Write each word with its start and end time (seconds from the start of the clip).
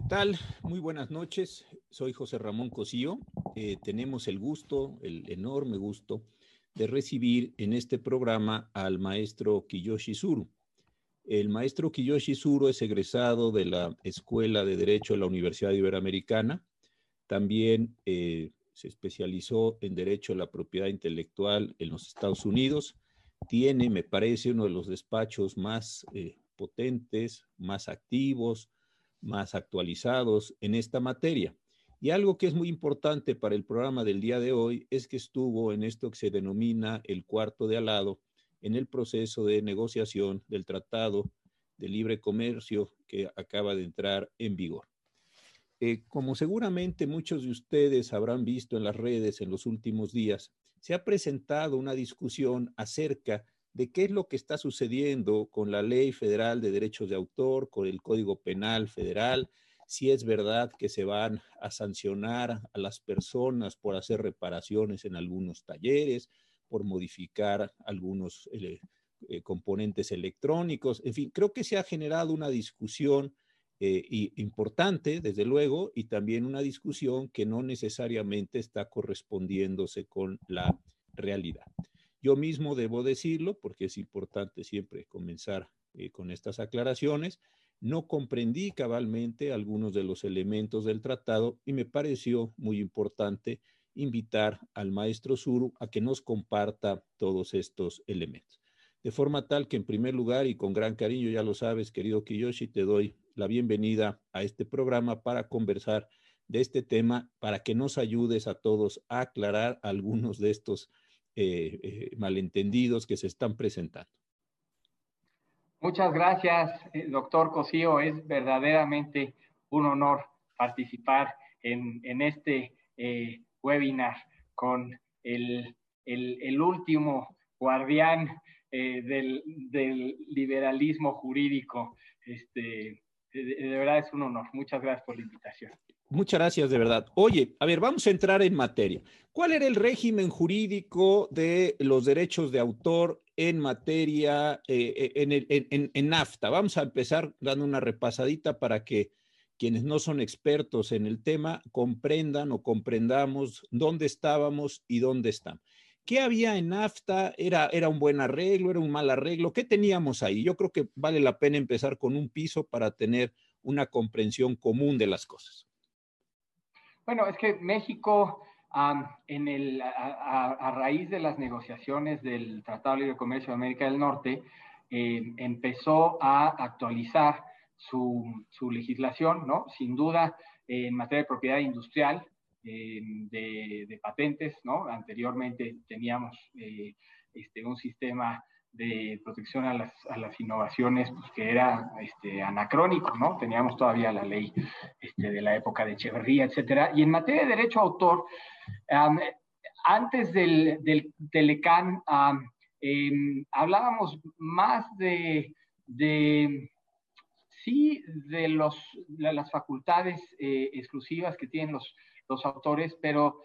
¿Qué 0.00 0.16
tal? 0.16 0.38
Muy 0.62 0.80
buenas 0.80 1.10
noches. 1.10 1.66
Soy 1.90 2.14
José 2.14 2.38
Ramón 2.38 2.70
Cosío. 2.70 3.20
Eh, 3.54 3.76
tenemos 3.84 4.28
el 4.28 4.38
gusto, 4.38 4.98
el 5.02 5.30
enorme 5.30 5.76
gusto, 5.76 6.24
de 6.74 6.86
recibir 6.86 7.52
en 7.58 7.74
este 7.74 7.98
programa 7.98 8.70
al 8.72 8.98
maestro 8.98 9.66
Kiyoshi 9.68 10.14
Suru. 10.14 10.48
El 11.24 11.50
maestro 11.50 11.92
Kiyoshi 11.92 12.34
Suru 12.34 12.68
es 12.68 12.80
egresado 12.80 13.52
de 13.52 13.66
la 13.66 13.96
Escuela 14.02 14.64
de 14.64 14.78
Derecho 14.78 15.12
de 15.12 15.20
la 15.20 15.26
Universidad 15.26 15.72
Iberoamericana. 15.72 16.64
También 17.26 17.94
eh, 18.06 18.52
se 18.72 18.88
especializó 18.88 19.76
en 19.82 19.94
Derecho 19.94 20.32
a 20.32 20.36
la 20.36 20.50
Propiedad 20.50 20.88
Intelectual 20.88 21.76
en 21.78 21.90
los 21.90 22.08
Estados 22.08 22.46
Unidos. 22.46 22.96
Tiene, 23.48 23.90
me 23.90 24.02
parece, 24.02 24.50
uno 24.50 24.64
de 24.64 24.70
los 24.70 24.88
despachos 24.88 25.58
más 25.58 26.06
eh, 26.14 26.38
potentes, 26.56 27.44
más 27.58 27.88
activos, 27.88 28.70
más 29.20 29.54
actualizados 29.54 30.54
en 30.60 30.74
esta 30.74 31.00
materia. 31.00 31.54
Y 32.00 32.10
algo 32.10 32.38
que 32.38 32.46
es 32.46 32.54
muy 32.54 32.68
importante 32.68 33.34
para 33.34 33.54
el 33.54 33.64
programa 33.64 34.04
del 34.04 34.20
día 34.20 34.40
de 34.40 34.52
hoy 34.52 34.86
es 34.90 35.06
que 35.06 35.16
estuvo 35.18 35.72
en 35.72 35.82
esto 35.82 36.10
que 36.10 36.18
se 36.18 36.30
denomina 36.30 37.02
el 37.04 37.24
cuarto 37.24 37.68
de 37.68 37.76
alado 37.76 38.20
en 38.62 38.74
el 38.74 38.86
proceso 38.86 39.44
de 39.44 39.62
negociación 39.62 40.42
del 40.48 40.64
Tratado 40.64 41.30
de 41.76 41.88
Libre 41.88 42.20
Comercio 42.20 42.90
que 43.06 43.28
acaba 43.36 43.74
de 43.74 43.84
entrar 43.84 44.30
en 44.38 44.56
vigor. 44.56 44.88
Eh, 45.80 46.04
como 46.08 46.34
seguramente 46.34 47.06
muchos 47.06 47.42
de 47.42 47.50
ustedes 47.50 48.12
habrán 48.12 48.44
visto 48.44 48.76
en 48.76 48.84
las 48.84 48.96
redes 48.96 49.40
en 49.40 49.50
los 49.50 49.64
últimos 49.64 50.12
días, 50.12 50.52
se 50.78 50.94
ha 50.94 51.04
presentado 51.04 51.76
una 51.76 51.94
discusión 51.94 52.72
acerca 52.76 53.44
de 53.72 53.90
qué 53.90 54.04
es 54.04 54.10
lo 54.10 54.26
que 54.28 54.36
está 54.36 54.58
sucediendo 54.58 55.46
con 55.50 55.70
la 55.70 55.82
Ley 55.82 56.12
Federal 56.12 56.60
de 56.60 56.70
Derechos 56.70 57.08
de 57.08 57.16
Autor, 57.16 57.70
con 57.70 57.86
el 57.86 58.02
Código 58.02 58.40
Penal 58.40 58.88
Federal, 58.88 59.48
si 59.86 60.10
es 60.10 60.24
verdad 60.24 60.70
que 60.78 60.88
se 60.88 61.04
van 61.04 61.40
a 61.60 61.70
sancionar 61.70 62.62
a 62.72 62.78
las 62.78 63.00
personas 63.00 63.76
por 63.76 63.96
hacer 63.96 64.22
reparaciones 64.22 65.04
en 65.04 65.16
algunos 65.16 65.64
talleres, 65.64 66.30
por 66.68 66.84
modificar 66.84 67.72
algunos 67.84 68.48
eh, 68.52 68.80
eh, 69.28 69.42
componentes 69.42 70.12
electrónicos. 70.12 71.02
En 71.04 71.12
fin, 71.12 71.30
creo 71.30 71.52
que 71.52 71.64
se 71.64 71.76
ha 71.76 71.82
generado 71.82 72.32
una 72.32 72.48
discusión 72.48 73.34
eh, 73.80 74.04
importante, 74.36 75.20
desde 75.20 75.44
luego, 75.44 75.90
y 75.94 76.04
también 76.04 76.44
una 76.44 76.60
discusión 76.60 77.28
que 77.28 77.44
no 77.44 77.62
necesariamente 77.62 78.58
está 78.58 78.88
correspondiéndose 78.88 80.04
con 80.04 80.38
la 80.46 80.78
realidad. 81.14 81.64
Yo 82.22 82.36
mismo 82.36 82.74
debo 82.74 83.02
decirlo, 83.02 83.58
porque 83.58 83.86
es 83.86 83.96
importante 83.96 84.64
siempre 84.64 85.06
comenzar 85.06 85.70
eh, 85.94 86.10
con 86.10 86.30
estas 86.30 86.60
aclaraciones, 86.60 87.40
no 87.80 88.06
comprendí 88.06 88.72
cabalmente 88.72 89.52
algunos 89.52 89.94
de 89.94 90.04
los 90.04 90.24
elementos 90.24 90.84
del 90.84 91.00
tratado 91.00 91.58
y 91.64 91.72
me 91.72 91.86
pareció 91.86 92.52
muy 92.58 92.78
importante 92.78 93.60
invitar 93.94 94.60
al 94.74 94.92
maestro 94.92 95.36
Suru 95.36 95.72
a 95.80 95.88
que 95.88 96.00
nos 96.00 96.20
comparta 96.20 97.02
todos 97.16 97.54
estos 97.54 98.02
elementos. 98.06 98.60
De 99.02 99.10
forma 99.10 99.48
tal 99.48 99.66
que 99.66 99.76
en 99.76 99.84
primer 99.84 100.14
lugar 100.14 100.46
y 100.46 100.56
con 100.56 100.74
gran 100.74 100.94
cariño, 100.94 101.30
ya 101.30 101.42
lo 101.42 101.54
sabes, 101.54 101.90
querido 101.90 102.22
Kiyoshi, 102.22 102.68
te 102.68 102.82
doy 102.82 103.16
la 103.34 103.46
bienvenida 103.46 104.20
a 104.32 104.42
este 104.42 104.66
programa 104.66 105.22
para 105.22 105.48
conversar 105.48 106.06
de 106.48 106.60
este 106.60 106.82
tema, 106.82 107.30
para 107.38 107.60
que 107.60 107.74
nos 107.74 107.96
ayudes 107.96 108.46
a 108.46 108.54
todos 108.54 109.02
a 109.08 109.20
aclarar 109.20 109.80
algunos 109.82 110.38
de 110.38 110.50
estos 110.50 110.90
eh, 111.36 111.78
eh, 111.82 112.10
malentendidos 112.16 113.06
que 113.06 113.16
se 113.16 113.26
están 113.26 113.56
presentando. 113.56 114.10
Muchas 115.80 116.12
gracias, 116.12 116.70
eh, 116.92 117.06
doctor 117.08 117.52
Cosío. 117.52 118.00
Es 118.00 118.26
verdaderamente 118.26 119.34
un 119.70 119.86
honor 119.86 120.24
participar 120.56 121.34
en, 121.62 122.20
este 122.20 122.74
webinar 123.62 124.16
con 124.54 124.98
el, 125.22 125.74
último 126.60 127.36
guardián 127.58 128.28
del, 128.70 129.42
liberalismo 130.28 131.14
jurídico. 131.14 131.96
Este, 132.26 133.02
de 133.32 133.78
verdad 133.78 133.98
es 133.98 134.12
un 134.12 134.22
honor. 134.22 134.48
Muchas 134.52 134.82
gracias 134.82 135.04
por 135.06 135.16
la 135.16 135.22
invitación. 135.22 135.72
Muchas 136.12 136.40
gracias, 136.40 136.70
de 136.70 136.78
verdad. 136.78 137.06
Oye, 137.14 137.54
a 137.60 137.66
ver, 137.66 137.78
vamos 137.78 138.04
a 138.04 138.10
entrar 138.10 138.42
en 138.42 138.52
materia. 138.52 139.00
¿Cuál 139.30 139.52
era 139.52 139.64
el 139.68 139.76
régimen 139.76 140.28
jurídico 140.28 141.28
de 141.30 141.76
los 141.78 142.04
derechos 142.04 142.50
de 142.50 142.58
autor 142.58 143.22
en 143.36 143.60
materia, 143.60 144.60
eh, 144.66 145.12
en, 145.14 145.90
en, 145.94 146.08
NAFTA? 146.08 146.50
Vamos 146.50 146.76
a 146.76 146.82
empezar 146.82 147.32
dando 147.38 147.64
una 147.64 147.78
repasadita 147.78 148.58
para 148.58 148.84
que 148.84 149.12
quienes 149.56 149.84
no 149.84 150.00
son 150.00 150.20
expertos 150.20 150.90
en 150.90 151.06
el 151.06 151.22
tema 151.22 151.62
comprendan 151.70 152.50
o 152.50 152.60
comprendamos 152.60 153.62
dónde 153.70 154.06
estábamos 154.06 154.82
y 154.88 154.98
dónde 154.98 155.30
estamos. 155.30 155.62
¿Qué 156.04 156.18
había 156.18 156.56
en 156.56 156.70
NAFTA? 156.70 157.34
¿Era, 157.38 157.68
¿Era 157.72 157.88
un 157.88 158.00
buen 158.00 158.20
arreglo? 158.20 158.72
¿Era 158.72 158.80
un 158.80 158.90
mal 158.90 159.10
arreglo? 159.10 159.52
¿Qué 159.52 159.62
teníamos 159.62 160.24
ahí? 160.24 160.42
Yo 160.42 160.56
creo 160.56 160.72
que 160.72 160.88
vale 160.96 161.20
la 161.20 161.38
pena 161.38 161.56
empezar 161.56 161.98
con 161.98 162.16
un 162.16 162.30
piso 162.30 162.64
para 162.64 162.90
tener 162.90 163.32
una 163.62 163.86
comprensión 163.86 164.56
común 164.56 164.98
de 164.98 165.06
las 165.06 165.24
cosas. 165.24 165.69
Bueno, 167.10 167.26
es 167.26 167.36
que 167.38 167.54
México, 167.54 168.46
en 169.26 169.48
el, 169.48 169.82
a, 169.82 170.70
raíz 170.76 171.10
de 171.10 171.18
las 171.18 171.40
negociaciones 171.40 172.22
del 172.22 172.62
Tratado 172.62 172.94
de 172.94 173.02
Libre 173.02 173.16
Comercio 173.16 173.48
de 173.48 173.54
América 173.54 173.86
del 173.86 173.98
Norte, 173.98 174.44
eh, 174.88 175.20
empezó 175.38 176.22
a 176.22 176.50
actualizar 176.50 177.42
su, 177.76 178.44
legislación, 178.70 179.44
¿no? 179.44 179.64
Sin 179.76 179.96
duda, 179.96 180.36
en 180.68 180.94
materia 180.94 181.22
de 181.22 181.26
propiedad 181.26 181.58
industrial, 181.58 182.24
eh, 182.62 183.00
de, 183.02 183.98
patentes, 184.00 184.54
¿no? 184.62 184.86
Anteriormente 184.86 185.78
teníamos 185.88 186.38
eh, 186.54 186.94
este, 187.34 187.66
un 187.66 187.76
sistema 187.76 188.40
de 188.72 189.20
protección 189.24 189.64
a 189.64 189.74
las, 189.74 189.92
a 190.08 190.16
las 190.16 190.38
innovaciones, 190.40 191.10
pues, 191.10 191.30
que 191.32 191.50
era 191.50 191.90
este, 192.00 192.42
anacrónico, 192.42 193.16
¿no? 193.18 193.36
Teníamos 193.38 193.76
todavía 193.76 194.12
la 194.12 194.24
ley 194.24 194.52
este, 195.00 195.30
de 195.30 195.42
la 195.42 195.56
época 195.56 195.84
de 195.84 195.92
Echeverría, 195.92 196.44
etcétera. 196.44 196.92
Y 196.94 197.02
en 197.02 197.10
materia 197.10 197.42
de 197.42 197.56
derecho 197.56 197.80
a 197.80 197.82
autor, 197.82 198.24
antes 199.84 200.32
del, 200.32 200.78
del 200.82 201.12
Telecán, 201.30 202.02
em, 202.80 203.44
hablábamos 203.52 204.18
más 204.38 204.86
de, 204.96 205.54
de 205.86 206.70
sí, 207.64 208.02
de, 208.28 208.48
los, 208.48 208.76
las 209.18 209.50
facultades 209.50 210.20
eh, 210.38 210.70
exclusivas 210.72 211.36
que 211.36 211.48
tienen 211.48 211.74
los, 211.74 211.94
los 212.28 212.44
autores, 212.46 212.96
pero, 213.02 213.42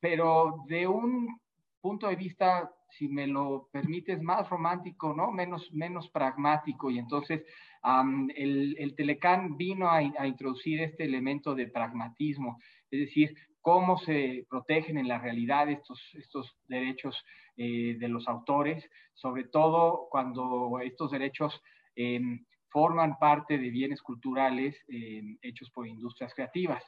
pero 0.00 0.64
de 0.68 0.86
un 0.86 1.28
punto 1.84 2.08
de 2.08 2.16
vista 2.16 2.72
si 2.88 3.08
me 3.08 3.26
lo 3.26 3.68
permites, 3.70 4.22
más 4.22 4.48
romántico, 4.48 5.12
¿no? 5.12 5.30
Menos, 5.30 5.70
menos 5.72 6.08
pragmático. 6.08 6.90
Y 6.90 6.98
entonces 6.98 7.42
el, 8.34 8.74
el, 8.78 8.94
Telecán 8.94 9.58
vino 9.58 9.90
a, 9.90 10.02
introducir 10.02 10.80
este 10.80 11.04
elemento 11.04 11.54
de 11.54 11.66
pragmatismo, 11.66 12.58
es 12.90 13.00
decir, 13.00 13.34
cómo 13.60 13.98
se 13.98 14.46
protegen 14.48 14.96
en 14.96 15.08
la 15.08 15.18
realidad 15.18 15.68
estos, 15.68 16.00
estos 16.14 16.56
derechos 16.68 17.22
eh, 17.58 17.96
de 17.98 18.08
los 18.08 18.26
autores, 18.28 18.88
sobre 19.12 19.44
todo 19.44 20.08
cuando 20.10 20.80
estos 20.82 21.10
derechos 21.10 21.60
em, 21.96 22.46
forman 22.70 23.18
parte 23.18 23.58
de 23.58 23.68
bienes 23.68 24.00
culturales 24.00 24.74
em, 24.88 25.36
hechos 25.42 25.70
por 25.70 25.86
industrias 25.86 26.32
creativas. 26.32 26.82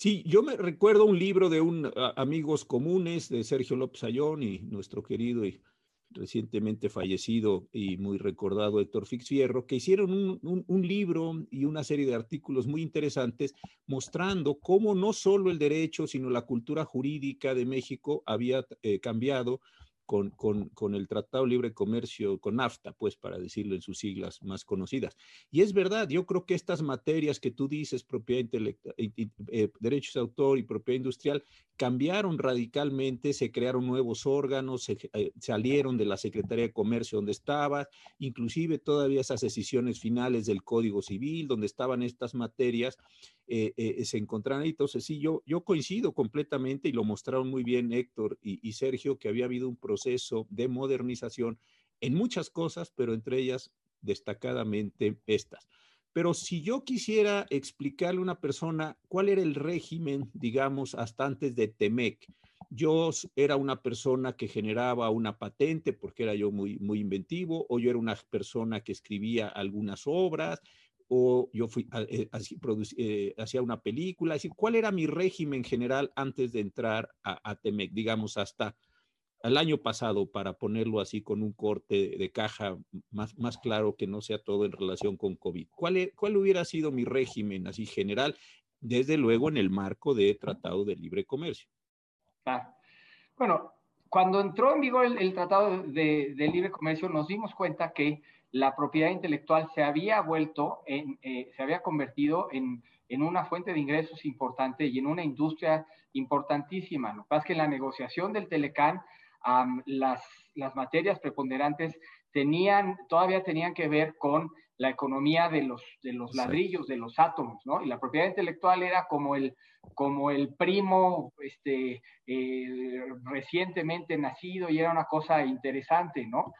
Sí, 0.00 0.22
yo 0.24 0.42
me 0.42 0.56
recuerdo 0.56 1.04
un 1.04 1.18
libro 1.18 1.50
de 1.50 1.60
un 1.60 1.92
Amigos 2.16 2.64
Comunes 2.64 3.28
de 3.28 3.44
Sergio 3.44 3.76
López 3.76 4.02
Ayón 4.02 4.42
y 4.42 4.60
nuestro 4.60 5.02
querido 5.02 5.44
y 5.44 5.60
recientemente 6.08 6.88
fallecido 6.88 7.68
y 7.70 7.98
muy 7.98 8.16
recordado 8.16 8.80
Héctor 8.80 9.04
Fix 9.04 9.28
Fierro, 9.28 9.66
que 9.66 9.76
hicieron 9.76 10.40
un, 10.42 10.88
libro 10.88 11.46
y 11.50 11.66
una 11.66 11.84
serie 11.84 12.06
de 12.06 12.14
artículos 12.14 12.66
muy 12.66 12.80
interesantes 12.80 13.52
mostrando 13.86 14.58
cómo 14.58 14.94
no 14.94 15.12
solo 15.12 15.50
el 15.50 15.58
derecho, 15.58 16.06
sino 16.06 16.30
la 16.30 16.46
cultura 16.46 16.86
jurídica 16.86 17.54
de 17.54 17.66
México 17.66 18.22
había 18.24 18.66
eh, 18.80 19.00
cambiado 19.00 19.60
con, 20.10 20.94
el 20.94 21.06
Tratado 21.06 21.46
Libre 21.46 21.72
Comercio, 21.72 22.40
con 22.40 22.56
NAFTA, 22.56 22.92
pues 22.92 23.14
para 23.14 23.38
decirlo 23.38 23.76
en 23.76 23.80
sus 23.80 23.98
siglas 23.98 24.42
más 24.42 24.64
conocidas. 24.64 25.16
Y 25.52 25.60
es 25.60 25.72
verdad, 25.72 26.08
yo 26.08 26.26
creo 26.26 26.44
que 26.46 26.54
estas 26.54 26.82
materias 26.82 27.38
que 27.38 27.52
tú 27.52 27.68
dices, 27.68 28.02
propiedad 28.02 28.40
intelectual, 28.40 28.94
eh, 28.98 29.70
derechos 29.78 30.14
de 30.14 30.20
autor 30.20 30.58
y 30.58 30.64
propiedad 30.64 30.96
industrial, 30.96 31.44
cambiaron 31.76 32.38
radicalmente, 32.38 33.32
se 33.32 33.52
crearon 33.52 33.86
nuevos 33.86 34.26
órganos, 34.26 34.82
se, 34.82 34.98
eh, 35.12 35.30
salieron 35.38 35.96
de 35.96 36.06
la 36.06 36.16
Secretaría 36.16 36.64
de 36.64 36.72
Comercio 36.72 37.18
donde 37.18 37.32
estaba, 37.32 37.88
inclusive 38.18 38.78
todavía 38.78 39.20
esas 39.20 39.40
decisiones 39.40 40.00
finales 40.00 40.46
del 40.46 40.64
Código 40.64 41.02
Civil, 41.02 41.46
donde 41.46 41.66
estaban 41.66 42.02
estas 42.02 42.34
materias, 42.34 42.98
eh, 43.46 43.72
eh, 43.76 44.04
se 44.04 44.18
encontraron 44.18 44.62
ahí. 44.62 44.70
Entonces, 44.70 45.04
sí, 45.04 45.20
yo, 45.20 45.42
yo 45.46 45.62
coincido 45.62 46.12
completamente 46.12 46.88
y 46.88 46.92
lo 46.92 47.04
mostraron 47.04 47.48
muy 47.48 47.62
bien 47.64 47.92
Héctor 47.92 48.38
y, 48.42 48.60
y 48.66 48.72
Sergio, 48.72 49.18
que 49.18 49.28
había 49.28 49.44
habido 49.44 49.68
un 49.68 49.76
proceso 49.76 49.99
de 50.48 50.68
modernización 50.68 51.58
en 52.00 52.14
muchas 52.14 52.50
cosas, 52.50 52.92
pero 52.94 53.14
entre 53.14 53.38
ellas 53.38 53.70
destacadamente 54.00 55.18
estas. 55.26 55.68
Pero 56.12 56.34
si 56.34 56.62
yo 56.62 56.84
quisiera 56.84 57.46
explicarle 57.50 58.18
a 58.18 58.22
una 58.22 58.40
persona 58.40 58.98
cuál 59.08 59.28
era 59.28 59.42
el 59.42 59.54
régimen, 59.54 60.28
digamos, 60.34 60.94
hasta 60.94 61.24
antes 61.24 61.54
de 61.54 61.68
Temec, 61.68 62.26
yo 62.68 63.10
era 63.36 63.56
una 63.56 63.80
persona 63.80 64.36
que 64.36 64.48
generaba 64.48 65.10
una 65.10 65.38
patente 65.38 65.92
porque 65.92 66.24
era 66.24 66.34
yo 66.34 66.50
muy, 66.50 66.78
muy 66.78 67.00
inventivo, 67.00 67.66
o 67.68 67.78
yo 67.78 67.90
era 67.90 67.98
una 67.98 68.16
persona 68.28 68.80
que 68.80 68.92
escribía 68.92 69.48
algunas 69.48 70.02
obras, 70.06 70.60
o 71.08 71.50
yo 71.52 71.68
fui, 71.68 71.88
eh, 72.08 72.28
así, 72.30 72.58
eh, 72.96 73.34
hacía 73.36 73.62
una 73.62 73.80
película, 73.80 74.34
es 74.34 74.42
decir, 74.42 74.52
¿cuál 74.56 74.76
era 74.76 74.92
mi 74.92 75.06
régimen 75.06 75.64
general 75.64 76.12
antes 76.14 76.52
de 76.52 76.60
entrar 76.60 77.08
a, 77.24 77.50
a 77.50 77.56
Temec, 77.56 77.92
digamos, 77.92 78.36
hasta 78.36 78.76
el 79.42 79.56
año 79.56 79.78
pasado, 79.78 80.26
para 80.26 80.54
ponerlo 80.54 81.00
así 81.00 81.22
con 81.22 81.42
un 81.42 81.52
corte 81.52 82.16
de 82.18 82.30
caja 82.30 82.76
más, 83.10 83.38
más 83.38 83.58
claro 83.58 83.96
que 83.96 84.06
no 84.06 84.20
sea 84.20 84.38
todo 84.42 84.64
en 84.64 84.72
relación 84.72 85.16
con 85.16 85.36
COVID? 85.36 85.68
¿Cuál, 85.74 85.96
e, 85.96 86.12
¿Cuál 86.12 86.36
hubiera 86.36 86.64
sido 86.64 86.92
mi 86.92 87.04
régimen 87.04 87.66
así 87.66 87.86
general, 87.86 88.36
desde 88.80 89.16
luego 89.16 89.48
en 89.48 89.56
el 89.56 89.70
marco 89.70 90.14
de 90.14 90.34
Tratado 90.34 90.84
de 90.84 90.96
Libre 90.96 91.24
Comercio? 91.24 91.68
Bueno, 93.36 93.72
cuando 94.08 94.40
entró 94.40 94.74
en 94.74 94.80
vigor 94.80 95.06
el, 95.06 95.34
Tratado 95.34 95.82
de, 95.84 96.34
Libre 96.52 96.70
Comercio, 96.70 97.08
nos 97.08 97.26
dimos 97.28 97.54
cuenta 97.54 97.92
que 97.92 98.22
la 98.52 98.74
propiedad 98.74 99.10
intelectual 99.10 99.70
se 99.74 99.82
había 99.82 100.20
vuelto, 100.20 100.82
en, 100.86 101.18
eh, 101.22 101.50
se 101.56 101.62
había 101.62 101.80
convertido 101.82 102.48
en, 102.50 102.82
en, 103.08 103.22
una 103.22 103.44
fuente 103.44 103.72
de 103.72 103.78
ingresos 103.78 104.24
importante 104.24 104.84
y 104.84 104.98
en 104.98 105.06
una 105.06 105.22
industria 105.22 105.86
importantísima. 106.12 107.12
Lo 107.12 107.22
que 107.22 107.28
pasa 107.28 107.40
es 107.40 107.46
que 107.46 107.52
en 107.52 107.58
la 107.58 107.68
negociación 107.68 108.32
del 108.32 108.48
Telecán, 108.48 109.00
las, 109.86 110.22
las 110.54 110.74
materias 110.76 111.18
preponderantes 111.18 111.98
tenían, 112.32 112.96
todavía 113.08 113.42
tenían 113.42 113.74
que 113.74 113.88
ver 113.88 114.16
con 114.18 114.50
la 114.76 114.88
economía 114.88 115.48
de 115.50 115.62
los, 115.62 115.82
de 116.02 116.14
los 116.14 116.34
ladrillos, 116.34 116.86
de 116.86 116.96
los 116.96 117.18
átomos, 117.18 117.60
¿no? 117.66 117.82
Y 117.82 117.86
la 117.86 118.00
propiedad 118.00 118.28
intelectual 118.28 118.82
era 118.82 119.06
como 119.08 119.36
el, 119.36 119.54
como 119.94 120.30
el 120.30 120.54
primo 120.54 121.34
este, 121.42 122.02
eh, 122.26 123.04
recientemente 123.24 124.16
nacido 124.16 124.70
y 124.70 124.78
era 124.78 124.90
una 124.90 125.04
cosa 125.04 125.44
interesante, 125.44 126.26
¿no? 126.26 126.54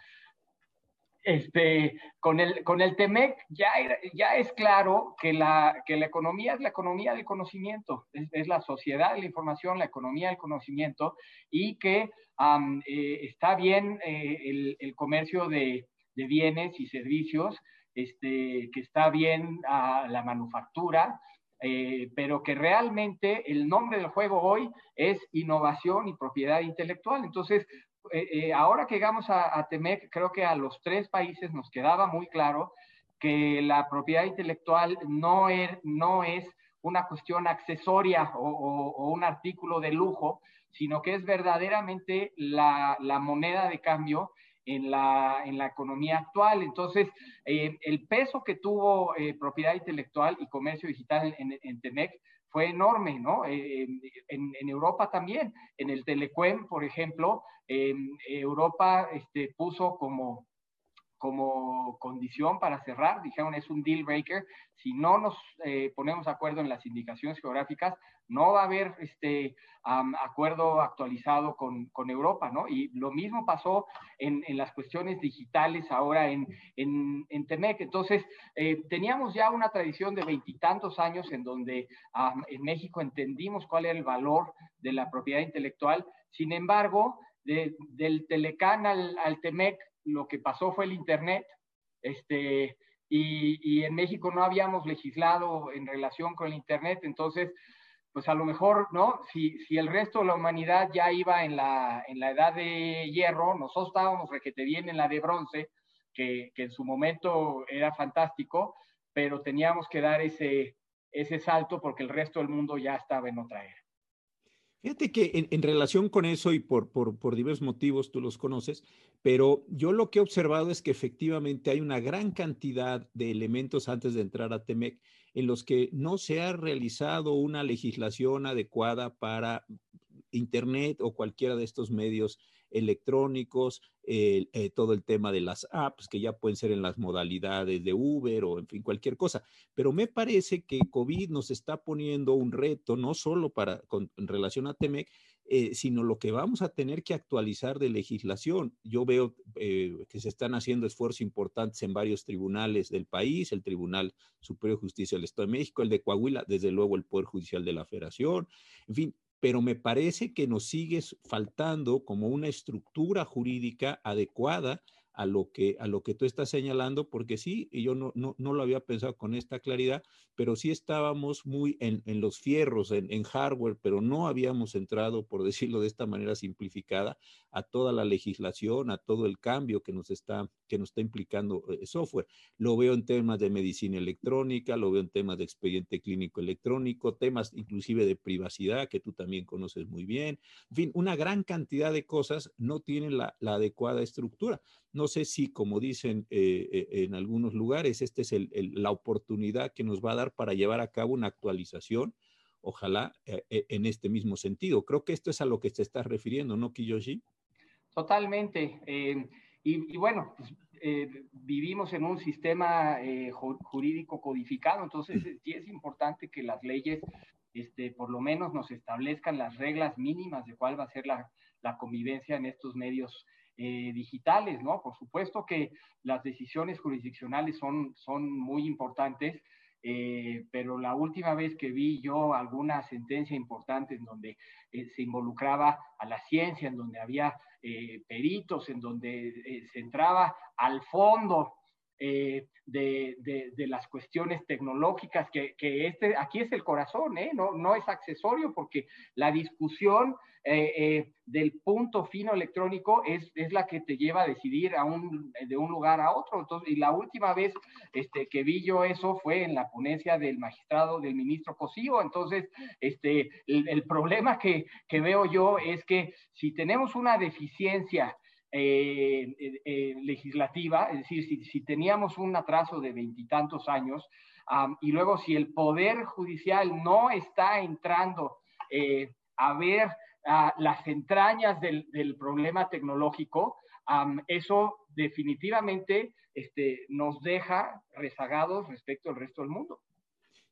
Este, 1.23 2.01
con 2.19 2.41
el, 2.41 2.65
con 2.65 2.81
el 2.81 2.97
TEMEC 2.97 3.37
ya, 3.51 3.69
ya 4.15 4.37
es 4.37 4.53
claro 4.55 5.15
que 5.21 5.35
la, 5.35 5.83
que 5.85 5.97
la 5.97 6.07
economía 6.07 6.55
es 6.55 6.61
la 6.61 6.71
economía 6.71 7.15
del 7.15 7.27
conocimiento, 7.27 8.07
es, 8.13 8.49
la 8.49 8.63
sociedad 8.63 9.15
de 9.15 9.21
la 9.21 9.27
información, 9.27 9.79
la 9.79 9.85
economía 9.85 10.29
del 10.29 10.39
conocimiento, 10.39 11.17
y 11.51 11.77
que 11.77 12.11
eh, 12.87 13.21
está 13.23 13.55
bien 13.55 13.99
eh, 14.05 14.39
el, 14.45 14.77
el, 14.79 14.95
comercio 14.95 15.49
de, 15.49 15.87
de, 16.15 16.27
bienes 16.27 16.79
y 16.81 16.87
servicios, 16.87 17.57
este, 17.95 18.71
que 18.73 18.81
está 18.81 19.11
bien 19.11 19.59
a 19.69 20.07
la 20.09 20.23
manufactura, 20.23 21.21
eh, 21.63 22.11
pero 22.17 22.43
que 22.43 22.55
realmente 22.55 23.51
el 23.51 23.69
nombre 23.69 23.99
del 23.99 24.09
juego 24.09 24.41
hoy 24.41 24.71
es 24.97 25.19
innovación 25.33 26.09
y 26.09 26.17
propiedad 26.17 26.61
intelectual. 26.61 27.25
Entonces, 27.25 27.67
eh, 28.13 28.29
eh, 28.33 28.53
ahora 28.55 28.87
que 28.87 28.95
llegamos 28.95 29.29
a, 29.29 29.59
a, 29.59 29.69
Temec, 29.69 30.09
creo 30.11 30.33
que 30.33 30.45
a 30.45 30.55
los 30.55 30.81
tres 30.83 31.09
países 31.09 31.53
nos 31.53 31.69
quedaba 31.71 32.07
muy 32.07 32.29
claro 32.29 32.73
que 33.19 33.61
la 33.61 33.89
propiedad 33.91 34.25
intelectual 34.25 34.97
no 35.07 35.51
es, 35.51 35.71
no 35.83 36.25
es 36.25 36.47
una 36.83 37.07
cuestión 37.07 37.47
accesoria 37.47 38.33
o, 38.35 39.13
un 39.13 39.23
artículo 39.23 39.81
de 39.81 39.93
lujo, 39.93 40.41
sino 40.73 41.03
que 41.03 41.15
es 41.15 41.25
verdaderamente 41.25 42.33
la, 42.37 42.97
la 43.01 43.19
moneda 43.19 43.69
de 43.69 43.81
cambio 43.81 44.33
en 44.67 44.91
la, 44.91 45.43
en 45.45 45.59
la 45.59 45.67
economía 45.67 46.19
actual. 46.19 46.63
Entonces, 46.63 47.09
eh, 47.45 47.77
el 47.83 48.07
peso 48.07 48.43
que 48.45 48.57
tuvo 48.57 49.17
eh, 49.17 49.35
propiedad 49.39 49.75
intelectual 49.75 50.37
y 50.41 50.49
comercio 50.49 50.89
digital 50.89 51.35
en, 51.39 51.59
en 51.63 51.81
TEMEC 51.81 52.13
fue 52.51 52.67
enorme, 52.67 53.19
¿no? 53.19 53.45
Eh, 53.45 53.87
en, 54.29 54.69
Europa 54.69 55.11
también, 55.11 55.53
en 55.79 55.91
el 55.91 56.05
Telecuem, 56.05 56.67
por 56.67 56.85
ejemplo, 56.85 57.43
Europa 57.69 59.09
este, 59.13 59.55
puso 59.57 59.97
como 59.97 60.47
como 61.21 61.99
condición 61.99 62.59
para 62.59 62.83
cerrar, 62.83 63.21
dijeron 63.21 63.55
es 63.55 63.69
un 63.69 63.83
deal 63.83 64.05
breaker, 64.05 64.47
si 64.75 64.95
no 64.95 65.19
nos 65.19 65.37
eh, 65.67 65.93
ponemos 65.95 66.25
de 66.25 66.33
acuerdo 66.33 66.63
en 66.63 66.71
las 66.71 66.85
indicaciones 66.87 67.39
geográficas, 67.41 67.95
no 68.27 68.53
va 68.53 68.63
a 68.63 68.65
haber 68.65 68.95
este 69.01 69.55
acuerdo 69.83 70.81
actualizado 70.81 71.57
con, 71.57 71.87
con, 71.87 72.11
Europa, 72.11 72.51
¿no? 72.51 72.69
Y 72.69 72.89
lo 72.95 73.11
mismo 73.11 73.45
pasó 73.45 73.87
en, 74.19 74.43
en 74.47 74.57
las 74.57 74.73
cuestiones 74.73 75.21
digitales 75.21 75.91
ahora 75.91 76.31
en, 76.31 76.47
en, 76.77 77.27
en 77.29 77.47
Temec. 77.47 77.81
Entonces, 77.81 78.25
eh, 78.55 78.83
teníamos 78.89 79.35
ya 79.35 79.51
una 79.51 79.71
tradición 79.71 80.15
de 80.15 80.25
veintitantos 80.25 80.99
años 80.99 81.31
en 81.33 81.45
donde 81.45 81.89
en 82.49 82.63
México 82.63 83.01
entendimos 83.01 83.67
cuál 83.67 83.87
era 83.87 83.99
el 83.99 84.05
valor 84.05 84.55
de 84.79 84.93
la 84.93 85.11
propiedad 85.11 85.41
intelectual, 85.41 86.07
sin 86.31 86.53
embargo, 86.53 87.19
del 87.45 88.27
Telecán 88.29 88.87
al, 88.87 89.19
al 89.19 89.41
Temec, 89.41 89.79
lo 90.05 90.27
que 90.27 90.39
pasó 90.39 90.73
fue 90.73 90.85
el 90.85 90.93
Internet, 90.93 91.47
este, 92.03 92.77
y, 93.09 93.83
en 93.85 93.95
México 93.95 94.31
no 94.31 94.45
habíamos 94.45 94.87
legislado 94.87 95.73
en 95.73 95.87
relación 95.87 96.35
con 96.35 96.49
el 96.49 96.55
Internet, 96.55 97.01
entonces, 97.03 97.53
pues 98.13 98.29
a 98.29 98.35
lo 98.35 98.45
mejor, 98.45 98.89
¿no? 98.93 99.21
Si, 99.33 99.59
si 99.61 99.79
el 99.79 99.89
resto 99.89 100.21
de 100.21 100.27
la 100.27 100.35
humanidad 100.35 100.91
ya 100.93 101.13
iba 101.13 101.45
en 101.45 101.57
la, 101.57 102.05
en 102.07 102.21
la 102.21 102.31
edad 102.31 102.55
de 102.55 103.11
hierro, 103.11 103.57
nosotros 103.59 103.89
estábamos 103.89 104.31
requete 104.31 104.65
bien 104.65 104.89
en 104.89 104.97
la 104.97 105.09
de 105.09 105.21
bronce, 105.21 105.71
que, 106.13 106.51
que 106.55 106.65
en 106.65 106.71
su 106.71 106.85
momento 106.85 107.65
era 107.69 107.93
fantástico, 107.95 108.77
pero 109.13 109.43
teníamos 109.43 109.89
que 109.89 110.01
dar 110.01 110.21
ese, 110.21 110.77
ese 111.13 111.39
salto 111.41 111.81
porque 111.81 112.03
el 112.03 112.09
resto 112.09 112.41
del 112.41 112.49
mundo 112.49 112.79
ya 112.79 112.95
estaba 112.95 113.29
en 113.29 113.39
otra 113.39 113.65
era. 113.65 113.80
Fíjate 114.83 115.13
que 115.13 115.49
en, 115.51 115.63
relación 115.63 116.09
con 116.09 116.25
eso 116.25 116.55
y 116.55 116.61
por, 116.61 116.89
por, 116.89 117.37
diversos 117.37 117.61
motivos 117.61 118.11
tú 118.11 118.23
los 118.23 118.39
conoces, 118.39 118.83
pero 119.21 119.63
yo 119.69 119.93
lo 119.93 120.11
que 120.11 120.19
he 120.19 120.23
observado 120.23 120.71
es 120.71 120.81
que 120.81 120.91
efectivamente 120.91 121.71
hay 121.71 121.81
una 121.83 122.01
gran 122.01 122.31
cantidad 122.31 123.07
de 123.13 123.31
elementos 123.31 123.91
antes 123.91 124.15
de 124.15 124.23
entrar 124.23 124.55
a 124.55 124.65
TEMEC 124.65 124.99
en 125.35 125.47
los 125.47 125.65
que 125.65 125.91
no 125.93 126.17
se 126.17 126.41
ha 126.41 126.55
realizado 126.55 127.35
una 127.35 127.63
legislación 127.63 128.47
adecuada 128.47 129.15
para 129.15 129.67
Internet 130.31 131.03
o 131.03 131.15
cualquiera 131.15 131.57
de 131.57 131.65
estos 131.65 131.91
medios 131.91 132.39
electrónicos, 132.71 133.83
eh, 134.03 134.71
todo 134.75 134.93
el 134.93 135.05
tema 135.05 135.31
de 135.33 135.41
las 135.41 135.67
apps 135.71 136.09
que 136.09 136.21
ya 136.21 136.33
pueden 136.33 136.57
ser 136.57 136.73
en 136.73 136.83
las 136.83 136.99
modalidades 136.99 137.85
de 137.85 137.93
Uber 137.93 138.45
o 138.45 138.59
en 138.59 138.67
fin, 138.67 138.83
cualquier 138.83 139.17
cosa. 139.17 139.43
Pero 139.75 139.93
me 139.93 140.07
parece 140.07 140.63
que 140.63 140.81
COVID 140.91 141.31
nos 141.31 141.51
está 141.51 141.83
poniendo 141.83 142.35
un 142.35 142.53
reto, 142.53 142.97
no 142.97 143.15
solo 143.15 143.51
para, 143.51 143.81
con, 143.83 144.11
en 144.17 144.27
relación 144.27 144.67
a 144.67 144.75
Temec, 144.75 145.09
eh, 145.53 145.75
sino 145.75 146.05
lo 146.05 146.17
que 146.21 146.31
vamos 146.31 146.63
a 146.63 146.69
tener 146.69 147.03
que 147.03 147.13
actualizar 147.13 147.81
de 147.81 147.91
legislación. 147.91 148.77
Yo 148.85 149.05
veo 149.05 149.35
eh, 149.57 150.07
que 150.09 150.21
se 150.21 150.29
están 150.29 150.55
haciendo 150.55 150.87
esfuerzos 150.87 151.23
importantes 151.23 151.83
en 151.83 151.93
varios 151.93 152.25
tribunales 152.25 152.89
del 152.89 153.05
país, 153.05 153.51
el 153.51 153.65
Tribunal 153.65 154.15
Superior 154.39 154.79
de 154.79 154.83
Justicia 154.83 155.19
del 155.19 155.25
Estado 155.25 155.47
de 155.47 155.53
México, 155.59 155.83
el 155.83 155.89
de 155.89 156.03
Coahuila, 156.03 156.45
desde 156.47 156.71
luego 156.71 156.95
el 156.95 157.05
Poder 157.05 157.27
Judicial 157.27 157.65
de 157.65 157.73
la 157.73 157.85
Federación, 157.85 158.47
en 158.87 158.95
fin, 158.95 159.15
pero 159.41 159.63
me 159.63 159.75
parece 159.75 160.33
que 160.35 160.47
nos 160.47 160.65
sigue 160.65 161.01
faltando 161.25 162.05
como 162.05 162.29
una 162.29 162.49
estructura 162.49 163.25
jurídica 163.25 164.01
adecuada 164.05 164.83
a 165.13 165.27
lo 165.27 165.51
que, 165.53 165.77
a 165.81 165.87
lo 165.87 166.03
que 166.03 166.15
tú 166.15 166.25
estás 166.25 166.49
señalando, 166.49 167.11
porque 167.11 167.37
sí, 167.37 167.69
y 167.73 167.83
yo 167.83 167.95
no, 167.95 168.13
no, 168.15 168.35
no 168.39 168.53
lo 168.53 168.63
había 168.63 168.81
pensado 168.81 169.17
con 169.17 169.35
esta 169.35 169.61
claridad, 169.61 170.03
pero 170.35 170.57
sí 170.57 170.71
estábamos 170.71 171.45
muy 171.45 171.77
en, 171.81 172.03
en 172.07 172.21
los 172.21 172.39
fierros, 172.39 172.91
en, 172.91 173.13
en, 173.13 173.25
hardware, 173.25 173.77
pero 173.83 174.01
no 174.01 174.29
habíamos 174.29 174.75
entrado, 174.75 175.27
por 175.27 175.43
decirlo 175.43 175.81
de 175.81 175.89
esta 175.89 176.07
manera 176.07 176.35
simplificada, 176.37 177.19
a 177.51 177.63
toda 177.63 177.93
la 177.93 178.05
legislación, 178.05 178.91
a 178.91 178.99
todo 178.99 179.27
el 179.27 179.39
cambio 179.39 179.83
que 179.83 179.93
nos 179.93 180.11
está, 180.11 180.51
que 180.71 180.79
nos 180.79 180.91
está 180.91 181.01
implicando 181.01 181.65
eh, 181.69 181.85
software. 181.85 182.27
Lo 182.57 182.77
veo 182.77 182.95
en 182.95 183.05
temas 183.05 183.41
de 183.41 183.51
medicina 183.51 183.99
electrónica, 183.99 184.77
lo 184.77 184.93
veo 184.93 185.03
en 185.03 185.09
temas 185.09 185.37
de 185.37 185.45
expediente 185.45 186.01
clínico 186.01 186.41
electrónico, 186.41 187.15
temas 187.15 187.53
inclusive 187.55 188.07
de 188.07 188.15
privacidad, 188.15 188.89
que 188.89 189.01
tú 189.01 189.13
también 189.13 189.45
conoces 189.45 189.89
muy 189.89 190.05
bien. 190.05 190.39
En 190.71 190.77
fin, 190.77 190.91
una 190.95 191.17
gran 191.17 191.43
cantidad 191.43 191.93
de 191.93 192.07
cosas 192.07 192.53
no 192.57 192.79
tienen 192.79 193.19
la, 193.19 193.35
la 193.41 193.55
adecuada 193.55 194.01
estructura. 194.03 194.61
No 194.93 195.09
sé 195.09 195.25
si, 195.25 195.53
como 195.53 195.81
dicen 195.81 196.27
eh, 196.31 196.69
eh, 196.73 197.05
en 197.05 197.15
algunos 197.15 197.53
lugares, 197.53 198.01
esta 198.01 198.23
es 198.23 198.33
el, 198.33 198.49
el, 198.53 198.73
la 198.75 198.91
oportunidad 198.93 199.73
que 199.75 199.85
nos 199.85 200.01
va 200.01 200.13
a 200.13 200.17
dar 200.17 200.35
para 200.35 200.55
llevar 200.55 200.81
a 200.81 200.93
cabo 200.93 201.15
una 201.15 201.27
actualización, 201.27 202.15
ojalá 202.61 203.13
eh, 203.25 203.43
eh, 203.51 203.67
en 203.69 203.87
este 203.87 204.09
mismo 204.09 204.37
sentido. 204.37 204.85
Creo 204.85 205.05
que 205.05 205.15
esto 205.15 205.31
es 205.31 205.41
a 205.41 205.47
lo 205.47 205.59
que 205.59 205.71
se 205.71 205.83
está 205.83 206.03
refiriendo, 206.03 206.57
¿no, 206.57 206.73
Kiyoshi? 206.73 207.23
Totalmente. 207.95 208.81
Eh, 208.87 209.29
y, 209.63 209.97
bueno, 209.97 210.35
pues, 210.37 210.53
vivimos 211.33 211.93
en 211.93 212.05
un 212.05 212.19
sistema 212.19 212.97
jurídico 213.33 214.21
codificado, 214.21 214.83
entonces 214.83 215.23
sí 215.45 215.53
es 215.53 215.69
importante 215.69 216.29
que 216.29 216.43
las 216.43 216.63
leyes, 216.63 217.01
este, 217.53 217.91
por 217.91 218.11
lo 218.11 218.21
menos, 218.21 218.55
nos 218.55 218.71
establezcan 218.71 219.37
las 219.37 219.57
reglas 219.59 219.99
mínimas 219.99 220.47
de 220.47 220.57
cuál 220.57 220.81
va 220.81 220.85
a 220.85 220.91
ser 220.91 221.07
la, 221.07 221.31
la 221.61 221.77
convivencia 221.77 222.37
en 222.37 222.47
estos 222.47 222.75
medios 222.75 223.27
digitales, 223.57 224.63
¿no? 224.63 224.81
Por 224.81 224.97
supuesto 224.97 225.45
que 225.45 225.71
las 226.03 226.23
decisiones 226.23 226.81
jurisdiccionales 226.81 227.59
son, 227.59 227.93
son 227.95 228.31
muy 228.31 228.67
importantes, 228.67 229.43
eh, 229.83 230.45
pero 230.51 230.79
la 230.79 230.95
última 230.95 231.35
vez 231.35 231.57
que 231.57 231.71
vi 231.71 232.01
yo 232.03 232.35
alguna 232.35 232.83
sentencia 232.83 233.37
importante 233.37 233.95
en 233.95 234.05
donde 234.05 234.37
eh, 234.73 234.87
se 234.95 235.03
involucraba 235.03 235.79
a 235.99 236.07
la 236.07 236.21
ciencia, 236.21 236.69
en 236.69 236.77
donde 236.77 237.01
había 237.01 237.35
eh, 237.63 238.03
peritos, 238.07 238.69
en 238.69 238.81
donde 238.81 239.67
se 239.73 239.79
entraba 239.79 240.35
al 240.57 240.83
fondo 240.83 241.60
de, 242.01 243.53
de, 243.57 243.67
las 243.67 243.87
cuestiones 243.89 244.47
tecnológicas, 244.47 245.29
que, 245.31 245.55
que, 245.57 245.87
este, 245.87 246.17
aquí 246.17 246.41
es 246.41 246.51
el 246.53 246.65
corazón, 246.65 247.15
no, 247.35 247.53
no 247.53 247.75
es 247.75 247.87
accesorio, 247.89 248.53
porque 248.55 248.87
la 249.15 249.31
discusión 249.31 250.17
eh, 250.43 250.73
eh, 250.75 251.13
del 251.27 251.61
punto 251.63 252.07
fino 252.07 252.33
electrónico 252.33 253.03
es, 253.05 253.31
es, 253.35 253.53
la 253.53 253.67
que 253.67 253.83
te 253.83 253.99
lleva 253.99 254.23
a 254.23 254.27
decidir 254.27 254.73
de 255.47 255.57
un 255.57 255.71
lugar 255.71 256.01
a 256.01 256.13
otro. 256.13 256.41
Entonces, 256.41 256.71
y 256.71 256.77
la 256.77 256.93
última 256.93 257.35
vez 257.35 257.53
este, 257.93 258.27
que 258.27 258.43
vi 258.43 258.65
yo 258.65 258.83
eso 258.85 259.19
fue 259.23 259.45
en 259.45 259.55
la 259.55 259.71
ponencia 259.71 260.19
del 260.19 260.39
magistrado, 260.39 260.99
del 260.99 261.15
ministro 261.15 261.55
Cosío. 261.57 262.01
Entonces, 262.01 262.49
este, 262.81 263.29
el, 263.47 263.85
problema 263.85 264.39
que, 264.39 264.65
que, 264.89 265.01
veo 265.01 265.27
yo 265.27 265.59
es 265.59 265.85
que 265.85 266.15
si 266.33 266.53
tenemos 266.53 266.95
una 266.95 267.19
deficiencia 267.19 268.17
eh, 268.53 269.95
legislativa, 270.03 270.91
es 270.91 270.99
decir, 270.99 271.45
si, 271.45 271.65
teníamos 271.65 272.19
un 272.19 272.35
atraso 272.37 272.81
de 272.81 272.93
veintitantos 272.93 273.69
años, 273.69 274.09
y 274.81 274.91
luego 274.91 275.17
si 275.19 275.37
el 275.37 275.53
Poder 275.53 276.05
Judicial 276.05 276.83
no 276.83 277.11
está 277.11 277.61
entrando 277.61 278.39
a 279.37 279.55
ver 279.55 279.89
las 280.25 280.87
entrañas 280.89 281.61
del, 281.61 282.17
problema 282.19 282.69
tecnológico, 282.69 283.57
eso 284.27 284.79
definitivamente 284.89 286.15
este, 286.35 286.87
nos 286.89 287.21
deja 287.21 287.83
rezagados 287.95 288.69
respecto 288.69 289.11
al 289.11 289.17
resto 289.17 289.43
del 289.43 289.51
mundo. 289.51 289.81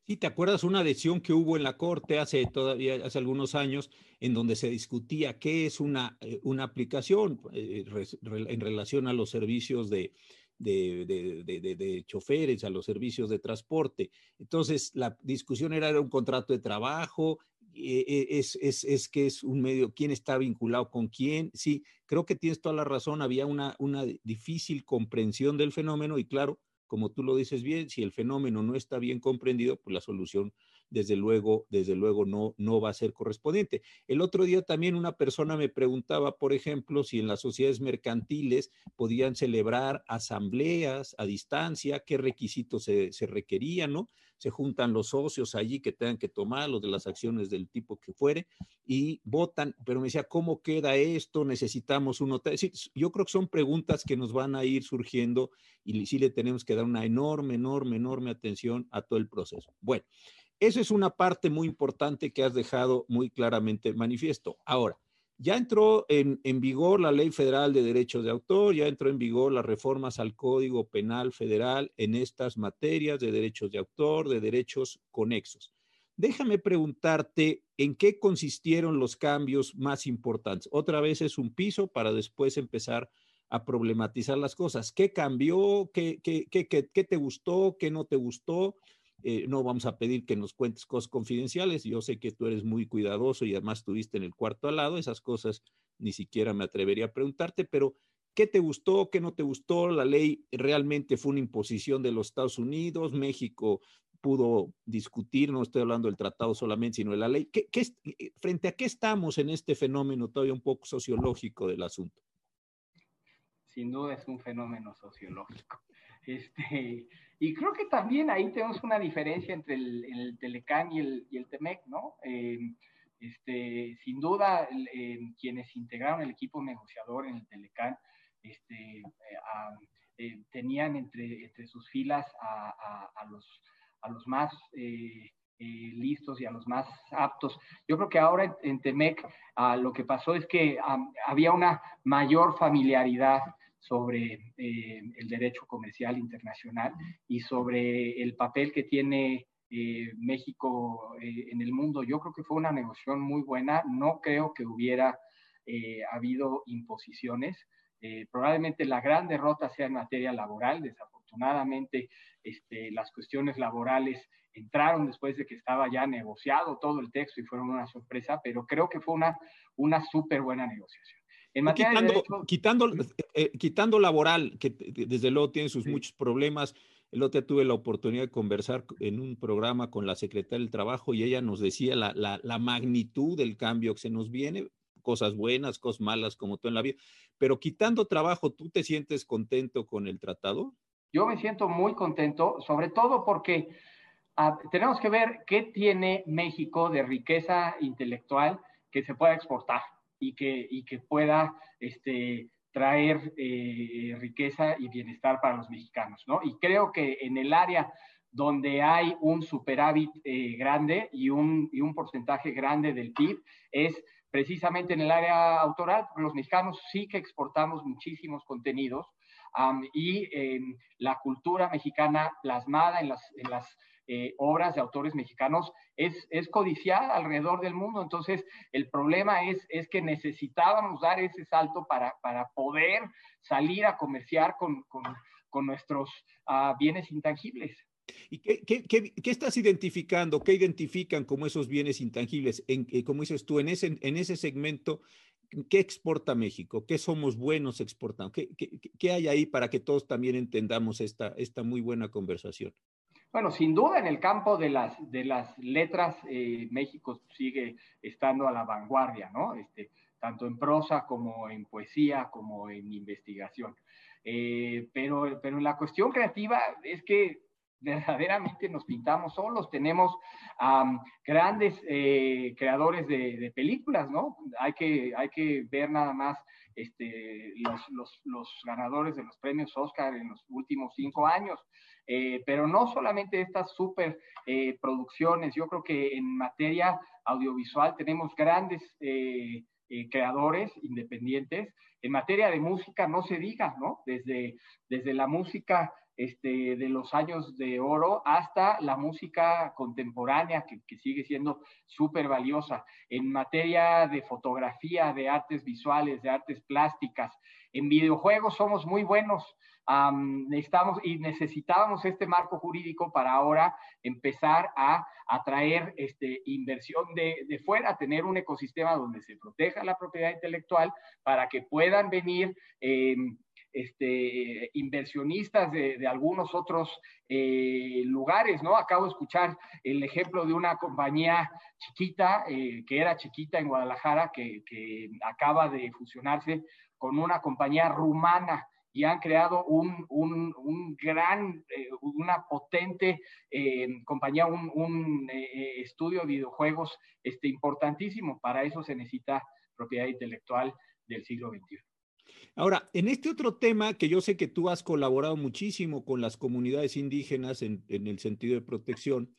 Sí, 0.09 0.17
¿te 0.17 0.25
acuerdas 0.25 0.63
una 0.63 0.79
adhesión 0.79 1.21
que 1.21 1.33
hubo 1.33 1.55
en 1.55 1.61
la 1.61 1.77
Corte 1.77 2.17
hace 2.17 2.43
todavía 2.47 2.95
hace 3.05 3.19
algunos 3.19 3.53
años 3.53 3.91
en 4.19 4.33
donde 4.33 4.55
se 4.55 4.67
discutía 4.67 5.37
qué 5.37 5.67
es 5.67 5.79
una, 5.79 6.17
eh, 6.21 6.39
una 6.41 6.63
aplicación 6.63 7.39
eh, 7.53 7.85
en 8.23 8.59
relación 8.59 9.07
a 9.07 9.13
los 9.13 9.29
servicios 9.29 9.87
de, 9.91 10.11
de, 10.57 11.05
de, 11.05 12.03
choferes, 12.07 12.63
a 12.63 12.71
los 12.71 12.87
servicios 12.87 13.29
de 13.29 13.37
transporte? 13.37 14.09
Entonces, 14.39 14.89
la 14.95 15.15
discusión 15.21 15.73
era, 15.73 15.89
era 15.89 16.01
un 16.01 16.09
contrato 16.09 16.53
de 16.53 16.59
trabajo, 16.59 17.37
eh, 17.75 18.25
es, 18.31 18.57
es, 18.63 18.83
es, 18.85 19.09
que 19.09 19.27
es 19.27 19.43
un 19.43 19.61
medio, 19.61 19.93
quién 19.93 20.09
está 20.09 20.39
vinculado 20.39 20.89
con 20.89 21.09
quién. 21.09 21.51
Sí, 21.53 21.83
creo 22.07 22.25
que 22.25 22.35
tienes 22.35 22.61
toda 22.61 22.73
la 22.73 22.83
razón, 22.83 23.21
había 23.21 23.45
una, 23.45 23.75
una 23.77 24.05
difícil 24.23 24.85
comprensión 24.85 25.55
del 25.55 25.71
fenómeno 25.71 26.17
y 26.17 26.25
claro, 26.25 26.59
como 26.89 27.11
tú 27.11 27.23
lo 27.23 27.35
dices 27.35 27.63
bien, 27.63 27.89
si 27.89 28.01
el 28.01 28.11
fenómeno 28.11 28.63
no 28.63 28.75
está 28.75 28.97
bien 28.97 29.19
comprendido, 29.21 29.77
pues 29.77 29.93
la 29.93 30.01
solución 30.01 30.51
desde 30.89 31.15
luego, 31.15 31.65
desde 31.69 31.95
luego 31.95 32.25
no, 32.25 32.55
no 32.57 32.81
va 32.81 32.89
a 32.89 32.93
ser 32.93 33.13
correspondiente. 33.13 33.81
El 34.07 34.21
otro 34.21 34.43
día 34.43 34.61
también 34.61 34.95
una 34.95 35.13
persona 35.13 35.57
me 35.57 35.69
preguntaba, 35.69 36.37
por 36.37 36.53
ejemplo, 36.53 37.03
si 37.03 37.19
en 37.19 37.27
las 37.27 37.41
sociedades 37.41 37.81
mercantiles 37.81 38.71
podían 38.95 39.35
celebrar 39.35 40.03
asambleas 40.07 41.15
a 41.17 41.25
distancia, 41.25 42.03
qué 42.05 42.17
requisitos 42.17 42.83
se, 42.83 43.11
se 43.11 43.27
requerían, 43.27 43.93
¿no? 43.93 44.09
Se 44.37 44.49
juntan 44.49 44.93
los 44.93 45.09
socios 45.09 45.53
allí 45.53 45.81
que 45.81 45.91
tengan 45.91 46.17
que 46.17 46.29
tomar 46.29 46.69
los 46.69 46.81
de 46.81 46.87
las 46.87 47.07
acciones 47.07 47.49
del 47.49 47.67
tipo 47.67 47.97
que 47.97 48.13
fuere 48.13 48.47
y 48.85 49.21
votan, 49.23 49.75
pero 49.85 49.99
me 49.99 50.07
decía, 50.07 50.23
¿cómo 50.23 50.61
queda 50.61 50.95
esto? 50.95 51.43
Necesitamos 51.43 52.21
un 52.21 52.31
hotel. 52.31 52.57
yo 52.95 53.11
creo 53.11 53.25
que 53.25 53.31
son 53.31 53.49
preguntas 53.49 54.03
que 54.07 54.15
nos 54.15 54.31
van 54.31 54.55
a 54.55 54.63
ir 54.63 54.83
surgiendo 54.83 55.51
y 55.83 56.05
sí 56.05 56.19
le 56.19 56.29
tenemos 56.29 56.63
que 56.63 56.75
dar 56.75 56.85
una 56.85 57.05
enorme, 57.05 57.55
enorme, 57.55 57.97
enorme 57.97 58.31
atención 58.31 58.87
a 58.91 59.01
todo 59.01 59.19
el 59.19 59.27
proceso. 59.27 59.73
Bueno, 59.81 60.05
esa 60.59 60.81
es 60.81 60.91
una 60.91 61.11
parte 61.11 61.49
muy 61.49 61.67
importante 61.67 62.31
que 62.31 62.43
has 62.43 62.53
dejado 62.53 63.05
muy 63.07 63.29
claramente 63.29 63.93
manifiesto. 63.93 64.57
Ahora, 64.65 64.99
ya 65.41 65.55
entró 65.55 66.05
en, 66.09 66.41
vigor 66.59 66.99
la 66.99 67.13
Ley 67.13 67.31
Federal 67.31 67.71
de 67.71 67.81
Derechos 67.81 68.25
de 68.25 68.29
Autor, 68.29 68.75
ya 68.75 68.87
entró 68.87 69.09
en 69.09 69.17
vigor 69.17 69.53
las 69.53 69.65
reformas 69.65 70.19
al 70.19 70.35
Código 70.35 70.89
Penal 70.89 71.31
Federal 71.31 71.93
en 71.95 72.13
estas 72.13 72.57
materias 72.57 73.21
de 73.21 73.31
derechos 73.31 73.71
de 73.71 73.77
autor, 73.77 74.27
de 74.27 74.41
derechos 74.41 74.99
conexos. 75.11 75.73
Déjame 76.17 76.57
preguntarte 76.57 77.63
en 77.77 77.95
qué 77.95 78.19
consistieron 78.19 78.99
los 78.99 79.15
cambios 79.15 79.73
más 79.77 80.07
importantes. 80.07 80.67
Otra 80.73 80.99
vez 80.99 81.21
es 81.21 81.37
un 81.37 81.53
piso 81.53 81.87
para 81.87 82.11
después 82.11 82.57
empezar 82.57 83.09
a 83.49 83.63
problematizar 83.63 84.37
las 84.37 84.55
cosas. 84.55 84.91
¿Qué 84.91 85.13
cambió? 85.13 85.89
¿Qué, 85.93 86.19
qué, 86.21 86.47
qué, 86.51 86.67
qué 86.67 87.03
te 87.05 87.15
gustó? 87.15 87.77
¿Qué 87.79 87.89
no 87.89 88.03
te 88.03 88.17
gustó? 88.17 88.75
Eh, 89.23 89.45
no 89.47 89.63
vamos 89.63 89.85
a 89.85 89.97
pedir 89.97 90.25
que 90.25 90.35
nos 90.35 90.53
cuentes 90.53 90.85
cosas 90.85 91.09
confidenciales. 91.09 91.83
Yo 91.83 92.01
sé 92.01 92.19
que 92.19 92.31
tú 92.31 92.47
eres 92.47 92.63
muy 92.63 92.87
cuidadoso 92.87 93.45
y 93.45 93.53
además 93.53 93.79
estuviste 93.79 94.17
en 94.17 94.23
el 94.23 94.35
cuarto 94.35 94.67
al 94.67 94.77
lado. 94.77 94.97
Esas 94.97 95.21
cosas 95.21 95.63
ni 95.97 96.13
siquiera 96.13 96.53
me 96.53 96.63
atrevería 96.63 97.05
a 97.05 97.13
preguntarte, 97.13 97.65
pero 97.65 97.95
¿qué 98.33 98.47
te 98.47 98.59
gustó? 98.59 99.09
¿Qué 99.09 99.19
no 99.19 99.33
te 99.33 99.43
gustó? 99.43 99.89
La 99.89 100.05
ley 100.05 100.45
realmente 100.51 101.17
fue 101.17 101.31
una 101.31 101.39
imposición 101.39 102.01
de 102.01 102.11
los 102.11 102.27
Estados 102.27 102.57
Unidos. 102.57 103.11
México 103.11 103.81
pudo 104.21 104.73
discutir, 104.85 105.51
no 105.51 105.61
estoy 105.61 105.81
hablando 105.81 106.07
del 106.07 106.17
tratado 106.17 106.53
solamente, 106.53 106.97
sino 106.97 107.11
de 107.11 107.17
la 107.17 107.27
ley. 107.27 107.45
¿Qué, 107.45 107.69
eh, 107.71 108.31
¿Frente 108.39 108.67
a 108.67 108.71
qué 108.73 108.85
estamos 108.85 109.37
en 109.37 109.49
este 109.49 109.75
fenómeno 109.75 110.29
todavía 110.29 110.53
un 110.53 110.61
poco 110.61 110.85
sociológico 110.85 111.67
del 111.67 111.83
asunto? 111.83 112.21
Sin 113.65 113.91
duda 113.91 114.13
es 114.13 114.27
un 114.27 114.39
fenómeno 114.39 114.93
sociológico. 114.93 115.81
Este, 116.21 117.07
y 117.39 117.53
creo 117.53 117.71
que 117.71 117.85
también 117.85 118.29
ahí 118.29 118.51
tenemos 118.51 118.83
una 118.83 118.99
diferencia 118.99 119.53
entre 119.53 119.75
el, 119.75 120.03
el 120.05 120.37
Telecán 120.37 120.91
y 120.91 120.99
el, 120.99 121.27
y 121.31 121.43
TEMEC, 121.45 121.85
¿no? 121.85 122.15
Eh, 122.23 122.59
este, 123.21 123.97
sin 124.03 124.19
duda, 124.19 124.67
eh, 124.93 125.19
quienes 125.39 125.73
integraron 125.75 126.21
el 126.21 126.31
equipo 126.31 126.61
negociador 126.61 127.27
en 127.27 127.37
el 127.37 127.47
Telecán 127.47 127.97
este, 128.43 129.03
eh, 130.17 130.41
tenían 130.51 130.97
entre, 130.97 131.45
entre 131.45 131.67
sus 131.67 131.89
filas 131.89 132.25
a, 132.41 133.09
a, 133.15 133.25
los, 133.25 133.61
a 134.01 134.09
los 134.09 134.27
más 134.27 134.53
listos 135.59 136.39
y 136.39 136.45
a 136.45 136.51
los 136.51 136.67
más 136.67 136.87
aptos. 137.11 137.57
Yo 137.87 137.97
creo 137.97 138.09
que 138.09 138.19
ahora 138.19 138.55
en, 138.63 138.79
TEMEC 138.79 139.25
ah, 139.55 139.75
lo 139.75 139.91
que 139.91 140.05
pasó 140.05 140.35
es 140.35 140.45
que 140.47 140.77
había 141.25 141.51
una 141.51 141.81
mayor 142.03 142.57
familiaridad 142.57 143.41
sobre 143.79 144.53
eh, 144.57 145.01
el 145.17 145.27
derecho 145.27 145.65
comercial 145.65 146.17
internacional 146.17 146.93
y 147.27 147.39
sobre 147.39 148.21
el 148.21 148.35
papel 148.35 148.71
que 148.71 148.83
tiene 148.83 149.47
eh, 149.69 150.11
México 150.17 151.15
eh, 151.21 151.47
en 151.51 151.61
el 151.61 151.71
mundo. 151.71 152.03
Yo 152.03 152.19
creo 152.19 152.33
que 152.33 152.43
fue 152.43 152.57
una 152.57 152.71
negociación 152.71 153.21
muy 153.21 153.41
buena. 153.41 153.83
No 153.89 154.19
creo 154.21 154.53
que 154.53 154.65
hubiera 154.65 155.17
habido 156.11 156.63
imposiciones. 156.65 157.55
probablemente 158.31 158.85
la 158.85 159.01
gran 159.01 159.27
derrota 159.27 159.69
sea 159.69 159.85
en 159.85 159.93
materia 159.93 160.33
laboral. 160.33 160.81
Desafortunadamente, 160.81 162.09
este, 162.43 162.89
las 162.89 163.11
cuestiones 163.11 163.55
laborales 163.59 164.27
entraron 164.53 165.05
después 165.05 165.37
de 165.37 165.45
que 165.45 165.53
estaba 165.53 165.87
ya 165.91 166.07
negociado 166.07 166.79
todo 166.79 166.99
el 167.01 167.11
texto 167.11 167.39
y 167.39 167.45
fueron 167.45 167.69
una 167.69 167.85
sorpresa, 167.85 168.41
pero 168.43 168.65
creo 168.65 168.89
que 168.89 168.99
fue 168.99 169.13
una, 169.13 169.37
una 169.75 170.03
súper 170.03 170.41
buena 170.41 170.65
negociación 170.65 171.18
quitando, 172.45 172.93
eh, 172.93 173.05
eh, 173.33 173.51
quitando, 173.57 173.99
laboral, 173.99 174.57
que 174.59 174.69
desde 174.69 175.31
luego 175.31 175.51
tiene 175.51 175.69
sus 175.69 175.85
muchos 175.87 176.13
problemas. 176.13 176.75
El 177.11 177.23
otro 177.23 177.41
día 177.41 177.47
tuve 177.47 177.65
la 177.65 177.73
oportunidad 177.73 178.23
de 178.23 178.29
conversar 178.29 178.85
en 178.99 179.19
un 179.19 179.35
programa 179.35 179.89
con 179.89 180.05
la 180.05 180.15
secretaria 180.15 180.59
del 180.59 180.69
Trabajo 180.69 181.13
y 181.13 181.23
ella 181.23 181.41
nos 181.41 181.59
decía 181.59 181.95
la, 181.95 182.13
la, 182.13 182.39
la 182.43 182.59
magnitud 182.59 183.35
del 183.35 183.57
cambio 183.57 183.95
que 183.95 184.01
se 184.01 184.09
nos 184.11 184.29
viene, 184.29 184.67
cosas 185.01 185.35
buenas, 185.35 185.79
cosas 185.79 186.01
malas, 186.01 186.35
como 186.35 186.57
todo 186.57 186.69
en 186.69 186.75
la 186.75 186.83
vida. 186.83 186.99
Pero 187.39 187.59
quitando 187.59 188.05
trabajo, 188.05 188.51
¿tú 188.51 188.69
te 188.69 188.83
sientes 188.83 189.25
contento 189.25 189.87
con 189.87 190.07
el 190.07 190.19
tratado? 190.19 190.75
Yo 191.11 191.25
me 191.25 191.37
siento 191.37 191.67
muy 191.67 191.95
contento, 191.95 192.61
sobre 192.61 192.89
todo 192.89 193.25
porque 193.25 193.69
ah, 194.35 194.59
tenemos 194.71 194.99
que 194.99 195.09
ver 195.09 195.39
qué 195.47 195.63
tiene 195.63 196.23
México 196.27 196.89
de 196.89 197.01
riqueza 197.01 197.75
intelectual 197.79 198.59
que 198.91 199.03
se 199.03 199.15
pueda 199.15 199.33
exportar 199.33 199.81
y 200.19 200.35
que, 200.35 200.67
y 200.69 200.83
que 200.83 200.99
pueda 200.99 201.53
este, 201.79 202.49
traer 202.71 203.33
eh, 203.37 204.15
riqueza 204.19 204.75
y 204.77 204.89
bienestar 204.89 205.39
para 205.41 205.57
los 205.57 205.69
mexicanos, 205.69 206.23
¿no? 206.27 206.41
Y 206.43 206.57
creo 206.59 206.91
que 206.91 207.17
en 207.21 207.37
el 207.37 207.53
área 207.53 207.91
donde 208.31 208.81
hay 208.83 209.15
un 209.21 209.41
superávit 209.41 210.11
eh, 210.23 210.55
grande 210.55 211.09
y 211.11 211.29
un, 211.29 211.69
y 211.71 211.81
un 211.81 211.95
porcentaje 211.95 212.51
grande 212.51 212.93
del 212.93 213.11
PIB 213.13 213.41
es 213.71 214.03
precisamente 214.29 214.93
en 214.93 215.01
el 215.01 215.09
área 215.09 215.59
autoral, 215.59 216.05
porque 216.07 216.21
los 216.21 216.35
mexicanos 216.35 216.79
sí 216.91 217.07
que 217.07 217.17
exportamos 217.17 217.83
muchísimos 217.83 218.43
contenidos 218.45 219.07
y 219.93 220.29
la 220.99 221.17
cultura 221.23 221.69
mexicana 221.69 222.31
plasmada 222.43 222.99
en 222.99 223.09
las, 223.09 223.33
en 223.35 223.49
las 223.49 223.75
eh, 224.11 224.33
obras 224.39 224.73
de 224.73 224.81
autores 224.81 225.13
mexicanos 225.13 225.71
es, 225.95 226.27
es, 226.31 226.49
codiciada 226.49 227.15
alrededor 227.15 227.61
del 227.61 227.75
mundo. 227.75 228.01
Entonces, 228.01 228.43
el 228.71 228.89
problema 228.89 229.43
es, 229.47 229.63
es 229.69 229.87
que 229.87 230.01
necesitábamos 230.01 230.99
dar 230.99 231.19
ese 231.19 231.45
salto 231.45 231.85
para, 231.87 232.15
para 232.23 232.47
poder 232.55 233.03
salir 233.41 233.85
a 233.85 233.97
comerciar 233.97 234.55
con, 234.57 234.81
con, 234.87 235.03
con 235.51 235.67
nuestros 235.67 236.09
uh, 236.47 236.75
bienes 236.79 237.11
intangibles. 237.11 237.77
¿Y 238.31 238.39
qué, 238.39 238.63
qué, 238.65 238.83
qué, 238.87 239.13
qué, 239.13 239.29
estás 239.29 239.57
identificando? 239.57 240.39
¿Qué 240.39 240.53
identifican 240.53 241.23
como 241.23 241.45
esos 241.45 241.67
bienes 241.67 242.01
intangibles? 242.01 242.63
En, 242.67 242.87
eh, 242.89 243.03
como 243.03 243.21
dices 243.21 243.45
tú, 243.45 243.59
en 243.59 243.69
ese, 243.69 243.99
en 244.01 244.17
ese 244.17 244.37
segmento, 244.37 245.03
¿qué 245.69 245.79
exporta 245.79 246.33
México? 246.33 246.83
¿Qué 246.87 246.97
somos 246.97 247.37
buenos 247.37 247.79
exportando? 247.79 248.31
¿Qué, 248.31 248.49
qué 248.97 249.11
hay 249.11 249.27
ahí 249.27 249.45
para 249.45 249.69
que 249.69 249.79
todos 249.79 250.07
también 250.07 250.35
entendamos 250.35 250.99
esta, 250.99 251.27
esta 251.37 251.61
muy 251.61 251.81
buena 251.81 252.09
conversación? 252.09 252.73
Bueno, 253.31 253.51
sin 253.51 253.75
duda 253.75 253.99
en 253.99 254.07
el 254.07 254.19
campo 254.19 254.57
de 254.57 254.69
las, 254.69 254.95
de 255.11 255.23
las 255.23 255.55
letras, 255.59 256.17
eh, 256.27 256.67
México 256.71 257.21
sigue 257.37 257.75
estando 258.01 258.47
a 258.47 258.51
la 258.51 258.63
vanguardia, 258.63 259.29
¿no? 259.31 259.53
Este, 259.53 259.91
tanto 260.19 260.47
en 260.47 260.57
prosa 260.57 261.05
como 261.05 261.47
en 261.49 261.65
poesía, 261.65 262.29
como 262.31 262.71
en 262.71 262.91
investigación. 262.91 263.75
Eh, 264.23 264.89
pero, 264.93 265.39
pero 265.41 265.59
la 265.59 265.77
cuestión 265.77 266.11
creativa 266.11 266.59
es 266.83 267.03
que 267.03 267.43
verdaderamente 267.81 268.67
nos 268.67 268.83
pintamos 268.83 269.35
solos, 269.35 269.69
tenemos 269.69 270.13
um, 270.59 270.99
grandes 271.23 271.79
eh, 271.87 272.53
creadores 272.57 273.07
de, 273.07 273.37
de, 273.37 273.51
películas, 273.51 274.09
¿no? 274.09 274.37
Hay 274.59 274.73
que, 274.73 275.13
hay 275.15 275.29
que 275.29 275.65
ver 275.69 275.89
nada 275.89 276.13
más 276.13 276.37
este, 276.75 277.53
los, 277.57 277.81
los, 277.89 278.21
los, 278.25 278.61
ganadores 278.65 279.15
de 279.15 279.23
los 279.23 279.37
premios 279.37 279.71
Oscar 279.75 280.15
en 280.15 280.29
los 280.29 280.43
últimos 280.49 280.93
cinco 280.95 281.25
años. 281.25 281.59
Eh, 282.11 282.41
pero 282.43 282.65
no 282.65 282.87
solamente 282.87 283.39
estas 283.39 283.71
super 283.75 284.17
eh, 284.47 284.79
producciones, 284.81 285.53
yo 285.53 285.67
creo 285.67 285.83
que 285.83 286.17
en 286.17 286.37
materia 286.37 286.99
audiovisual 287.23 287.95
tenemos 287.95 288.33
grandes 288.35 288.81
eh, 288.99 289.63
creadores 290.09 290.71
independientes. 290.81 291.71
En 292.01 292.11
materia 292.11 292.49
de 292.49 292.59
música, 292.59 293.07
no 293.07 293.21
se 293.21 293.37
diga, 293.37 293.75
¿no? 293.79 293.99
Desde, 294.07 294.55
desde 294.89 295.13
la 295.13 295.27
música 295.27 295.93
este, 296.17 296.77
de 296.77 296.89
los 296.89 297.13
años 297.13 297.55
de 297.57 297.79
oro 297.79 298.23
hasta 298.25 298.81
la 298.81 298.97
música 298.97 299.71
contemporánea, 299.75 300.65
que, 300.67 300.81
que 300.87 300.97
sigue 300.97 301.23
siendo 301.25 301.61
súper 301.85 302.27
valiosa. 302.27 302.85
En 303.11 303.31
materia 303.31 304.07
de 304.07 304.23
fotografía, 304.23 305.13
de 305.13 305.29
artes 305.29 305.63
visuales, 305.63 306.23
de 306.23 306.31
artes 306.31 306.59
plásticas, 306.61 307.37
en 307.73 307.89
videojuegos 307.89 308.55
somos 308.55 308.85
muy 308.85 309.03
buenos 309.03 309.55
necesitamos 310.47 310.99
y 311.03 311.17
necesitábamos 311.17 312.05
este 312.05 312.27
marco 312.27 312.59
jurídico 312.59 313.11
para 313.11 313.33
ahora 313.33 313.75
empezar 314.03 314.69
a 314.75 315.05
atraer 315.27 315.93
este, 315.97 316.41
inversión 316.45 317.05
de, 317.15 317.45
de, 317.47 317.59
fuera, 317.59 317.97
tener 317.97 318.25
un 318.25 318.37
ecosistema 318.37 318.95
donde 318.95 319.21
se 319.21 319.35
proteja 319.37 319.83
la 319.83 319.97
propiedad 319.97 320.31
intelectual 320.31 320.91
para 321.23 321.47
que 321.47 321.63
puedan 321.63 322.09
venir 322.09 322.55
em, 322.79 323.37
este, 323.73 324.69
inversionistas 324.73 325.71
de, 325.71 325.97
de, 325.97 326.07
algunos 326.07 326.53
otros 326.55 326.89
eh, 327.27 328.01
lugares, 328.05 328.61
¿no? 328.63 328.75
Acabo 328.75 329.05
de 329.05 329.11
escuchar 329.11 329.57
el 329.83 330.03
ejemplo 330.03 330.45
de 330.45 330.53
una 330.53 330.77
compañía 330.77 331.49
chiquita, 331.77 332.45
eh, 332.47 332.83
que 332.87 332.99
era 332.99 333.17
chiquita 333.17 333.59
en 333.59 333.67
Guadalajara, 333.67 334.31
que 334.33 335.09
acaba 335.21 335.69
de 335.69 335.91
fusionarse 335.91 336.63
con 336.99 337.17
una 337.17 337.41
compañía 337.41 337.89
rumana 337.89 338.67
y 338.91 339.03
han 339.03 339.19
creado 339.19 339.63
un, 339.65 340.05
un, 340.09 340.53
un 340.57 340.95
gran, 340.95 341.63
eh, 341.69 341.89
una 342.01 342.45
potente 342.49 343.21
eh, 343.49 343.87
compañía, 344.03 344.45
un, 344.45 344.71
un 344.73 345.29
eh, 345.31 345.81
estudio 345.81 346.21
de 346.21 346.27
videojuegos 346.27 346.97
este, 347.23 347.47
importantísimo. 347.47 348.39
Para 348.39 348.63
eso 348.63 348.83
se 348.83 348.95
necesita 348.95 349.43
propiedad 349.75 350.07
intelectual 350.07 350.73
del 351.07 351.23
siglo 351.23 351.49
XXI. 351.49 351.77
Ahora, 352.55 352.89
en 352.93 353.07
este 353.07 353.29
otro 353.29 353.55
tema 353.55 353.93
que 353.93 354.09
yo 354.09 354.21
sé 354.21 354.37
que 354.37 354.47
tú 354.47 354.69
has 354.69 354.83
colaborado 354.83 355.37
muchísimo 355.37 356.03
con 356.03 356.21
las 356.21 356.35
comunidades 356.37 356.97
indígenas 356.97 357.61
en, 357.61 357.85
en 357.87 358.07
el 358.07 358.19
sentido 358.19 358.55
de 358.55 358.61
protección, 358.61 359.35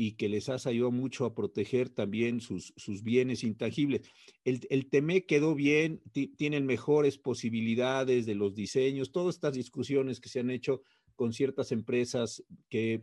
y 0.00 0.12
que 0.12 0.28
les 0.28 0.48
has 0.48 0.68
ayudado 0.68 0.92
mucho 0.92 1.24
a 1.24 1.34
proteger 1.34 1.88
también 1.88 2.40
sus, 2.40 2.72
sus 2.76 3.02
bienes 3.02 3.42
intangibles. 3.42 4.02
El, 4.44 4.60
el 4.70 4.88
TEME 4.88 5.26
quedó 5.26 5.56
bien, 5.56 6.00
tienen 6.36 6.66
mejores 6.66 7.18
posibilidades 7.18 8.24
de 8.24 8.36
los 8.36 8.54
diseños, 8.54 9.10
todas 9.10 9.34
estas 9.34 9.54
discusiones 9.54 10.20
que 10.20 10.28
se 10.28 10.38
han 10.38 10.52
hecho 10.52 10.82
con 11.16 11.32
ciertas 11.32 11.72
empresas 11.72 12.44
que 12.68 13.02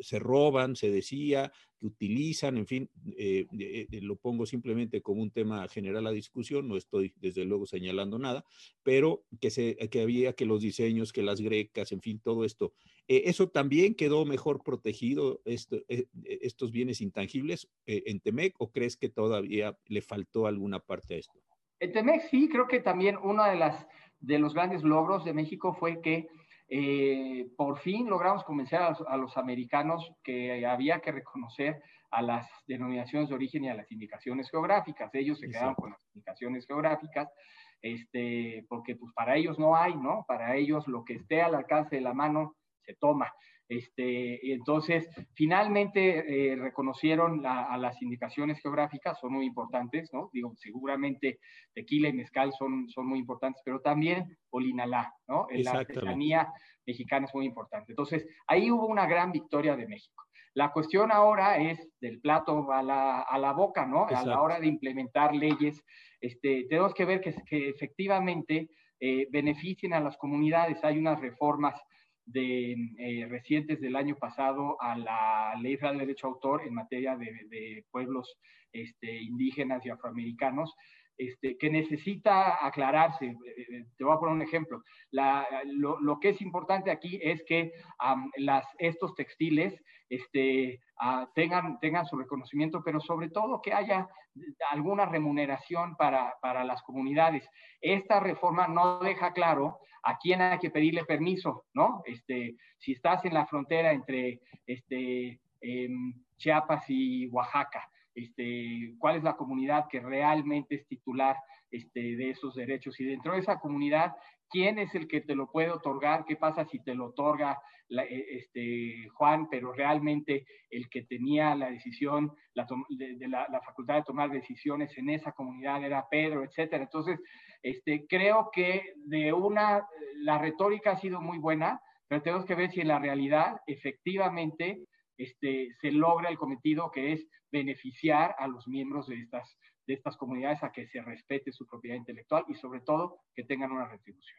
se 0.00 0.18
roban, 0.18 0.76
se 0.76 0.90
decía, 0.90 1.52
que 1.78 1.86
utilizan, 1.86 2.56
en 2.56 2.66
fin, 2.66 2.90
eh, 3.16 3.46
eh, 3.58 3.86
eh, 3.90 4.00
lo 4.00 4.16
pongo 4.16 4.46
simplemente 4.46 5.02
como 5.02 5.22
un 5.22 5.30
tema 5.30 5.66
general 5.68 6.06
a 6.06 6.10
discusión, 6.10 6.68
no 6.68 6.76
estoy 6.76 7.14
desde 7.20 7.44
luego 7.44 7.66
señalando 7.66 8.18
nada, 8.18 8.44
pero 8.82 9.24
que, 9.40 9.50
se, 9.50 9.76
que 9.76 10.00
había 10.00 10.32
que 10.32 10.46
los 10.46 10.60
diseños, 10.60 11.12
que 11.12 11.22
las 11.22 11.40
grecas, 11.40 11.92
en 11.92 12.00
fin, 12.00 12.18
todo 12.18 12.44
esto. 12.44 12.72
¿Eso 13.08 13.48
también 13.48 13.94
quedó 13.94 14.24
mejor 14.24 14.62
protegido, 14.64 15.40
esto, 15.44 15.76
estos 16.24 16.72
bienes 16.72 17.00
intangibles 17.00 17.68
en 17.86 18.20
Temec, 18.20 18.54
o 18.58 18.72
crees 18.72 18.96
que 18.96 19.08
todavía 19.08 19.78
le 19.86 20.02
faltó 20.02 20.46
alguna 20.46 20.80
parte 20.80 21.14
a 21.14 21.18
esto? 21.18 21.38
En 21.78 21.92
Temec 21.92 22.22
sí, 22.30 22.48
creo 22.48 22.66
que 22.66 22.80
también 22.80 23.16
uno 23.22 23.44
de, 23.44 23.56
las, 23.56 23.86
de 24.18 24.38
los 24.38 24.54
grandes 24.54 24.82
logros 24.82 25.24
de 25.24 25.34
México 25.34 25.74
fue 25.74 26.00
que 26.00 26.28
eh, 26.68 27.48
por 27.56 27.78
fin 27.78 28.08
logramos 28.08 28.42
convencer 28.44 28.80
a 28.80 28.90
los, 28.90 29.00
a 29.06 29.16
los, 29.16 29.36
americanos 29.36 30.12
que 30.24 30.66
había 30.66 31.00
que 31.00 31.12
reconocer 31.12 31.80
a 32.10 32.22
las 32.22 32.48
denominaciones 32.66 33.28
de 33.28 33.36
origen 33.36 33.64
y 33.64 33.68
a 33.68 33.74
las 33.74 33.90
indicaciones 33.92 34.50
geográficas. 34.50 35.14
Ellos 35.14 35.38
se 35.38 35.48
quedaron 35.48 35.74
con 35.74 35.90
las 35.90 36.00
indicaciones 36.14 36.66
geográficas, 36.66 37.28
este, 37.82 38.64
porque 38.68 38.96
pues 38.96 39.12
para 39.12 39.36
ellos 39.36 39.58
no 39.58 39.76
hay, 39.76 39.94
¿no? 39.94 40.24
Para 40.26 40.56
ellos 40.56 40.88
lo 40.88 41.04
que 41.04 41.14
esté 41.14 41.42
al 41.42 41.54
alcance 41.54 41.96
de 41.96 42.02
la 42.02 42.14
mano 42.14 42.56
se 42.86 42.94
toma. 42.94 43.32
Este, 43.68 44.52
entonces, 44.52 45.08
finalmente 45.34 46.52
eh, 46.52 46.54
reconocieron 46.54 47.42
la, 47.42 47.64
a 47.64 47.76
las 47.76 48.00
indicaciones 48.00 48.60
geográficas, 48.60 49.18
son 49.18 49.32
muy 49.32 49.44
importantes, 49.44 50.08
¿no? 50.12 50.30
Digo, 50.32 50.52
seguramente 50.56 51.40
tequila 51.74 52.08
y 52.08 52.12
mezcal 52.12 52.52
son, 52.52 52.88
son 52.88 53.08
muy 53.08 53.18
importantes, 53.18 53.60
pero 53.64 53.80
también 53.80 54.38
olinalá, 54.50 55.12
¿no? 55.26 55.48
La 55.50 55.72
artesanía 55.72 56.52
mexicana 56.86 57.26
es 57.26 57.34
muy 57.34 57.46
importante. 57.46 57.90
Entonces, 57.90 58.24
ahí 58.46 58.70
hubo 58.70 58.86
una 58.86 59.06
gran 59.06 59.32
victoria 59.32 59.74
de 59.74 59.88
México. 59.88 60.22
La 60.54 60.70
cuestión 60.72 61.10
ahora 61.10 61.58
es 61.58 61.88
del 62.00 62.20
plato 62.20 62.72
a 62.72 62.82
la, 62.82 63.22
a 63.22 63.38
la 63.38 63.52
boca, 63.52 63.84
¿no? 63.84 64.04
Exacto. 64.04 64.30
A 64.30 64.34
la 64.34 64.42
hora 64.42 64.60
de 64.60 64.68
implementar 64.68 65.34
leyes, 65.34 65.84
este, 66.20 66.66
tenemos 66.68 66.94
que 66.94 67.04
ver 67.04 67.20
que, 67.20 67.34
que 67.44 67.68
efectivamente 67.70 68.70
eh, 69.00 69.26
beneficien 69.30 69.92
a 69.92 70.00
las 70.00 70.16
comunidades. 70.16 70.82
Hay 70.84 70.98
unas 70.98 71.20
reformas 71.20 71.74
de, 72.26 72.76
eh, 72.98 73.26
recientes 73.28 73.80
del 73.80 73.96
año 73.96 74.16
pasado 74.16 74.80
a 74.82 74.98
la 74.98 75.54
Ley 75.60 75.76
de 75.76 75.98
Derecho 75.98 76.26
Autor 76.26 76.62
en 76.66 76.74
materia 76.74 77.16
de, 77.16 77.26
de 77.48 77.84
pueblos 77.90 78.36
este, 78.72 79.22
indígenas 79.22 79.86
y 79.86 79.90
afroamericanos, 79.90 80.74
este, 81.18 81.56
que 81.56 81.70
necesita 81.70 82.64
aclararse. 82.64 83.26
Eh, 83.26 83.36
eh, 83.36 83.84
te 83.96 84.04
voy 84.04 84.14
a 84.14 84.18
poner 84.18 84.34
un 84.34 84.42
ejemplo. 84.42 84.82
La, 85.10 85.46
lo, 85.64 86.00
lo, 86.00 86.20
que 86.20 86.30
es 86.30 86.40
importante 86.40 86.90
aquí 86.90 87.18
es 87.22 87.42
que 87.44 87.72
um, 88.04 88.30
las, 88.36 88.66
estos 88.78 89.14
textiles 89.14 89.74
este, 90.08 90.80
uh, 91.00 91.26
tengan, 91.34 91.78
tengan 91.80 92.06
su 92.06 92.16
reconocimiento, 92.16 92.82
pero 92.84 93.00
sobre 93.00 93.30
todo 93.30 93.60
que 93.60 93.72
haya 93.72 94.08
alguna 94.70 95.06
remuneración 95.06 95.96
para, 95.96 96.34
para 96.40 96.64
las 96.64 96.82
comunidades. 96.82 97.48
Esta 97.80 98.20
reforma 98.20 98.68
no 98.68 98.98
deja 98.98 99.32
claro 99.32 99.80
a 100.02 100.18
quién 100.18 100.40
hay 100.40 100.58
que 100.58 100.70
pedirle 100.70 101.04
permiso, 101.04 101.64
¿no? 101.74 102.02
Este, 102.04 102.56
si 102.78 102.92
estás 102.92 103.24
en 103.24 103.34
la 103.34 103.46
frontera 103.46 103.92
entre 103.92 104.40
este, 104.66 105.40
eh, 105.60 105.88
Chiapas 106.36 106.84
y 106.88 107.26
Oaxaca, 107.28 107.88
este, 108.16 108.94
cuál 108.98 109.16
es 109.16 109.22
la 109.22 109.36
comunidad 109.36 109.86
que 109.90 110.00
realmente 110.00 110.74
es 110.74 110.86
titular 110.88 111.36
este, 111.70 112.16
de 112.16 112.30
esos 112.30 112.54
derechos 112.54 112.98
y 112.98 113.04
dentro 113.04 113.34
de 113.34 113.40
esa 113.40 113.60
comunidad, 113.60 114.14
quién 114.48 114.78
es 114.78 114.94
el 114.94 115.06
que 115.06 115.20
te 115.20 115.34
lo 115.34 115.50
puede 115.50 115.70
otorgar, 115.70 116.24
qué 116.24 116.36
pasa 116.36 116.64
si 116.64 116.82
te 116.82 116.94
lo 116.94 117.08
otorga 117.08 117.60
la, 117.88 118.04
e, 118.04 118.24
este, 118.38 119.06
Juan, 119.12 119.48
pero 119.50 119.72
realmente 119.72 120.46
el 120.70 120.88
que 120.88 121.02
tenía 121.02 121.54
la 121.54 121.70
decisión, 121.70 122.32
la, 122.54 122.66
de, 122.88 123.16
de 123.16 123.28
la, 123.28 123.46
la, 123.50 123.60
facultad 123.60 123.96
de 123.96 124.04
tomar 124.04 124.30
decisiones 124.30 124.96
en 124.96 125.10
esa 125.10 125.32
comunidad 125.32 125.84
era 125.84 126.08
Pedro, 126.10 126.42
etcétera. 126.42 126.84
Entonces, 126.84 127.20
este, 127.62 128.06
creo 128.08 128.48
que 128.50 128.94
de 128.96 129.32
una, 129.34 129.86
la 130.22 130.38
retórica 130.38 130.92
ha 130.92 131.00
sido 131.00 131.20
muy 131.20 131.38
buena, 131.38 131.80
pero 132.08 132.22
tenemos 132.22 132.46
que 132.46 132.54
ver 132.54 132.70
si 132.70 132.80
en 132.80 132.88
la 132.88 132.98
realidad 132.98 133.60
efectivamente 133.66 134.86
este, 135.18 135.68
se 135.80 135.92
logra 135.92 136.30
el 136.30 136.38
cometido 136.38 136.90
que 136.90 137.12
es 137.12 137.26
beneficiar 137.56 138.34
a 138.38 138.46
los 138.46 138.66
miembros 138.68 139.06
de 139.08 139.20
estas 139.20 139.56
estas 139.94 140.16
comunidades 140.16 140.62
a 140.62 140.72
que 140.72 140.86
se 140.88 141.00
respete 141.00 141.52
su 141.52 141.66
propiedad 141.66 141.96
intelectual 141.96 142.44
y 142.48 142.54
sobre 142.54 142.80
todo 142.80 143.20
que 143.34 143.44
tengan 143.44 143.72
una 143.72 143.88
retribución. 143.88 144.38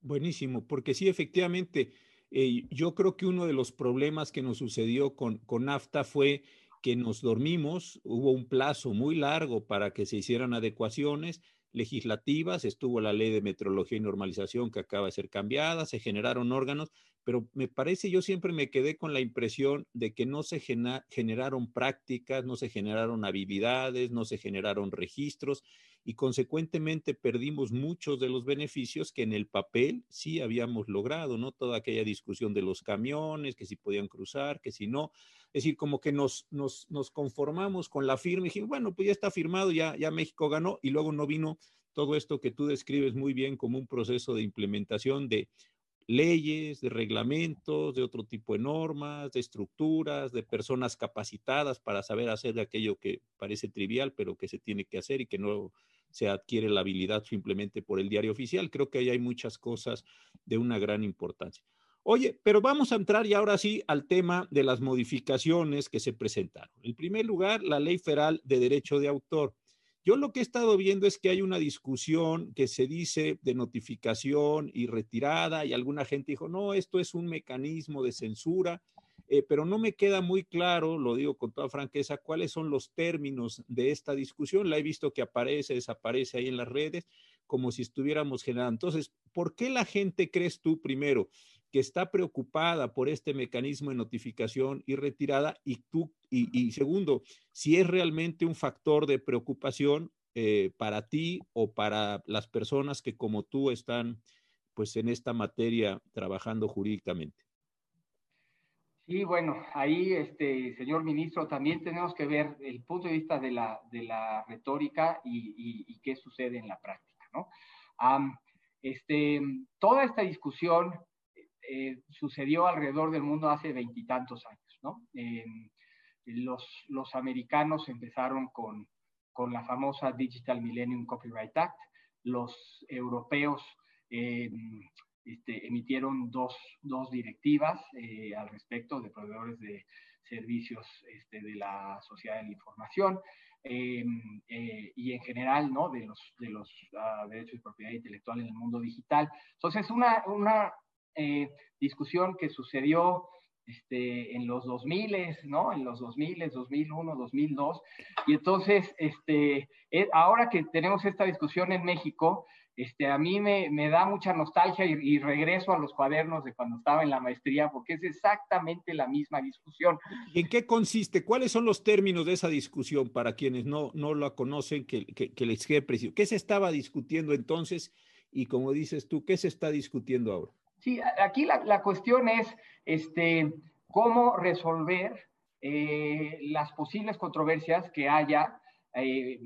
Buenísimo, 0.00 0.66
porque 0.66 0.94
sí, 0.94 1.08
efectivamente, 1.08 1.92
eh, 2.30 2.66
yo 2.70 2.94
creo 2.94 3.16
que 3.16 3.26
uno 3.26 3.46
de 3.46 3.52
los 3.52 3.72
problemas 3.72 4.30
que 4.30 4.42
nos 4.42 4.58
sucedió 4.58 5.16
con, 5.16 5.38
con 5.38 5.64
NAFTA 5.64 6.04
fue 6.04 6.44
que 6.82 6.94
nos 6.94 7.20
dormimos, 7.20 8.00
hubo 8.04 8.30
un 8.30 8.46
plazo 8.48 8.92
muy 8.92 9.16
largo 9.16 9.66
para 9.66 9.92
que 9.92 10.06
se 10.06 10.18
hicieran 10.18 10.54
adecuaciones 10.54 11.42
legislativas, 11.76 12.64
estuvo 12.64 13.00
la 13.00 13.12
ley 13.12 13.30
de 13.30 13.42
metrología 13.42 13.98
y 13.98 14.00
normalización 14.00 14.70
que 14.70 14.80
acaba 14.80 15.06
de 15.06 15.12
ser 15.12 15.28
cambiada, 15.30 15.86
se 15.86 16.00
generaron 16.00 16.50
órganos, 16.50 16.90
pero 17.22 17.48
me 17.52 17.68
parece, 17.68 18.10
yo 18.10 18.22
siempre 18.22 18.52
me 18.52 18.70
quedé 18.70 18.96
con 18.96 19.12
la 19.12 19.20
impresión 19.20 19.86
de 19.92 20.14
que 20.14 20.26
no 20.26 20.42
se 20.42 20.60
generaron 20.60 21.72
prácticas, 21.72 22.44
no 22.44 22.56
se 22.56 22.68
generaron 22.70 23.24
habilidades, 23.24 24.10
no 24.10 24.24
se 24.24 24.38
generaron 24.38 24.90
registros 24.90 25.62
y 26.04 26.14
consecuentemente 26.14 27.14
perdimos 27.14 27.72
muchos 27.72 28.20
de 28.20 28.28
los 28.28 28.44
beneficios 28.44 29.10
que 29.12 29.22
en 29.22 29.32
el 29.32 29.48
papel 29.48 30.04
sí 30.08 30.40
habíamos 30.40 30.88
logrado, 30.88 31.36
¿no? 31.36 31.50
Toda 31.50 31.78
aquella 31.78 32.04
discusión 32.04 32.54
de 32.54 32.62
los 32.62 32.82
camiones, 32.82 33.56
que 33.56 33.66
si 33.66 33.74
podían 33.74 34.06
cruzar, 34.06 34.60
que 34.60 34.70
si 34.70 34.86
no. 34.86 35.10
Es 35.56 35.62
decir, 35.62 35.78
como 35.78 36.02
que 36.02 36.12
nos, 36.12 36.46
nos, 36.50 36.84
nos 36.90 37.10
conformamos 37.10 37.88
con 37.88 38.06
la 38.06 38.18
firma 38.18 38.44
y 38.44 38.50
dijimos, 38.50 38.68
bueno, 38.68 38.94
pues 38.94 39.06
ya 39.06 39.12
está 39.12 39.30
firmado, 39.30 39.72
ya, 39.72 39.96
ya 39.96 40.10
México 40.10 40.50
ganó 40.50 40.78
y 40.82 40.90
luego 40.90 41.12
no 41.12 41.26
vino 41.26 41.58
todo 41.94 42.14
esto 42.14 42.42
que 42.42 42.50
tú 42.50 42.66
describes 42.66 43.14
muy 43.14 43.32
bien 43.32 43.56
como 43.56 43.78
un 43.78 43.86
proceso 43.86 44.34
de 44.34 44.42
implementación 44.42 45.30
de 45.30 45.48
leyes, 46.06 46.82
de 46.82 46.90
reglamentos, 46.90 47.94
de 47.94 48.02
otro 48.02 48.24
tipo 48.24 48.52
de 48.52 48.58
normas, 48.58 49.32
de 49.32 49.40
estructuras, 49.40 50.30
de 50.30 50.42
personas 50.42 50.94
capacitadas 50.94 51.80
para 51.80 52.02
saber 52.02 52.28
hacer 52.28 52.60
aquello 52.60 52.96
que 52.96 53.22
parece 53.38 53.68
trivial, 53.70 54.12
pero 54.12 54.36
que 54.36 54.48
se 54.48 54.58
tiene 54.58 54.84
que 54.84 54.98
hacer 54.98 55.22
y 55.22 55.26
que 55.26 55.38
no 55.38 55.72
se 56.10 56.28
adquiere 56.28 56.68
la 56.68 56.80
habilidad 56.80 57.24
simplemente 57.24 57.80
por 57.80 57.98
el 57.98 58.10
diario 58.10 58.32
oficial. 58.32 58.70
Creo 58.70 58.90
que 58.90 58.98
ahí 58.98 59.08
hay 59.08 59.18
muchas 59.18 59.56
cosas 59.56 60.04
de 60.44 60.58
una 60.58 60.78
gran 60.78 61.02
importancia. 61.02 61.64
Oye, 62.08 62.38
pero 62.44 62.60
vamos 62.60 62.92
a 62.92 62.94
entrar 62.94 63.26
ya 63.26 63.38
ahora 63.38 63.58
sí 63.58 63.82
al 63.88 64.06
tema 64.06 64.46
de 64.52 64.62
las 64.62 64.80
modificaciones 64.80 65.88
que 65.88 65.98
se 65.98 66.12
presentaron. 66.12 66.70
En 66.84 66.94
primer 66.94 67.26
lugar, 67.26 67.64
la 67.64 67.80
Ley 67.80 67.98
Federal 67.98 68.40
de 68.44 68.60
Derecho 68.60 69.00
de 69.00 69.08
Autor. 69.08 69.56
Yo 70.04 70.14
lo 70.14 70.30
que 70.30 70.38
he 70.38 70.42
estado 70.44 70.76
viendo 70.76 71.08
es 71.08 71.18
que 71.18 71.30
hay 71.30 71.42
una 71.42 71.58
discusión 71.58 72.52
que 72.54 72.68
se 72.68 72.86
dice 72.86 73.40
de 73.42 73.54
notificación 73.54 74.70
y 74.72 74.86
retirada 74.86 75.64
y 75.64 75.72
alguna 75.72 76.04
gente 76.04 76.30
dijo, 76.30 76.48
no, 76.48 76.74
esto 76.74 77.00
es 77.00 77.12
un 77.12 77.26
mecanismo 77.26 78.04
de 78.04 78.12
censura, 78.12 78.80
eh, 79.26 79.42
pero 79.42 79.64
no 79.64 79.76
me 79.76 79.94
queda 79.94 80.20
muy 80.20 80.44
claro, 80.44 80.98
lo 80.98 81.16
digo 81.16 81.36
con 81.36 81.50
toda 81.50 81.68
franqueza, 81.68 82.18
cuáles 82.18 82.52
son 82.52 82.70
los 82.70 82.92
términos 82.92 83.64
de 83.66 83.90
esta 83.90 84.14
discusión. 84.14 84.70
La 84.70 84.78
he 84.78 84.82
visto 84.84 85.12
que 85.12 85.22
aparece, 85.22 85.74
desaparece 85.74 86.38
ahí 86.38 86.46
en 86.46 86.56
las 86.56 86.68
redes, 86.68 87.08
como 87.48 87.72
si 87.72 87.82
estuviéramos 87.82 88.44
generando. 88.44 88.74
Entonces, 88.74 89.12
¿por 89.32 89.56
qué 89.56 89.70
la 89.70 89.84
gente 89.84 90.30
crees 90.30 90.60
tú 90.60 90.80
primero? 90.80 91.28
Que 91.76 91.80
está 91.80 92.10
preocupada 92.10 92.94
por 92.94 93.10
este 93.10 93.34
mecanismo 93.34 93.90
de 93.90 93.96
notificación 93.96 94.82
y 94.86 94.96
retirada 94.96 95.58
y 95.62 95.82
tú, 95.90 96.10
y, 96.30 96.72
segundo, 96.72 97.20
si 97.52 97.76
es 97.76 97.86
realmente 97.86 98.46
un 98.46 98.54
factor 98.54 99.04
de 99.04 99.18
preocupación 99.18 100.10
eh, 100.34 100.72
para 100.78 101.06
ti 101.06 101.42
o 101.52 101.74
para 101.74 102.22
las 102.24 102.48
personas 102.48 103.02
que 103.02 103.18
como 103.18 103.42
tú 103.42 103.70
están 103.70 104.22
pues 104.72 104.96
en 104.96 105.10
esta 105.10 105.34
materia 105.34 106.00
trabajando 106.12 106.66
jurídicamente. 106.66 107.44
Sí, 109.06 109.24
bueno, 109.24 109.62
ahí, 109.74 110.14
este, 110.14 110.74
señor 110.76 111.04
ministro, 111.04 111.46
también 111.46 111.84
tenemos 111.84 112.14
que 112.14 112.24
ver 112.24 112.56
el 112.60 112.84
punto 112.84 113.06
de 113.06 113.18
vista 113.18 113.38
de 113.38 113.50
la, 113.50 113.82
de 113.92 114.02
la 114.04 114.46
retórica 114.48 115.20
y, 115.26 116.00
qué 116.00 116.16
sucede 116.16 116.56
en 116.56 116.68
la 116.68 116.80
práctica, 116.80 117.28
¿no? 117.34 117.50
este, 118.80 119.42
toda 119.78 120.04
esta 120.04 120.22
discusión 120.22 120.94
eh, 121.68 121.98
sucedió 122.10 122.66
alrededor 122.66 123.10
del 123.10 123.22
mundo 123.22 123.50
hace 123.50 123.72
veintitantos 123.72 124.44
años, 124.46 124.78
¿no? 124.82 125.02
los, 126.26 126.84
los 126.88 127.14
americanos 127.14 127.88
empezaron 127.88 128.48
con, 128.48 128.88
con 129.32 129.52
la 129.52 129.64
famosa 129.64 130.12
Digital 130.12 130.60
Millennium 130.60 131.06
Copyright 131.06 131.56
Act, 131.56 131.78
los 132.24 132.84
europeos 132.88 133.62
eh, 134.10 134.50
este, 135.24 135.66
emitieron 135.66 136.30
dos, 136.30 136.56
dos 136.82 137.10
directivas 137.10 137.80
eh, 137.96 138.34
al 138.34 138.48
respecto 138.48 139.00
de 139.00 139.10
proveedores 139.10 139.58
de 139.60 139.84
servicios 140.28 140.86
este, 141.08 141.40
de 141.40 141.54
la 141.54 141.98
sociedad 142.02 142.36
de 142.36 142.44
la 142.44 142.52
información 142.52 143.20
y 143.68 145.12
en 145.12 145.20
general 145.22 145.72
¿no? 145.72 145.90
de 145.90 146.06
los, 146.06 146.20
de 146.38 146.50
los 146.50 146.70
uh, 146.92 147.28
derechos 147.28 147.54
de 147.54 147.62
propiedad 147.62 147.90
intelectual 147.90 148.40
en 148.40 148.46
el 148.46 148.54
mundo 148.54 148.78
digital. 148.78 149.28
Entonces, 149.54 149.90
una, 149.90 150.22
una 150.26 150.72
eh, 151.16 151.50
discusión 151.80 152.36
que 152.38 152.48
sucedió 152.48 153.28
este, 153.66 154.36
en 154.36 154.46
los 154.46 154.64
2000, 154.64 155.36
¿no? 155.44 155.72
En 155.72 155.84
los 155.84 155.98
2000, 155.98 156.50
2001, 156.50 157.16
2002. 157.16 157.82
Y 158.26 158.34
entonces, 158.34 158.94
este, 158.98 159.68
eh, 159.90 160.08
ahora 160.12 160.48
que 160.48 160.64
tenemos 160.72 161.04
esta 161.04 161.24
discusión 161.24 161.72
en 161.72 161.84
México, 161.84 162.46
este, 162.76 163.06
a 163.06 163.16
mí 163.16 163.40
me, 163.40 163.70
me 163.70 163.88
da 163.88 164.04
mucha 164.04 164.34
nostalgia 164.34 164.84
y, 164.84 165.18
regreso 165.18 165.72
a 165.72 165.78
los 165.78 165.94
cuadernos 165.94 166.44
de 166.44 166.52
cuando 166.52 166.76
estaba 166.76 167.02
en 167.02 167.10
la 167.10 167.20
maestría, 167.20 167.70
porque 167.70 167.94
es 167.94 168.02
exactamente 168.02 168.92
la 168.92 169.08
misma 169.08 169.40
discusión. 169.40 169.98
¿Y 170.34 170.40
en 170.40 170.48
qué 170.48 170.66
consiste? 170.66 171.24
¿Cuáles 171.24 171.52
son 171.52 171.64
los 171.64 171.82
términos 171.82 172.26
de 172.26 172.34
esa 172.34 172.48
discusión 172.48 173.08
para 173.08 173.34
quienes 173.34 173.64
no, 173.64 173.90
no 173.94 174.14
la 174.14 174.30
conocen, 174.30 174.84
que, 174.84 175.06
que, 175.06 175.32
que 175.32 175.46
les 175.46 175.66
quede 175.66 175.80
preciso? 175.80 176.14
¿Qué 176.14 176.26
se 176.26 176.36
estaba 176.36 176.70
discutiendo 176.70 177.32
entonces? 177.32 177.94
Y 178.30 178.46
como 178.46 178.72
dices 178.72 179.08
tú, 179.08 179.24
¿qué 179.24 179.38
se 179.38 179.48
está 179.48 179.70
discutiendo 179.70 180.32
ahora? 180.32 180.52
Sí, 180.78 181.00
aquí 181.18 181.46
la, 181.46 181.82
cuestión 181.82 182.28
es 182.28 182.54
este, 182.84 183.52
cómo 183.88 184.36
resolver 184.36 185.28
eh, 185.60 186.38
las 186.42 186.72
posibles 186.72 187.16
controversias 187.18 187.90
que 187.90 188.08
haya 188.08 188.60
eh, 188.94 189.38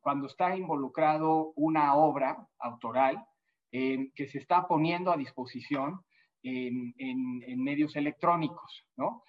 cuando 0.00 0.26
está 0.26 0.56
involucrado 0.56 1.52
una 1.56 1.94
obra 1.94 2.46
autoral 2.58 3.24
que 3.70 4.26
se 4.28 4.38
está 4.38 4.66
poniendo 4.66 5.12
a 5.12 5.16
disposición 5.18 6.00
en, 6.42 7.62
medios 7.62 7.94
electrónicos, 7.96 8.86
¿no? 8.96 9.24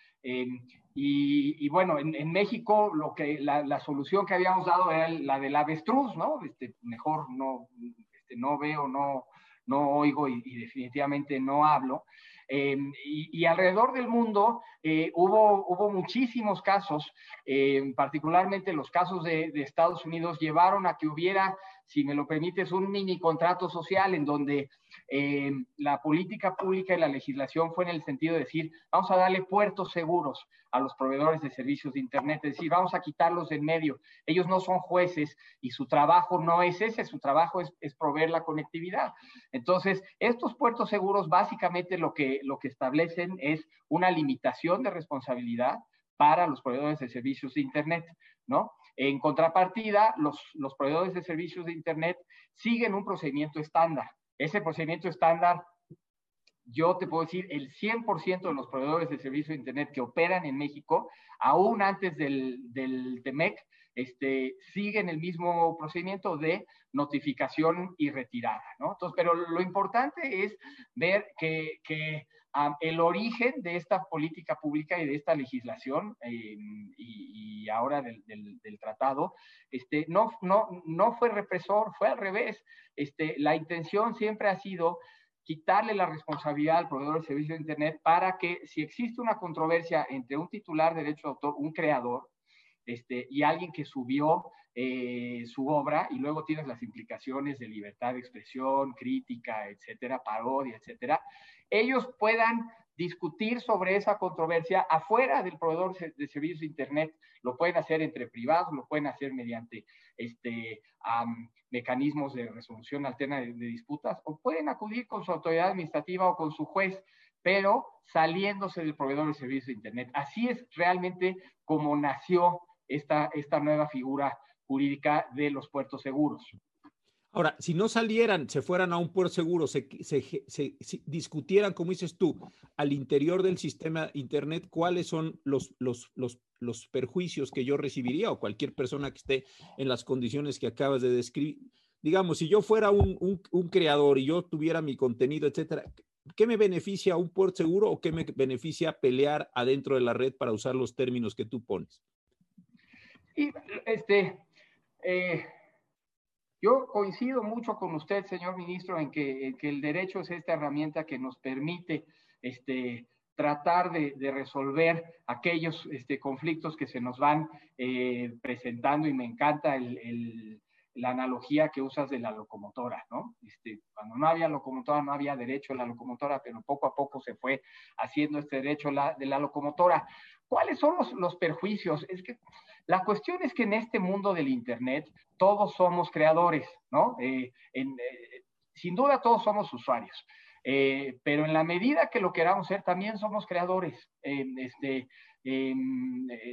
Y, 1.01 1.69
bueno, 1.69 1.97
en, 1.97 2.31
México 2.31 2.91
lo 2.93 3.13
que 3.15 3.39
la, 3.39 3.79
solución 3.79 4.25
que 4.25 4.33
habíamos 4.33 4.65
dado 4.65 4.91
era 4.91 5.07
la 5.07 5.39
del 5.39 5.55
avestruz, 5.55 6.15
¿no? 6.17 6.39
Este, 6.43 6.75
mejor 6.81 7.29
no, 7.31 7.67
este, 8.13 8.35
no 8.35 8.57
veo, 8.57 8.87
no, 8.87 9.25
no 9.69 9.89
oigo 9.91 10.27
y, 10.27 10.41
definitivamente 10.41 11.39
no 11.39 11.65
hablo. 11.65 12.03
Eh, 12.47 12.75
y, 13.05 13.45
alrededor 13.45 13.93
del 13.93 14.07
mundo 14.07 14.63
eh, 14.81 15.11
hubo, 15.13 15.67
hubo 15.67 15.91
muchísimos 15.91 16.63
casos, 16.63 17.13
eh, 17.45 17.93
particularmente 17.95 18.73
los 18.73 18.89
casos 18.89 19.23
de, 19.23 19.51
de, 19.51 19.61
Estados 19.61 20.03
Unidos, 20.05 20.39
llevaron 20.39 20.87
a 20.87 20.97
que 20.97 21.07
hubiera 21.07 21.55
si 21.89 22.03
me 22.03 22.13
lo 22.13 22.27
permites, 22.27 22.71
un 22.71 22.89
mini 22.91 23.19
contrato 23.19 23.67
social 23.67 24.13
en 24.13 24.23
donde 24.23 24.69
eh, 25.07 25.51
la 25.77 25.99
política 25.99 26.55
pública 26.55 26.93
y 26.93 26.99
la 26.99 27.07
legislación 27.07 27.73
fue 27.73 27.85
en 27.85 27.89
el 27.89 28.03
sentido 28.03 28.35
de 28.35 28.41
decir, 28.41 28.71
vamos 28.91 29.09
a 29.09 29.17
darle 29.17 29.41
puertos 29.41 29.91
seguros 29.91 30.47
a 30.71 30.79
los 30.79 30.93
proveedores 30.93 31.41
de 31.41 31.49
servicios 31.49 31.95
de 31.95 31.99
Internet, 31.99 32.41
es 32.43 32.51
decir, 32.53 32.69
vamos 32.69 32.93
a 32.93 33.01
quitarlos 33.01 33.49
de 33.49 33.55
en 33.55 33.65
medio. 33.65 33.99
Ellos 34.27 34.45
no 34.45 34.59
son 34.59 34.77
jueces 34.77 35.35
y 35.61 35.71
su 35.71 35.87
trabajo 35.87 36.39
no 36.39 36.61
es 36.61 36.79
ese, 36.79 37.05
su 37.05 37.17
trabajo 37.17 37.59
es, 37.59 37.73
es 37.81 37.95
proveer 37.95 38.29
la 38.29 38.43
conectividad. 38.43 39.13
Entonces, 39.51 40.03
estos 40.19 40.53
puertos 40.53 40.91
seguros 40.91 41.27
básicamente 41.27 41.97
lo 41.97 42.13
que, 42.13 42.39
lo 42.43 42.59
que 42.59 42.67
establecen 42.67 43.35
es 43.39 43.67
una 43.87 44.11
limitación 44.11 44.83
de 44.83 44.91
responsabilidad 44.91 45.79
para 46.17 46.45
los 46.45 46.61
proveedores 46.61 46.99
de 46.99 47.09
servicios 47.09 47.55
de 47.55 47.61
Internet, 47.61 48.05
¿no? 48.45 48.73
En 49.01 49.17
contrapartida, 49.17 50.13
los, 50.17 50.37
los 50.55 50.75
proveedores 50.75 51.13
de 51.13 51.23
servicios 51.23 51.65
de 51.65 51.71
Internet 51.71 52.17
siguen 52.53 52.93
un 52.93 53.05
procedimiento 53.05 53.61
estándar. 53.61 54.11
Ese 54.37 54.59
procedimiento 54.59 55.07
estándar, 55.07 55.63
yo 56.65 56.97
te 56.97 57.07
puedo 57.07 57.23
decir, 57.23 57.47
el 57.49 57.71
100% 57.71 58.41
de 58.41 58.53
los 58.53 58.67
proveedores 58.67 59.09
de 59.09 59.17
servicios 59.17 59.55
de 59.55 59.61
Internet 59.61 59.91
que 59.93 60.01
operan 60.01 60.45
en 60.45 60.57
México, 60.57 61.09
aún 61.39 61.81
antes 61.81 62.17
del, 62.17 62.57
del 62.73 63.21
TEMEC, 63.23 63.57
este, 63.95 64.55
siguen 64.73 65.07
el 65.07 65.19
mismo 65.19 65.77
procedimiento 65.77 66.35
de 66.35 66.65
notificación 66.91 67.95
y 67.97 68.11
retirada, 68.11 68.63
¿no? 68.79 68.91
Entonces, 68.91 69.13
pero 69.15 69.33
lo 69.33 69.61
importante 69.61 70.43
es 70.43 70.57
ver 70.93 71.25
que, 71.37 71.79
que 71.85 72.27
el 72.81 72.99
origen 72.99 73.53
de 73.57 73.75
esta 73.75 74.03
política 74.03 74.55
pública 74.55 74.99
y 74.99 75.05
de 75.05 75.15
esta 75.15 75.35
legislación 75.35 76.15
em, 76.21 76.91
y, 76.97 77.69
ahora 77.69 78.01
del, 78.01 78.79
tratado, 78.79 79.35
este, 79.69 80.05
no, 80.07 80.31
no, 80.41 80.67
no 80.85 81.13
fue 81.13 81.29
represor, 81.29 81.91
fue 81.97 82.07
al 82.07 82.17
revés. 82.17 82.63
Este, 82.95 83.35
la 83.37 83.55
intención 83.55 84.15
siempre 84.15 84.49
ha 84.49 84.57
sido 84.57 84.97
quitarle 85.43 85.93
la 85.93 86.05
responsabilidad 86.05 86.77
al 86.77 86.89
proveedor 86.89 87.21
de 87.21 87.27
servicio 87.27 87.55
de 87.55 87.61
Internet 87.61 87.99
para 88.03 88.37
que 88.37 88.61
si 88.65 88.81
existe 88.81 89.21
una 89.21 89.37
controversia 89.37 90.05
entre 90.09 90.37
un 90.37 90.47
titular 90.47 90.93
de 90.93 91.03
derecho 91.03 91.27
de 91.27 91.31
autor, 91.31 91.55
un 91.57 91.73
creador, 91.73 92.28
este, 92.93 93.27
y 93.29 93.43
alguien 93.43 93.71
que 93.71 93.85
subió 93.85 94.51
eh, 94.73 95.43
su 95.47 95.67
obra 95.67 96.07
y 96.11 96.19
luego 96.19 96.45
tienes 96.45 96.67
las 96.67 96.81
implicaciones 96.81 97.59
de 97.59 97.67
libertad 97.67 98.13
de 98.13 98.19
expresión, 98.19 98.93
crítica, 98.93 99.67
etcétera, 99.67 100.23
parodia, 100.23 100.77
etcétera, 100.77 101.21
ellos 101.69 102.09
puedan 102.17 102.69
discutir 102.95 103.61
sobre 103.61 103.95
esa 103.95 104.17
controversia 104.17 104.81
afuera 104.81 105.41
del 105.41 105.57
proveedor 105.57 105.97
de 105.97 106.27
servicios 106.27 106.59
de 106.59 106.65
Internet. 106.65 107.15
Lo 107.43 107.55
pueden 107.55 107.77
hacer 107.77 108.01
entre 108.01 108.27
privados, 108.27 108.73
lo 108.73 108.87
pueden 108.87 109.07
hacer 109.07 109.33
mediante 109.33 109.85
este, 110.17 110.81
mecanismos 111.69 112.33
de 112.33 112.47
resolución 112.47 113.05
alterna 113.05 113.39
de, 113.39 113.53
disputas, 113.53 114.19
o 114.25 114.37
pueden 114.39 114.67
acudir 114.67 115.07
con 115.07 115.23
su 115.23 115.31
autoridad 115.31 115.69
administrativa 115.69 116.27
o 116.27 116.35
con 116.35 116.51
su 116.51 116.65
juez, 116.65 117.01
pero 117.41 117.85
saliéndose 118.03 118.81
del 118.81 118.95
proveedor 118.95 119.27
de 119.27 119.33
servicios 119.33 119.67
de 119.67 119.73
Internet. 119.73 120.11
Así 120.13 120.49
es 120.49 120.67
realmente 120.75 121.37
como 121.63 121.95
nació 121.95 122.59
esta, 122.89 123.29
esta 123.33 123.59
nueva 123.59 123.87
figura 123.87 124.37
jurídica 124.65 125.27
de 125.33 125.51
los 125.51 125.69
puertos 125.69 126.01
seguros. 126.01 126.43
Ahora, 127.31 127.55
si 127.59 127.75
no 127.75 127.87
salieran, 127.89 128.49
se 128.49 128.63
fueran 128.63 128.91
a 128.91 128.97
un 128.97 129.13
puerto 129.13 129.33
seguro, 129.33 129.67
se, 129.67 129.87
discutieran, 131.05 131.73
como 131.73 131.91
dices 131.91 132.17
tú, 132.17 132.39
al 132.75 132.91
interior 132.91 133.43
del 133.43 133.59
sistema 133.59 134.09
Internet, 134.13 134.67
cuáles 134.69 135.07
son 135.07 135.39
los, 135.43 135.75
los, 135.77 136.11
los, 136.15 136.39
los, 136.59 136.87
perjuicios 136.87 137.51
que 137.51 137.63
yo 137.63 137.77
recibiría 137.77 138.31
o 138.31 138.39
cualquier 138.39 138.73
persona 138.73 139.11
que 139.11 139.17
esté 139.17 139.45
en 139.77 139.87
las 139.87 140.03
condiciones 140.03 140.57
que 140.57 140.67
acabas 140.67 141.03
de 141.03 141.11
describir. 141.11 141.59
Digamos, 142.01 142.39
si 142.39 142.49
yo 142.49 142.63
fuera 142.63 142.89
un, 142.89 143.15
un, 143.19 143.39
un 143.51 143.69
creador 143.69 144.17
y 144.17 144.25
yo 144.25 144.43
tuviera 144.43 144.81
mi 144.81 144.95
contenido, 144.95 145.47
etcétera, 145.47 145.83
¿qué 146.35 146.47
me 146.47 146.57
beneficia 146.57 147.15
un 147.15 147.29
puerto 147.29 147.57
seguro 147.57 147.91
o 147.91 148.01
qué 148.01 148.11
me 148.11 148.23
beneficia 148.23 148.99
pelear 148.99 149.51
adentro 149.53 149.95
de 149.95 150.01
la 150.01 150.13
red 150.13 150.33
para 150.33 150.51
usar 150.51 150.73
los 150.73 150.95
términos 150.95 151.35
que 151.35 151.45
tú 151.45 151.63
pones? 151.63 152.01
Y 153.35 153.51
este. 153.85 154.37
Eh 155.03 155.45
yo 156.61 156.87
coincido 156.87 157.41
mucho 157.41 157.75
con 157.75 157.95
usted, 157.95 158.25
señor 158.25 158.57
ministro, 158.57 158.99
en 158.99 159.11
que, 159.11 159.55
el 159.61 159.81
derecho 159.81 160.19
es 160.19 160.29
esta 160.29 160.53
herramienta 160.53 161.05
que 161.05 161.17
nos 161.17 161.37
permite 161.37 162.05
este, 162.41 163.07
tratar 163.35 163.91
de, 163.91 164.31
resolver 164.31 165.21
aquellos 165.27 165.87
este, 165.91 166.19
conflictos 166.19 166.75
que 166.75 166.87
se 166.87 166.99
nos 166.99 167.17
van 167.17 167.47
eh, 167.77 168.33
presentando 168.41 169.07
y 169.07 169.13
me 169.13 169.23
encanta 169.23 169.77
la 170.95 171.09
analogía 171.11 171.69
que 171.69 171.81
usas 171.81 172.09
de 172.09 172.19
la 172.19 172.31
locomotora, 172.31 173.05
¿no? 173.09 173.35
Este, 173.41 173.79
cuando 173.93 174.17
no 174.17 174.27
había 174.27 174.49
locomotora 174.49 175.01
no 175.01 175.13
había 175.13 175.37
derecho 175.37 175.71
a 175.71 175.77
la 175.77 175.85
locomotora, 175.85 176.41
pero 176.43 176.61
poco 176.61 176.87
a 176.87 176.95
poco 176.95 177.21
se 177.21 177.35
fue 177.35 177.61
haciendo 177.99 178.39
este 178.39 178.57
derecho 178.57 178.89
de 179.17 179.25
la 179.25 179.39
locomotora. 179.39 180.05
¿Cuáles 180.45 180.77
son 180.79 180.97
los, 180.97 181.13
los 181.13 181.37
perjuicios? 181.37 182.05
Es 182.09 182.21
que 182.21 182.37
la 182.87 183.03
cuestión 183.03 183.37
es 183.41 183.53
que 183.53 183.63
en 183.63 183.73
este 183.73 183.99
mundo 183.99 184.33
del 184.33 184.47
Internet 184.47 185.09
todos 185.39 185.73
somos 185.73 186.11
creadores, 186.11 186.67
¿no? 186.91 187.15
Eh, 187.19 187.53
eh, 187.73 187.85
sin 188.75 188.93
duda 188.93 189.21
todos 189.21 189.43
somos 189.43 189.73
usuarios, 189.73 190.25
eh, 190.63 191.17
pero 191.23 191.45
en 191.45 191.53
la 191.53 191.63
medida 191.63 192.09
que 192.09 192.19
lo 192.19 192.31
queramos 192.31 192.67
ser, 192.67 192.83
también 192.83 193.17
somos 193.17 193.47
creadores. 193.47 194.07
este, 194.21 195.07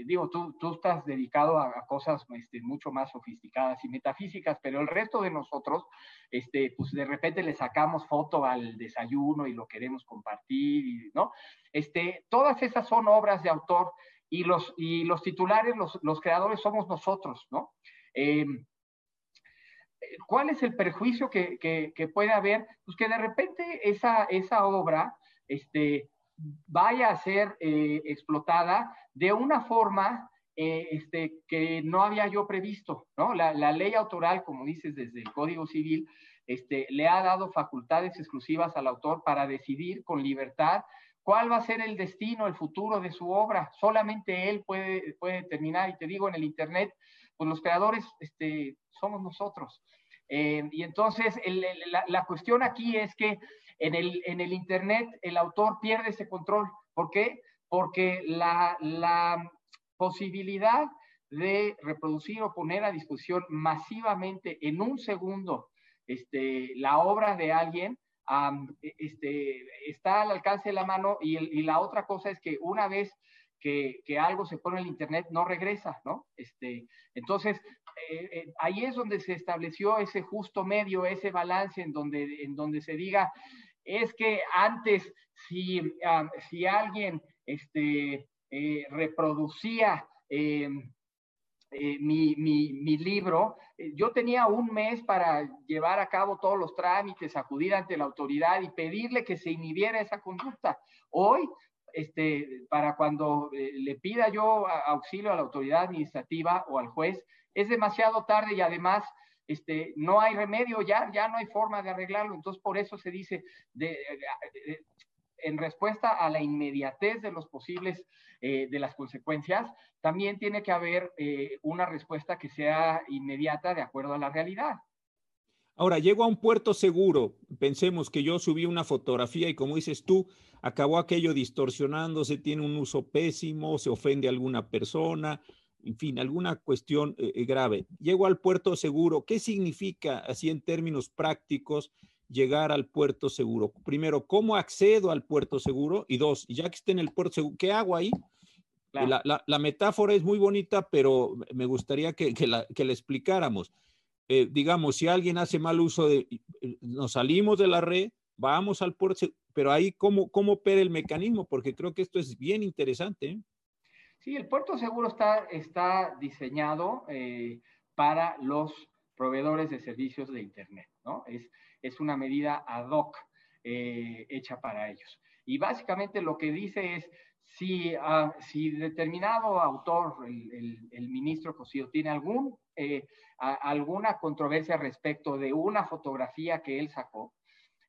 digo, 0.07 0.31
tú, 0.31 0.57
tú, 0.61 0.75
estás 0.75 1.05
dedicado 1.05 1.59
a, 1.59 1.85
cosas 1.87 2.25
este, 2.35 2.63
mucho 2.63 2.93
más 2.93 3.11
sofisticadas 3.11 3.85
y 3.85 3.89
metafísicas, 3.89 4.59
pero 4.63 4.81
el 4.81 4.87
resto 4.87 5.21
de 5.21 5.31
nosotros, 5.31 5.85
este, 6.31 6.73
pues 6.77 6.93
de 6.93 7.05
repente 7.05 7.43
le 7.43 7.55
sacamos 7.55 8.07
foto 8.07 8.45
al 8.45 8.79
desayuno 8.79 9.47
y 9.49 9.53
lo 9.53 9.67
queremos 9.67 10.05
compartir, 10.05 11.11
¿no? 11.15 11.33
Este, 11.73 12.25
todas 12.31 12.63
esas 12.63 12.87
son 12.87 13.09
obras 13.09 13.43
de 13.43 13.51
autor 13.51 13.93
y 14.29 14.45
los, 14.45 14.75
y 14.77 15.05
los 15.05 15.23
titulares, 15.23 15.75
los, 16.03 16.21
creadores 16.21 16.61
somos 16.61 16.89
nosotros, 16.89 17.47
¿no? 17.51 17.73
Em, 18.15 18.65
¿Cuál 20.27 20.51
es 20.51 20.63
el 20.63 20.75
perjuicio 20.77 21.31
que, 21.31 22.11
puede 22.15 22.33
haber? 22.33 22.67
Pues 22.85 22.97
que 22.97 23.09
de 23.09 23.19
repente 23.19 23.89
esa, 23.89 24.25
esa 24.25 24.67
obra 24.67 25.17
este, 25.49 26.11
vaya 26.37 27.11
a 27.11 27.17
ser 27.17 27.57
eh, 27.61 28.03
explotada 28.05 28.95
de 29.15 29.33
una 29.33 29.63
forma 29.63 30.31
eh, 30.55 30.89
este, 30.93 31.41
que 31.47 31.83
no 31.83 32.03
había 32.03 32.27
yo 32.29 32.47
previsto, 32.47 33.09
¿no? 33.17 33.35
La, 33.35 33.53
la, 33.53 33.73
ley 33.73 33.95
autoral, 33.95 34.43
como 34.43 34.65
dices 34.65 34.95
desde 34.95 35.21
el 35.21 35.33
Código 35.33 35.67
Civil, 35.67 36.09
este, 36.47 36.87
le 36.91 37.09
ha 37.09 37.23
dado 37.23 37.53
facultades 37.53 38.19
exclusivas 38.19 38.77
al 38.77 38.87
autor 38.87 39.23
para 39.25 39.47
decidir 39.47 40.05
con 40.05 40.23
libertad 40.23 40.83
¿Cuál 41.27 41.51
va 41.51 41.57
a 41.57 41.67
ser 41.67 41.81
el 41.81 41.97
destino, 41.97 42.47
el 42.47 42.55
futuro 42.55 43.01
de 43.01 43.11
su 43.11 43.33
obra? 43.33 43.73
Solamente 43.81 44.49
él 44.49 44.63
puede, 44.65 45.17
puede 45.19 45.43
determinar. 45.43 45.91
Y 45.91 45.97
te 45.97 46.07
digo, 46.07 46.29
en 46.29 46.37
el 46.37 46.45
Internet, 46.45 46.95
pues 47.37 47.51
los 47.51 47.61
creadores 47.61 48.05
este, 48.21 48.77
somos 48.91 49.21
nosotros. 49.21 49.83
Eh, 50.29 50.63
y 50.71 50.85
entonces 50.85 51.35
la, 52.07 52.25
cuestión 52.27 52.63
aquí 52.63 52.97
es 52.97 53.13
que 53.17 53.41
en 53.81 53.97
el, 53.97 54.23
en 54.25 54.41
el 54.41 54.53
Internet 54.53 55.09
el 55.21 55.37
autor 55.37 55.79
pierde 55.83 56.11
ese 56.11 56.29
control. 56.29 56.71
¿Por 56.95 57.11
qué? 57.11 57.41
Porque 57.69 58.23
la, 58.25 58.77
la 58.79 59.51
posibilidad 59.97 60.87
de 61.29 61.77
reproducir 61.83 62.41
o 62.41 62.55
poner 62.55 62.85
a 62.85 62.93
disposición 62.93 63.43
masivamente 63.49 64.59
en 64.61 64.81
un 64.81 64.97
segundo 64.97 65.71
este, 66.07 66.71
la 66.77 66.99
obra 66.99 67.35
de 67.35 67.53
alguien 67.53 67.99
e, 68.83 68.95
este, 68.99 69.67
está 69.89 70.23
al 70.23 70.31
alcance 70.31 70.71
de 70.71 70.75
la 70.75 70.85
mano 70.85 71.19
y, 71.21 71.63
la 71.63 71.81
otra 71.81 72.07
cosa 72.07 72.31
es 72.31 72.41
que 72.41 72.59
una 72.61 72.89
vez 72.89 73.13
que, 73.61 74.03
algo 74.21 74.47
se 74.47 74.59
pone 74.59 74.79
en 74.79 74.85
el 74.85 74.91
Internet 74.91 75.27
no 75.31 75.45
regresa, 75.45 76.01
¿no? 76.05 76.27
Este, 76.37 76.87
entonces, 77.15 77.61
eh, 78.11 78.29
eh, 78.33 78.53
ahí 78.59 78.85
es 78.85 78.95
donde 78.95 79.21
se 79.21 79.33
estableció 79.33 79.99
ese 79.99 80.23
justo 80.23 80.65
medio, 80.65 81.05
ese 81.05 81.31
balance 81.31 81.83
en 81.83 81.93
donde, 81.93 82.43
en 82.45 82.55
donde 82.55 82.81
se 82.81 82.95
diga, 82.95 83.33
es 83.85 84.15
que 84.15 84.41
antes 84.55 85.13
si, 85.49 85.81
si 86.49 86.67
alguien 86.67 87.21
este, 87.47 88.29
eh, 88.51 88.87
reproducía 88.91 90.07
em, 90.29 90.93
eh, 91.79 91.99
mi, 92.01 92.35
mi, 92.37 92.97
libro, 92.97 93.59
eh, 93.77 93.93
yo 93.95 94.11
tenía 94.11 94.47
un 94.47 94.73
mes 94.73 95.03
para 95.03 95.47
llevar 95.67 95.99
a 96.01 96.09
cabo 96.09 96.39
todos 96.41 96.59
los 96.59 96.75
trámites, 96.75 97.37
acudir 97.37 97.75
ante 97.75 97.99
la 97.99 98.05
autoridad 98.05 98.63
y 98.63 98.71
pedirle 98.71 99.25
que 99.25 99.37
se 99.37 99.51
inhibiera 99.51 100.01
esa 100.01 100.23
conducta. 100.23 100.79
Hoy, 101.11 101.47
este, 101.93 102.63
para 102.71 102.97
cuando 102.97 103.51
eh, 103.53 103.73
le 103.75 103.97
pida 103.97 104.31
yo 104.31 104.67
auxilio 104.67 105.31
a 105.31 105.37
la 105.37 105.43
autoridad 105.43 105.83
administrativa 105.83 106.65
o 106.69 106.79
al 106.79 106.89
juez, 106.89 107.23
es 107.53 107.69
demasiado 107.69 108.25
tarde 108.25 108.55
y 108.55 108.63
además 108.63 109.05
este, 109.47 109.93
no 109.97 110.19
hay 110.19 110.35
remedio, 110.35 110.81
ya, 110.81 111.11
ya 111.13 111.29
no 111.29 111.37
hay 111.37 111.47
forma 111.47 111.83
de 111.83 111.91
arreglarlo. 111.91 112.35
Entonces, 112.35 112.63
por 112.63 112.79
eso 112.79 112.97
se 112.97 113.11
dice, 113.11 113.45
de, 113.75 113.99
en 115.39 115.59
respuesta 115.59 116.11
a 116.11 116.31
la 116.31 116.43
inmediatez 116.43 117.23
de 117.23 117.33
los 117.33 117.47
posibles, 117.49 118.05
eh, 118.41 118.69
de 118.71 118.79
las 118.79 118.95
consecuencias, 118.95 119.71
también 120.01 120.39
tiene 120.39 120.63
que 120.63 120.73
haber 120.73 121.13
eh, 121.17 121.59
una 121.63 121.87
respuesta 121.87 122.39
que 122.39 122.49
sea 122.49 123.03
inmediata 123.09 123.75
de 123.75 123.83
acuerdo 123.83 124.15
a 124.15 124.19
la 124.19 124.31
realidad. 124.31 124.77
Ahora, 125.75 125.99
llego 125.99 126.25
a 126.25 126.27
un 126.27 126.41
puerto 126.41 126.73
seguro. 126.73 127.37
Pensemos 127.59 128.09
que 128.09 128.23
yo 128.23 128.39
subí 128.39 128.65
una 128.65 128.85
fotografía 128.85 129.49
y 129.49 129.55
como 129.55 129.77
dices 129.77 130.05
tú, 130.05 130.29
acabó 130.63 130.99
aquello 130.99 131.35
distorsionándose, 131.35 132.39
tiene 132.39 132.65
un 132.65 132.77
uso 132.77 133.09
pésimo, 133.09 133.79
se 133.79 133.91
ofende 133.91 134.29
a 134.29 134.31
alguna 134.31 134.71
persona, 134.71 135.43
en 135.83 135.97
fin, 135.97 136.19
alguna 136.19 136.57
cuestión 136.57 137.15
eh, 137.19 137.45
grave. 137.45 137.87
Llego 137.99 138.27
al 138.27 138.39
puerto 138.39 138.75
seguro. 138.75 139.25
¿Qué 139.25 139.39
significa, 139.39 140.19
así 140.19 140.51
en 140.51 140.63
términos 140.63 141.09
prácticos, 141.11 141.93
llegar 142.29 142.73
al 142.73 142.87
puerto 142.87 143.29
seguro? 143.29 143.73
Primero, 143.85 144.27
¿cómo 144.27 144.57
accedo 144.57 145.11
al 145.11 145.23
puerto 145.23 145.59
seguro? 145.59 146.05
Y 146.09 146.19
dos, 146.19 146.47
ya 146.49 146.69
que 146.71 146.77
esté 146.77 146.93
en 146.93 146.99
el 146.99 147.11
puerto 147.11 147.35
seguro, 147.35 147.57
¿qué 147.59 147.73
hago 147.73 147.97
ahí? 147.97 148.11
La, 148.93 149.59
metáfora 149.59 150.15
es 150.15 150.23
muy 150.23 150.39
bonita, 150.39 150.89
pero 150.89 151.35
me 151.55 151.67
gustaría 151.67 152.13
que, 152.13 152.33
la, 152.47 152.67
explicáramos. 152.77 153.73
Eh, 154.29 154.49
digamos, 154.51 154.97
si 154.97 155.07
alguien 155.07 155.39
hace 155.39 155.59
mal 155.59 155.81
uso 155.81 156.09
de, 156.09 156.27
nos 156.81 157.13
salimos 157.13 157.59
de 157.59 157.69
la 157.69 157.81
red, 157.81 158.11
vamos 158.37 158.83
al 158.83 158.95
puerto, 158.95 159.27
pero 159.53 159.71
ahí, 159.71 159.93
¿cómo, 159.93 160.29
cómo 160.31 160.53
opera 160.53 160.81
el 160.81 160.91
mecanismo? 160.91 161.45
Porque 161.45 161.75
creo 161.75 161.95
que 161.95 162.03
esto 162.03 162.19
es 162.19 162.37
bien 162.37 162.63
interesante. 162.63 163.27
¿eh? 163.29 163.39
Sí, 164.19 164.37
el 164.37 164.49
puerto 164.49 164.77
seguro 164.79 165.09
está, 165.09 165.45
está 165.51 166.17
diseñado 166.21 167.05
eh, 167.09 167.61
para 167.95 168.37
los 168.43 168.73
proveedores 169.17 169.71
de 169.71 169.81
servicios 169.81 170.31
de 170.31 170.43
Internet, 170.43 170.89
¿no? 171.05 171.25
Es, 171.27 171.51
es 171.87 172.01
una 172.01 172.17
medida 172.17 172.65
ad 172.67 172.91
hoc 172.91 173.17
eh, 173.65 174.27
hecha 174.29 174.61
para 174.61 174.91
ellos. 174.91 175.21
Y 175.45 175.59
básicamente 175.59 176.21
lo 176.21 176.37
que 176.37 176.53
dice 176.53 176.97
es, 176.97 177.11
si, 177.45 177.95
ah, 177.95 178.35
si 178.41 178.71
determinado 178.71 179.61
autor, 179.61 180.27
el, 180.27 181.09
ministro 181.09 181.57
Cosío, 181.57 181.89
tiene 181.91 182.11
algún, 182.11 182.57
eh, 182.75 183.07
alguna 183.39 184.19
controversia 184.19 184.77
respecto 184.77 185.39
de 185.39 185.53
una 185.53 185.85
fotografía 185.87 186.63
que 186.63 186.79
él 186.79 186.91
sacó, 186.91 187.35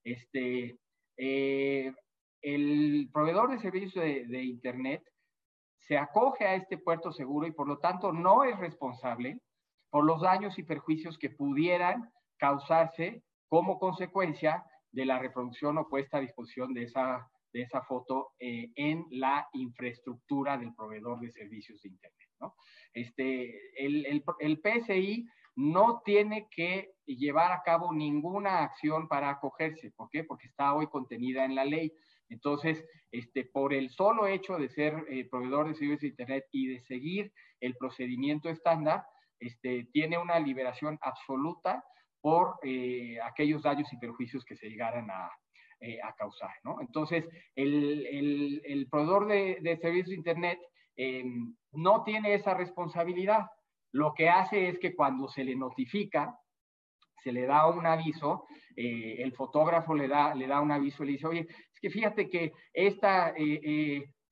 este, 0.03 0.79
eh, 1.17 1.91
el 2.41 3.09
proveedor 3.11 3.51
de 3.51 3.59
servicios 3.59 4.03
de, 4.03 4.43
Internet 4.43 5.03
se 5.79 5.97
acoge 5.97 6.45
a 6.45 6.55
este 6.55 6.77
puerto 6.77 7.11
seguro 7.11 7.47
y 7.47 7.51
por 7.51 7.67
lo 7.67 7.79
tanto 7.79 8.11
no 8.11 8.43
es 8.43 8.57
responsable 8.59 9.39
por 9.89 10.05
los 10.05 10.21
daños 10.21 10.57
y 10.59 10.63
perjuicios 10.63 11.17
que 11.17 11.29
pudieran 11.29 12.11
causarse 12.37 13.23
como 13.47 13.79
consecuencia 13.79 14.63
de 14.91 15.05
la 15.05 15.19
reproducción 15.19 15.77
o 15.77 15.87
puesta 15.87 16.17
a 16.17 16.21
disposición 16.21 16.73
de 16.73 16.83
esa, 16.83 17.27
de 17.53 17.61
esa 17.61 17.81
foto 17.83 18.29
eh, 18.39 18.71
en 18.75 19.05
la 19.11 19.47
infraestructura 19.53 20.57
del 20.57 20.73
proveedor 20.73 21.19
de 21.19 21.31
servicios 21.31 21.81
de 21.81 21.89
Internet. 21.89 22.29
¿no? 22.39 22.55
Este, 22.93 23.85
el, 23.85 24.05
el, 24.05 24.23
el 24.39 24.61
PSI 24.61 25.27
no 25.57 26.01
tiene 26.05 26.47
que 26.51 26.93
llevar 27.05 27.51
a 27.51 27.63
cabo 27.63 27.91
ninguna 27.91 28.59
acción 28.59 29.07
para 29.07 29.31
acogerse. 29.31 29.91
¿Por 29.91 30.07
qué? 30.11 30.23
Porque 30.23 30.47
está 30.47 30.73
hoy 30.75 30.87
contenida 30.87 31.45
en 31.45 31.55
la 31.55 31.65
ley. 31.65 31.91
Entonces, 32.29 32.85
este, 33.11 33.45
por 33.45 33.73
el 33.73 33.89
solo 33.89 34.27
hecho 34.27 34.57
de 34.57 34.69
ser 34.69 34.93
eh, 35.09 35.27
proveedor 35.29 35.67
de 35.67 35.73
servicios 35.73 36.01
de 36.01 36.07
Internet 36.09 36.45
y 36.51 36.67
de 36.67 36.81
seguir 36.81 37.33
el 37.59 37.75
procedimiento 37.75 38.49
estándar, 38.49 39.03
este, 39.39 39.87
tiene 39.93 40.19
una 40.19 40.39
liberación 40.39 40.99
absoluta 41.01 41.83
por 42.27 42.59
eh, 42.61 43.17
aquellos 43.23 43.63
daños 43.63 43.87
y 43.93 43.97
perjuicios 43.97 44.43
que 44.43 44.57
se 44.57 44.67
llegaran 44.67 45.09
a, 45.09 45.31
eh, 45.79 45.97
causar. 46.17 46.51
¿no? 46.61 46.81
Entonces, 46.81 47.23
el, 47.55 48.85
proveedor 48.91 49.27
de, 49.27 49.77
servicios 49.81 50.09
de 50.09 50.15
Internet 50.15 50.59
em, 50.97 51.55
no 51.71 52.03
tiene 52.03 52.33
esa 52.33 52.53
responsabilidad. 52.53 53.45
Lo 53.93 54.13
que 54.13 54.27
hace 54.27 54.67
es 54.67 54.77
que 54.77 54.93
cuando 54.93 55.29
se 55.29 55.45
le 55.45 55.55
notifica, 55.55 56.37
se 57.23 57.31
le 57.31 57.45
da 57.45 57.65
un 57.67 57.85
aviso, 57.85 58.45
eh, 58.75 59.15
el 59.19 59.31
fotógrafo 59.31 59.95
le 59.95 60.09
da, 60.09 60.35
le 60.35 60.47
da 60.47 60.59
un 60.59 60.73
aviso 60.73 61.03
y 61.03 61.05
le 61.05 61.11
dice, 61.13 61.27
oye, 61.27 61.47
es 61.49 61.79
que 61.79 61.89
fíjate 61.89 62.29
que 62.29 62.51
esta 62.73 63.33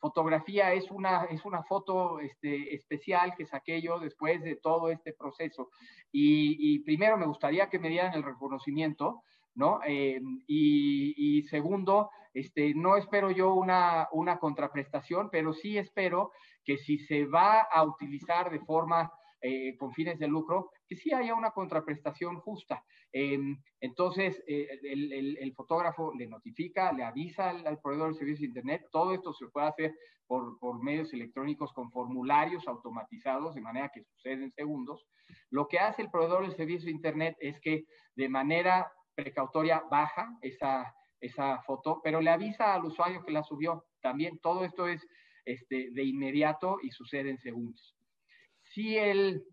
fotografía 0.05 0.71
es 0.73 0.91
una, 0.91 1.23
es 1.31 1.43
una 1.45 1.63
foto 1.63 2.19
este, 2.19 2.75
especial 2.75 3.33
que 3.35 3.47
saqué 3.47 3.81
yo 3.81 3.97
después 3.99 4.39
de 4.43 4.55
todo 4.55 4.89
este 4.89 5.13
proceso. 5.13 5.71
Y, 6.11 6.77
primero 6.83 7.17
me 7.17 7.25
gustaría 7.25 7.69
que 7.69 7.79
me 7.79 7.89
dieran 7.89 8.13
el 8.13 8.21
reconocimiento, 8.21 9.23
¿no? 9.55 9.79
Eh, 9.83 10.21
y, 10.47 11.41
segundo, 11.49 12.11
este, 12.35 12.75
no 12.75 12.97
espero 12.97 13.31
yo 13.31 13.55
una, 13.55 14.07
una 14.11 14.37
contraprestación, 14.37 15.29
pero 15.31 15.53
sí 15.53 15.75
espero 15.79 16.31
que 16.63 16.77
si 16.77 16.99
se 16.99 17.25
va 17.25 17.61
a 17.61 17.83
utilizar 17.83 18.51
de 18.51 18.59
forma 18.59 19.11
eh, 19.41 19.75
con 19.79 19.91
fines 19.91 20.19
de 20.19 20.27
lucro, 20.27 20.69
que 20.87 20.95
sí 20.95 21.13
haya 21.13 21.35
una 21.35 21.51
contraprestación 21.51 22.39
justa. 22.39 22.83
Em, 23.11 23.61
entonces, 23.79 24.41
eh, 24.47 24.67
el, 24.83 25.53
fotógrafo 25.53 26.13
le 26.15 26.27
notifica, 26.27 26.91
le 26.91 27.03
avisa 27.03 27.49
al, 27.49 27.79
proveedor 27.79 28.13
de 28.13 28.19
servicios 28.19 28.41
de 28.41 28.47
Internet. 28.47 28.87
Todo 28.91 29.13
esto 29.13 29.33
se 29.33 29.47
puede 29.47 29.67
hacer 29.67 29.95
por, 30.27 30.57
por, 30.59 30.81
medios 30.81 31.13
electrónicos 31.13 31.71
con 31.73 31.91
formularios 31.91 32.67
automatizados, 32.67 33.55
de 33.55 33.61
manera 33.61 33.91
que 33.93 34.03
sucede 34.03 34.43
en 34.43 34.51
segundos. 34.51 35.05
Lo 35.49 35.67
que 35.67 35.79
hace 35.79 36.01
el 36.01 36.11
proveedor 36.11 36.47
de 36.47 36.55
servicios 36.55 36.85
de 36.85 36.91
Internet 36.91 37.35
es 37.39 37.59
que 37.59 37.85
de 38.15 38.29
manera 38.29 38.91
precautoria 39.15 39.83
baja 39.89 40.37
esa, 40.41 40.93
esa 41.19 41.61
foto, 41.63 42.01
pero 42.03 42.21
le 42.21 42.29
avisa 42.29 42.73
al 42.73 42.85
usuario 42.85 43.23
que 43.23 43.31
la 43.31 43.43
subió. 43.43 43.85
También 44.01 44.39
todo 44.39 44.65
esto 44.65 44.87
es 44.87 45.07
este, 45.45 45.89
de 45.91 46.03
inmediato 46.03 46.77
y 46.81 46.91
sucede 46.91 47.29
en 47.29 47.37
segundos 47.37 47.95
si 48.75 48.97
el, 48.97 49.43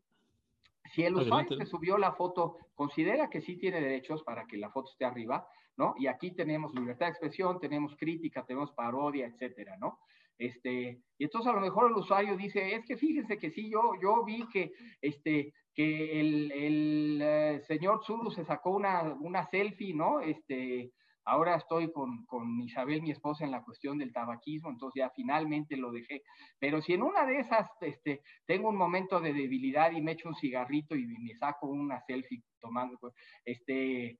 si 0.93 1.05
el 1.05 1.17
usuario 1.17 1.57
que 1.59 1.67
subió 1.67 1.97
la 1.99 2.13
foto 2.13 2.57
considera 2.75 3.31
que 3.31 3.41
sí 3.41 3.57
tiene 3.57 3.81
derechos 3.81 4.23
para 4.23 4.47
que 4.47 4.57
la 4.57 4.71
foto 4.71 4.91
esté 4.91 5.05
arriba, 5.05 5.47
¿no? 5.77 5.95
Y 5.99 6.07
aquí 6.07 6.33
tenemos 6.33 6.75
libertad 6.75 7.07
de 7.07 7.13
expresión, 7.13 7.59
tenemos 7.59 7.97
crítica, 7.97 8.45
tenemos 8.45 8.73
parodia, 8.73 9.27
etcétera, 9.27 9.77
¿no? 9.79 9.99
Este, 10.39 11.01
y 11.19 11.25
entonces 11.25 11.51
a 11.51 11.55
lo 11.55 11.61
mejor 11.61 11.91
el 11.91 11.97
usuario 11.97 12.37
dice, 12.37 12.75
es 12.75 12.85
que 12.85 12.97
fíjense 12.97 13.39
que 13.39 13.51
sí, 13.51 13.71
yo, 13.71 13.93
yo 14.03 14.25
vi 14.25 14.47
que, 14.53 14.73
este, 15.01 15.55
que 15.75 16.21
el, 16.21 16.53
el 16.53 17.21
eh, 17.23 17.61
señor 17.67 18.05
Zulu 18.05 18.31
se 18.31 18.45
sacó 18.45 18.71
una, 18.71 19.15
una 19.21 19.47
selfie, 19.47 19.95
¿no? 19.95 20.21
Este, 20.21 20.93
Ahora 21.25 21.57
estoy 21.57 21.93
con, 21.93 22.27
Isabel, 22.63 23.03
mi 23.03 23.13
esposa, 23.13 23.45
en 23.45 23.53
la 23.53 23.63
cuestión 23.63 23.99
del 23.99 24.13
tabaquismo, 24.13 24.71
entonces 24.71 25.01
ya 25.01 25.11
finalmente 25.11 25.77
lo 25.77 25.93
dejé. 25.93 26.23
Pero 26.59 26.83
si 26.83 26.95
en 26.95 27.03
una 27.03 27.25
de 27.27 27.39
esas 27.39 27.69
este, 27.81 28.23
tengo 28.47 28.69
un 28.69 28.77
momento 28.77 29.21
de 29.21 29.33
debilidad 29.33 29.93
y 29.93 30.01
me 30.01 30.13
echo 30.13 30.29
un 30.29 30.35
cigarrito 30.35 30.97
y 30.97 31.07
me 31.07 31.35
saco 31.37 31.69
una 31.69 32.01
selfie 32.01 32.43
tomando, 32.61 32.99
pues, 32.99 33.15
este, 33.45 34.19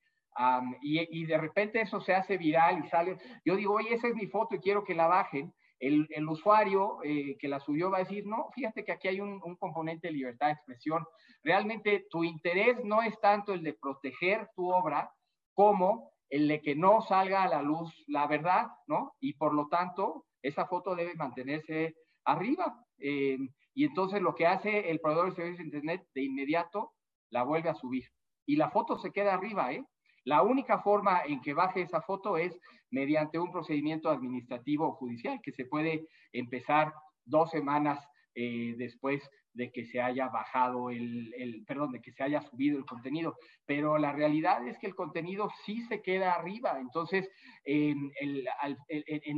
y, 0.81 1.25
de 1.27 1.39
repente 1.39 1.81
eso 1.81 2.01
se 2.01 2.15
hace 2.15 2.39
viral 2.39 2.85
y 2.85 2.89
sale, 2.89 3.19
yo 3.45 3.57
digo, 3.57 3.75
oye, 3.75 3.95
esa 3.95 4.09
es 4.09 4.15
mi 4.15 4.27
foto 4.27 4.55
y 4.55 4.61
quiero 4.61 4.85
que 4.85 4.95
la 4.95 5.07
bajen. 5.07 5.53
El, 5.79 6.29
usuario 6.29 6.99
eh, 7.03 7.37
que 7.41 7.49
la 7.49 7.59
subió 7.59 7.91
va 7.91 7.97
a 7.97 8.05
decir, 8.05 8.25
no, 8.25 8.51
fíjate 8.55 8.85
que 8.85 8.93
aquí 8.93 9.09
hay 9.09 9.21
un, 9.21 9.41
componente 9.41 10.07
de 10.07 10.13
libertad 10.13 10.47
de 10.47 10.53
expresión. 10.53 11.05
Realmente 11.43 12.07
tu 12.09 12.23
interés 12.23 12.85
no 12.85 13.03
es 13.03 13.19
tanto 13.21 13.53
el 13.53 13.65
de 13.65 13.75
proteger 13.75 14.49
tu 14.55 14.73
obra 14.73 15.13
como 15.55 16.12
el 16.33 16.49
de 16.49 16.63
que 16.63 16.75
no 16.75 17.03
salga 17.03 17.43
a 17.43 17.49
la 17.49 17.61
luz 17.61 17.93
la 18.07 18.27
verdad, 18.27 18.69
¿no? 18.87 19.13
Y 19.21 19.35
por 19.35 19.53
lo 19.53 19.69
tanto, 19.69 20.25
esa 20.41 20.67
foto 20.67 20.97
debe 20.97 21.15
mantenerse 21.15 21.95
arriba. 22.25 22.75
Eh, 22.99 23.37
y 23.75 23.85
entonces 23.85 24.23
lo 24.23 24.35
que 24.35 24.47
hace 24.47 24.91
el 24.91 24.99
proveedor 24.99 25.29
de 25.29 25.37
servicios 25.37 25.59
de 25.59 25.65
Internet 25.65 26.09
de 26.15 26.23
inmediato 26.23 26.95
la 27.29 27.43
vuelve 27.43 27.69
a 27.69 27.75
subir. 27.75 28.05
Y 28.47 28.57
la 28.57 28.71
foto 28.71 28.97
se 28.97 29.13
queda 29.13 29.35
arriba, 29.35 29.75
¿eh? 29.75 29.85
La 30.25 30.43
única 30.43 30.79
forma 30.79 31.21
en 31.27 31.43
que 31.43 31.53
baje 31.53 31.83
esa 31.83 32.01
foto 32.01 32.39
es 32.39 32.59
mediante 32.91 33.39
un 33.39 33.53
procedimiento 33.53 34.09
administrativo 34.09 34.89
o 34.89 34.95
judicial 34.95 35.39
que 35.43 35.53
se 35.53 35.67
puede 35.67 36.09
empezar 36.33 36.95
dos 37.27 37.51
semanas 37.51 38.09
eh, 38.35 38.75
después 38.79 39.23
de 39.55 39.71
que 39.71 39.85
se 39.85 40.01
haya 40.01 40.29
bajado 40.29 40.91
el, 40.91 41.65
perdón, 41.67 41.93
de 41.93 42.01
que 42.01 42.13
se 42.13 42.23
haya 42.23 42.41
subido 42.43 42.79
el 42.79 42.87
contenido, 42.87 43.37
pero 43.67 43.99
la 43.99 44.13
realidad 44.13 44.67
es 44.67 44.79
que 44.79 44.87
el 44.87 44.95
contenido 44.95 45.51
sí 45.65 45.83
se 45.83 46.01
queda 46.01 46.35
arriba. 46.35 46.81
Entonces, 46.81 47.29
en, 47.65 48.11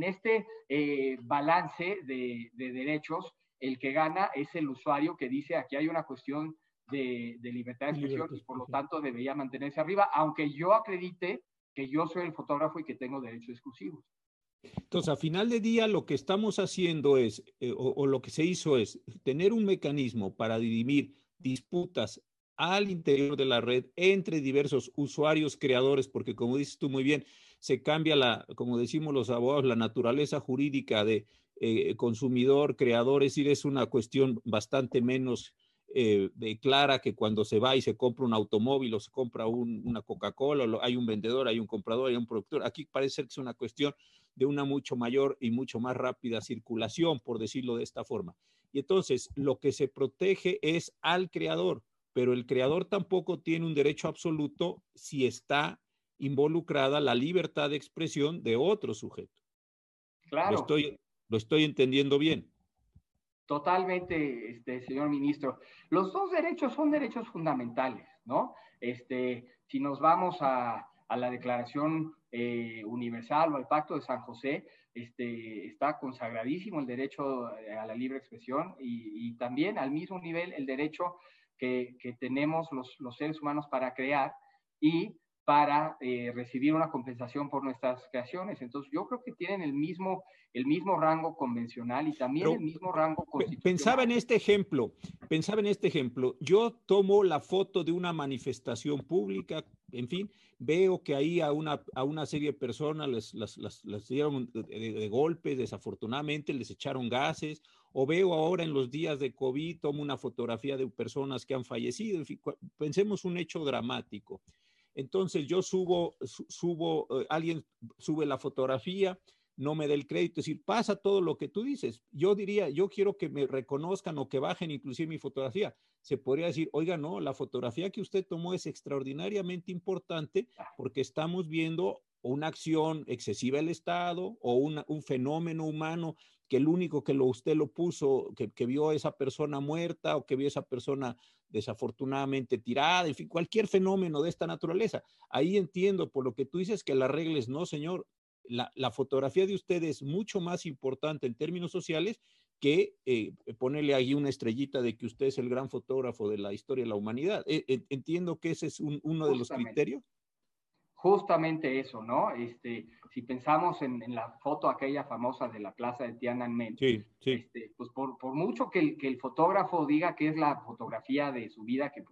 este 0.03 0.47
eh, 0.69 1.17
balance 1.21 1.99
de, 2.03 2.49
derechos, 2.53 3.33
el 3.59 3.77
que 3.79 3.91
gana 3.91 4.29
es 4.35 4.53
el 4.55 4.69
usuario 4.69 5.15
que 5.17 5.29
dice 5.29 5.55
aquí 5.55 5.75
hay 5.75 5.87
una 5.87 6.03
cuestión 6.03 6.55
de, 6.91 7.37
libertad 7.41 7.87
de 7.87 7.91
expresión 7.93 8.29
y 8.31 8.41
por 8.43 8.57
lo 8.57 8.65
tanto 8.67 9.01
debería 9.01 9.33
mantenerse 9.33 9.79
arriba, 9.79 10.09
aunque 10.13 10.51
yo 10.51 10.73
acredite 10.73 11.43
que 11.73 11.89
yo 11.89 12.07
soy 12.07 12.25
el 12.25 12.33
fotógrafo 12.33 12.79
y 12.79 12.85
que 12.85 12.95
tengo 12.95 13.19
derechos 13.19 13.49
exclusivos. 13.49 14.05
Entonces, 14.77 15.09
a 15.09 15.15
final 15.15 15.49
de 15.49 15.59
día, 15.59 15.87
lo 15.87 16.05
que 16.05 16.13
estamos 16.13 16.59
haciendo 16.59 17.17
es, 17.17 17.43
eh, 17.59 17.73
o, 17.75 18.05
lo 18.07 18.21
que 18.21 18.31
se 18.31 18.45
hizo 18.45 18.77
es 18.77 18.99
tener 19.23 19.53
un 19.53 19.65
mecanismo 19.65 20.35
para 20.35 20.59
dirimir 20.59 21.15
disputas 21.37 22.21
al 22.57 22.89
interior 22.89 23.35
de 23.35 23.45
la 23.45 23.61
red 23.61 23.87
entre 23.95 24.41
diversos 24.41 24.91
usuarios 24.95 25.57
creadores, 25.57 26.07
porque 26.07 26.35
como 26.35 26.57
dices 26.57 26.77
tú 26.77 26.89
muy 26.89 27.03
bien, 27.03 27.25
se 27.59 27.81
cambia 27.81 28.15
la, 28.15 28.45
como 28.55 28.77
decimos 28.77 29.13
los 29.13 29.29
abogados, 29.29 29.65
la 29.65 29.75
naturaleza 29.75 30.39
jurídica 30.39 31.03
de 31.03 31.25
eh, 31.57 31.95
consumidor, 31.95 32.75
creador, 32.75 33.23
es 33.23 33.31
decir, 33.31 33.49
es 33.49 33.65
una 33.65 33.85
cuestión 33.87 34.39
bastante 34.43 35.01
menos 35.01 35.53
eh, 35.97 36.29
clara 36.61 36.99
que 36.99 37.15
cuando 37.15 37.45
se 37.45 37.57
va 37.59 37.77
y 37.77 37.81
se 37.81 37.95
compra 37.95 38.25
un 38.25 38.33
automóvil 38.33 38.93
o 38.93 38.99
se 38.99 39.09
compra 39.09 39.47
una 39.47 40.01
Coca-Cola, 40.01 40.79
hay 40.81 40.97
un 40.97 41.05
vendedor, 41.05 41.47
hay 41.47 41.57
un 41.57 41.67
comprador, 41.67 42.09
hay 42.09 42.17
un 42.17 42.27
productor. 42.27 42.65
Aquí 42.65 42.83
parece 42.83 43.21
que 43.21 43.29
es 43.29 43.37
una 43.37 43.53
cuestión 43.53 43.93
de 44.35 44.45
una 44.45 44.63
mucho 44.63 44.95
mayor 44.95 45.37
y 45.39 45.51
mucho 45.51 45.79
más 45.79 45.95
rápida 45.95 46.41
circulación, 46.41 47.19
por 47.19 47.39
decirlo 47.39 47.77
de 47.77 47.83
esta 47.83 48.03
forma. 48.03 48.35
Y 48.71 48.79
entonces 48.79 49.29
lo 49.35 49.59
que 49.59 49.71
se 49.71 49.87
protege 49.87 50.59
es 50.61 50.93
al 51.01 51.29
creador, 51.31 51.83
pero 52.13 52.33
el 52.33 52.45
creador 52.45 52.85
tampoco 52.85 53.39
tiene 53.39 53.65
un 53.65 53.73
derecho 53.73 54.07
absoluto 54.07 54.83
si 54.93 55.25
está 55.25 55.79
involucrada 56.17 56.99
la 56.99 57.15
libertad 57.15 57.69
de 57.69 57.75
expresión 57.75 58.43
de 58.43 58.55
otro 58.55 58.93
sujeto. 58.93 59.41
Claro. 60.29 60.51
Lo 60.51 60.59
estoy, 60.59 60.99
lo 61.29 61.37
estoy 61.37 61.63
entendiendo 61.63 62.17
bien. 62.17 62.51
Totalmente, 63.45 64.49
este, 64.49 64.81
señor 64.81 65.09
ministro. 65.09 65.59
Los 65.89 66.11
dos 66.11 66.31
derechos 66.31 66.73
son 66.73 66.89
derechos 66.89 67.27
fundamentales, 67.27 68.07
¿no? 68.25 68.55
Este, 68.79 69.47
si 69.67 69.79
nos 69.79 69.99
vamos 69.99 70.37
a, 70.41 70.89
a 71.07 71.17
la 71.17 71.29
Declaración 71.29 72.13
eh, 72.31 72.83
Universal 72.85 73.53
o 73.53 73.57
al 73.57 73.67
Pacto 73.67 73.95
de 73.95 74.01
San 74.01 74.21
José, 74.21 74.65
este, 74.93 75.67
está 75.67 75.99
consagradísimo 75.99 76.79
el 76.79 76.85
derecho 76.85 77.47
a 77.47 77.85
la 77.85 77.95
libre 77.95 78.17
expresión 78.17 78.75
y, 78.79 79.35
también 79.37 79.77
al 79.77 79.91
mismo 79.91 80.19
nivel 80.19 80.53
el 80.53 80.65
derecho 80.65 81.17
que, 81.57 81.97
que 81.99 82.13
tenemos 82.13 82.67
los, 82.71 82.95
los, 82.99 83.17
seres 83.17 83.41
humanos 83.41 83.65
para 83.69 83.93
crear 83.93 84.33
y 84.79 85.17
para 85.45 85.95
eh, 86.01 86.31
recibir 86.33 86.73
una 86.73 86.89
compensación 86.89 87.49
por 87.49 87.63
nuestras 87.63 88.01
creaciones. 88.11 88.61
Entonces, 88.61 88.91
yo 88.91 89.05
creo 89.05 89.21
que 89.23 89.31
tienen 89.33 89.61
el 89.61 89.73
mismo, 89.73 90.23
el 90.53 90.65
mismo 90.65 90.99
rango 90.99 91.37
convencional 91.37 92.07
y 92.07 92.13
también 92.13 92.51
el 92.51 92.59
mismo 92.59 92.91
rango 92.91 93.23
constitucional. 93.25 93.61
Pensaba 93.61 94.03
en 94.03 94.11
este 94.11 94.35
ejemplo, 94.35 94.93
pensaba 95.29 95.59
en 95.61 95.67
este 95.67 95.87
ejemplo. 95.87 96.35
Yo 96.39 96.71
tomo 96.87 97.23
la 97.23 97.39
foto 97.39 97.83
de 97.83 97.91
una 97.91 98.11
manifestación 98.11 99.01
pública, 99.01 99.63
en 99.97 100.07
fin, 100.07 100.29
veo 100.59 101.01
que 101.01 101.15
ahí 101.15 101.41
a 101.41 101.51
una, 101.51 101.83
a 101.93 102.03
una 102.03 102.25
serie 102.25 102.51
de 102.51 102.57
personas 102.57 103.09
les, 103.09 103.33
las, 103.33 104.07
dieron 104.07 104.49
de, 104.53 105.07
golpes, 105.09 105.57
desafortunadamente 105.57 106.53
les 106.53 106.71
echaron 106.71 107.09
gases, 107.09 107.61
o 107.93 108.05
veo 108.05 108.33
ahora 108.33 108.63
en 108.63 108.73
los 108.73 108.91
días 108.91 109.19
de 109.19 109.33
COVID, 109.33 109.79
tomo 109.79 110.01
una 110.01 110.17
fotografía 110.17 110.77
de 110.77 110.87
personas 110.87 111.45
que 111.45 111.53
han 111.53 111.65
fallecido, 111.65 112.17
en 112.17 112.25
fin, 112.25 112.41
pensemos 112.77 113.25
un 113.25 113.37
hecho 113.37 113.63
dramático. 113.63 114.41
Entonces 114.95 115.45
yo 115.45 115.61
subo, 115.61 116.15
subo, 116.21 117.21
eh, 117.21 117.25
alguien 117.29 117.65
sube 117.97 118.25
la 118.25 118.37
fotografía, 118.37 119.19
no 119.57 119.75
me 119.75 119.87
da 119.87 119.93
el 119.93 120.07
crédito, 120.07 120.41
es 120.41 120.45
decir, 120.45 120.63
pasa 120.63 120.95
todo 120.95 121.21
lo 121.21 121.37
que 121.37 121.47
tú 121.47 121.63
dices. 121.63 122.03
Yo 122.11 122.35
diría, 122.35 122.69
yo 122.69 122.89
quiero 122.89 123.17
que 123.17 123.29
me 123.29 123.47
reconozcan 123.47 124.17
o 124.17 124.27
que 124.27 124.39
bajen 124.39 124.71
inclusive 124.71 125.07
mi 125.07 125.17
fotografía. 125.17 125.75
Se 126.01 126.17
podría 126.17 126.47
decir, 126.47 126.69
oiga, 126.73 126.97
no, 126.97 127.19
la 127.19 127.33
fotografía 127.33 127.89
que 127.89 128.01
usted 128.01 128.25
tomó 128.27 128.53
es 128.53 128.65
extraordinariamente 128.65 129.71
importante 129.71 130.47
porque 130.77 131.01
estamos 131.01 131.47
viendo 131.47 132.01
una 132.21 132.47
acción 132.47 133.03
excesiva 133.07 133.57
del 133.57 133.69
Estado 133.69 134.37
o 134.41 134.55
un 134.55 135.03
fenómeno 135.03 135.65
humano 135.65 136.15
que 136.47 136.57
el 136.57 136.67
único 136.67 137.03
que 137.03 137.13
lo, 137.13 137.25
usted 137.25 137.55
lo 137.55 137.67
puso, 137.67 138.31
que, 138.35 138.51
que 138.51 138.65
vio 138.65 138.89
a 138.89 138.95
esa 138.95 139.11
persona 139.11 139.59
muerta 139.59 140.15
o 140.15 140.25
que 140.25 140.35
vio 140.35 140.47
a 140.47 140.49
esa 140.49 140.61
persona 140.61 141.17
desafortunadamente 141.49 142.57
tirada, 142.57 143.07
en 143.07 143.15
fin, 143.15 143.27
cualquier 143.27 143.67
fenómeno 143.67 144.21
de 144.21 144.29
esta 144.29 144.45
naturaleza. 144.47 145.03
Ahí 145.29 145.57
entiendo 145.57 146.09
por 146.09 146.23
lo 146.23 146.33
que 146.33 146.45
tú 146.45 146.57
dices 146.57 146.83
que 146.83 146.95
la 146.95 147.07
regla 147.07 147.39
es 147.39 147.47
no, 147.47 147.65
señor, 147.65 148.07
la, 148.49 148.71
la 148.75 148.91
fotografía 148.91 149.45
de 149.45 149.55
usted 149.55 149.83
es 149.83 150.01
mucho 150.01 150.39
más 150.39 150.65
importante 150.65 151.27
en 151.27 151.35
términos 151.35 151.71
sociales 151.71 152.19
que 152.59 152.95
eh, 153.05 153.33
ponerle 153.57 153.93
ahí 153.93 154.13
una 154.13 154.29
estrellita 154.29 154.81
de 154.81 154.97
que 154.97 155.05
usted 155.05 155.27
es 155.27 155.37
el 155.37 155.49
gran 155.49 155.69
fotógrafo 155.69 156.29
de 156.29 156.37
la 156.37 156.53
historia 156.53 156.83
de 156.83 156.89
la 156.89 156.95
humanidad. 156.95 157.43
Eh, 157.47 157.65
eh, 157.67 157.85
entiendo 157.89 158.39
que 158.39 158.51
ese 158.51 158.67
es 158.67 158.79
uno 158.79 159.27
de 159.27 159.35
los 159.35 159.49
criterios 159.49 160.03
justamente 161.05 161.79
eso, 161.79 162.01
¿no? 162.01 162.31
Este, 162.31 162.87
si 163.13 163.21
pensamos 163.21 163.79
en, 163.83 164.01
la 164.15 164.39
foto 164.41 164.67
aquella 164.67 165.03
famosa 165.03 165.47
de 165.47 165.59
la 165.59 165.71
plaza 165.71 166.05
de 166.05 166.13
Tiananmen, 166.13 166.75
sí, 166.79 167.03
sí. 167.19 167.31
Este, 167.33 167.73
pues 167.77 167.91
por, 167.91 168.17
mucho 168.33 168.71
que 168.71 168.79
el, 168.79 168.97
que 168.97 169.09
el, 169.09 169.19
fotógrafo 169.19 169.85
diga 169.85 170.15
que 170.15 170.29
es 170.29 170.35
la 170.35 170.61
fotografía 170.61 171.31
de 171.31 171.47
su 171.51 171.61
vida, 171.63 171.91
que, 171.91 172.03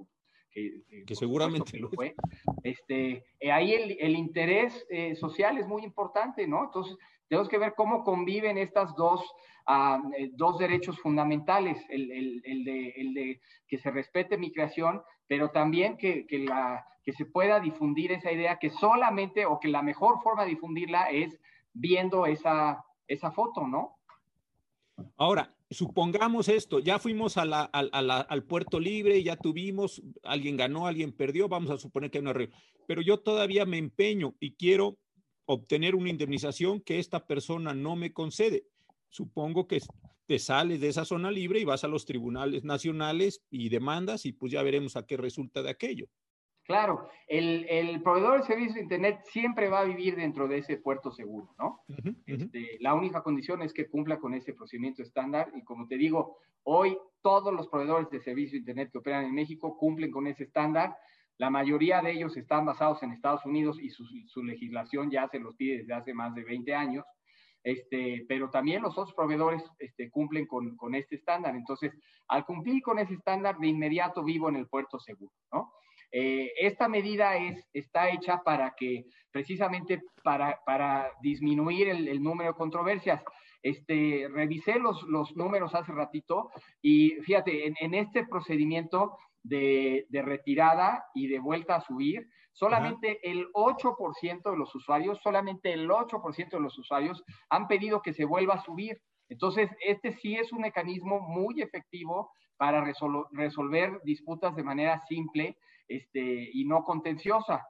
que, 0.54 1.16
seguramente 1.16 1.80
lo 1.80 1.89
fue, 1.89 2.16
este, 2.64 3.26
eh, 3.39 3.51
ahí 3.51 3.74
el, 3.74 3.97
el 3.99 4.16
interés 4.16 4.86
eh, 4.89 5.16
social 5.16 5.58
es 5.58 5.68
muy 5.68 5.84
importante, 5.84 6.47
¿no? 6.47 6.66
Entonces, 6.66 6.95
tenemos 7.28 7.49
que 7.49 7.58
ver 7.58 7.74
cómo 7.76 8.04
conviven 8.04 8.58
estas 8.58 8.95
dos, 8.95 9.22
ah, 9.66 10.01
eh, 10.18 10.30
dos 10.34 10.60
derechos 10.60 10.99
fundamentales, 10.99 11.78
el, 11.89 12.12
el, 12.12 12.64
de, 12.64 12.89
el, 12.89 13.14
de, 13.14 13.41
que 13.68 13.78
se 13.78 13.91
respete 13.91 14.38
mi 14.38 14.51
creación, 14.51 15.01
pero 15.28 15.49
también 15.49 15.97
que, 15.97 16.28
que 16.28 16.39
la 16.39 16.86
que 17.04 17.12
se 17.12 17.26
pueda 17.26 17.60
difundir 17.60 18.12
esa 18.12 18.32
idea 18.32 18.58
que 18.58 18.70
solamente 18.70 19.45
o 19.45 19.60
que 19.60 19.68
la 19.68 19.82
mejor 19.82 20.22
forma 20.22 20.43
de 20.43 20.51
difundirla 20.51 21.10
es 21.10 21.38
viendo 21.74 22.26
esa, 22.26 22.86
esa 23.08 23.32
foto, 23.32 23.68
¿no? 23.68 23.97
Ahora, 25.18 25.54
supongamos 25.74 26.47
esto, 26.49 26.80
ya 26.80 26.99
fuimos 26.99 27.38
al 27.38 28.43
puerto 28.47 28.80
libre, 28.80 29.21
ya 29.24 29.36
tuvimos, 29.36 30.01
alguien 30.24 30.57
ganó, 30.57 30.88
alguien 30.88 31.11
perdió, 31.11 31.47
vamos 31.47 31.71
a 31.71 31.78
suponer 31.78 32.11
que 32.11 32.19
hay 32.19 32.21
un 32.24 32.30
arreglo, 32.30 32.55
pero 32.88 33.01
yo 33.01 33.19
todavía 33.19 33.65
me 33.65 33.78
empeño 33.78 34.36
y 34.39 34.53
quiero 34.53 34.97
obtener 35.45 35.95
una 35.95 36.09
indemnización 36.09 36.82
que 36.82 36.99
esta 36.99 37.26
persona 37.26 37.74
no 37.74 37.95
me 37.95 38.13
concede. 38.13 38.65
Supongo 39.09 39.67
que 39.67 39.82
te 40.26 40.39
sales 40.39 40.80
de 40.80 40.88
esa 40.88 41.05
zona 41.05 41.32
libre 41.32 41.59
y 41.59 41.65
vas 41.65 41.84
a 41.84 41.88
los 41.89 42.05
tribunales 42.05 42.63
nacionales 42.63 43.41
y 43.49 43.69
demandas 43.69 44.26
y 44.26 44.32
pues 44.32 44.51
ya 44.51 44.63
veremos 44.63 44.95
a 44.95 45.05
qué 45.05 45.17
resulta 45.17 45.61
de 45.61 45.69
aquello. 45.69 46.07
Claro, 46.66 47.09
el, 47.28 48.01
proveedor 48.03 48.39
de 48.39 48.47
servicio 48.47 48.76
de 48.76 48.84
Internet 48.84 49.20
siempre 49.26 49.68
va 49.68 49.82
a 49.82 49.86
vivir 49.86 50.16
dentro 50.16 50.47
de 50.47 50.59
ese 50.59 50.78
puerto 50.78 51.11
seguro, 51.11 51.53
¿no? 51.59 51.82
Este, 52.26 52.78
la 52.80 52.93
única 52.93 53.22
condición 53.22 53.61
es 53.61 53.74
que 53.74 53.89
cumpla 53.89 54.18
con 54.18 54.34
ese 54.34 54.53
procedimiento 54.53 55.03
estándar 55.03 55.51
y 55.55 55.64
como 55.64 55.88
te 55.88 55.97
digo, 55.97 56.38
hoy 56.64 56.97
todos 57.22 57.53
los 57.53 57.68
proveedores 57.68 58.09
de 58.09 58.22
servicio 58.22 58.53
de 58.53 58.59
Internet 58.59 58.91
que 58.91 58.99
operan 58.99 59.26
en 59.26 59.34
México 59.34 59.78
cumplen 59.78 60.09
con 60.09 60.26
ese 60.26 60.43
estándar. 60.43 60.95
La 61.38 61.49
mayoría 61.49 62.01
de 62.01 62.11
ellos 62.11 62.38
están 62.38 62.66
basados 62.66 63.03
en 63.03 63.11
Estados 63.11 63.45
Unidos 63.45 63.78
y 63.82 63.89
su, 63.89 64.43
legislación 64.43 65.11
ya 65.11 65.28
se 65.28 65.39
los 65.39 65.55
pide 65.55 65.80
desde 65.80 65.93
hace 65.93 66.14
más 66.14 66.34
de 66.34 66.45
20 66.45 66.74
años. 66.74 67.05
Este, 67.61 68.26
pero 68.28 68.49
también 68.49 68.82
los 68.82 68.97
otros 68.97 69.16
proveedores 69.16 69.64
este, 69.80 70.09
cumplen 70.09 70.45
con, 70.45 70.78
con 70.78 70.95
este 70.95 71.16
estándar. 71.16 71.55
Entonces, 71.55 71.93
al 72.28 72.45
cumplir 72.45 72.82
con 72.82 72.99
ese 72.99 73.14
estándar, 73.16 73.57
de 73.57 73.68
inmediato 73.68 74.24
vivo 74.24 74.47
en 74.49 74.57
el 74.57 74.68
puerto 74.68 74.99
seguro, 74.99 75.32
¿no? 75.51 75.72
Eh, 76.16 76.53
esta 76.59 76.88
medida 76.88 77.36
es, 77.38 77.68
está 77.74 78.11
hecha 78.11 78.43
para 78.43 78.76
que, 78.78 79.05
precisamente 79.32 80.03
para, 80.24 81.09
disminuir 81.24 81.89
el, 81.89 82.22
número 82.22 82.51
de 82.51 82.57
controversias. 82.57 83.24
Este, 83.64 84.28
revisé 84.32 84.78
los, 84.78 85.01
los 85.03 85.36
números 85.36 85.74
hace 85.74 85.91
ratito 85.91 86.51
y 86.82 87.11
fíjate, 87.22 87.74
en, 87.80 87.93
este 87.95 88.28
procedimiento 88.28 89.18
de, 89.41 90.05
de, 90.09 90.22
retirada 90.22 91.05
y 91.16 91.28
de 91.28 91.39
vuelta 91.39 91.78
a 91.78 91.82
subir, 91.82 92.28
solamente 92.51 93.20
el 93.24 93.47
8% 93.53 94.51
de 94.51 94.57
los 94.57 94.76
usuarios, 94.76 95.20
solamente 95.24 95.74
el 95.74 95.89
8% 95.89 96.49
de 96.51 96.59
los 96.59 96.78
usuarios 96.78 97.24
han 97.49 97.68
pedido 97.68 98.03
que 98.03 98.14
se 98.14 98.26
vuelva 98.26 98.55
a 98.55 98.64
subir. 98.64 99.01
Entonces, 99.30 99.72
este 99.84 100.11
sí 100.11 100.36
es 100.36 100.51
un 100.53 100.61
mecanismo 100.61 101.22
muy 101.22 101.61
efectivo 101.61 102.30
para 102.57 102.86
resolver 103.32 103.99
disputas 104.03 104.55
de 104.55 104.64
manera 104.64 105.01
simple 105.07 105.57
este, 105.88 106.50
y 106.54 106.66
no 106.66 106.84
contenciosa. 106.84 107.66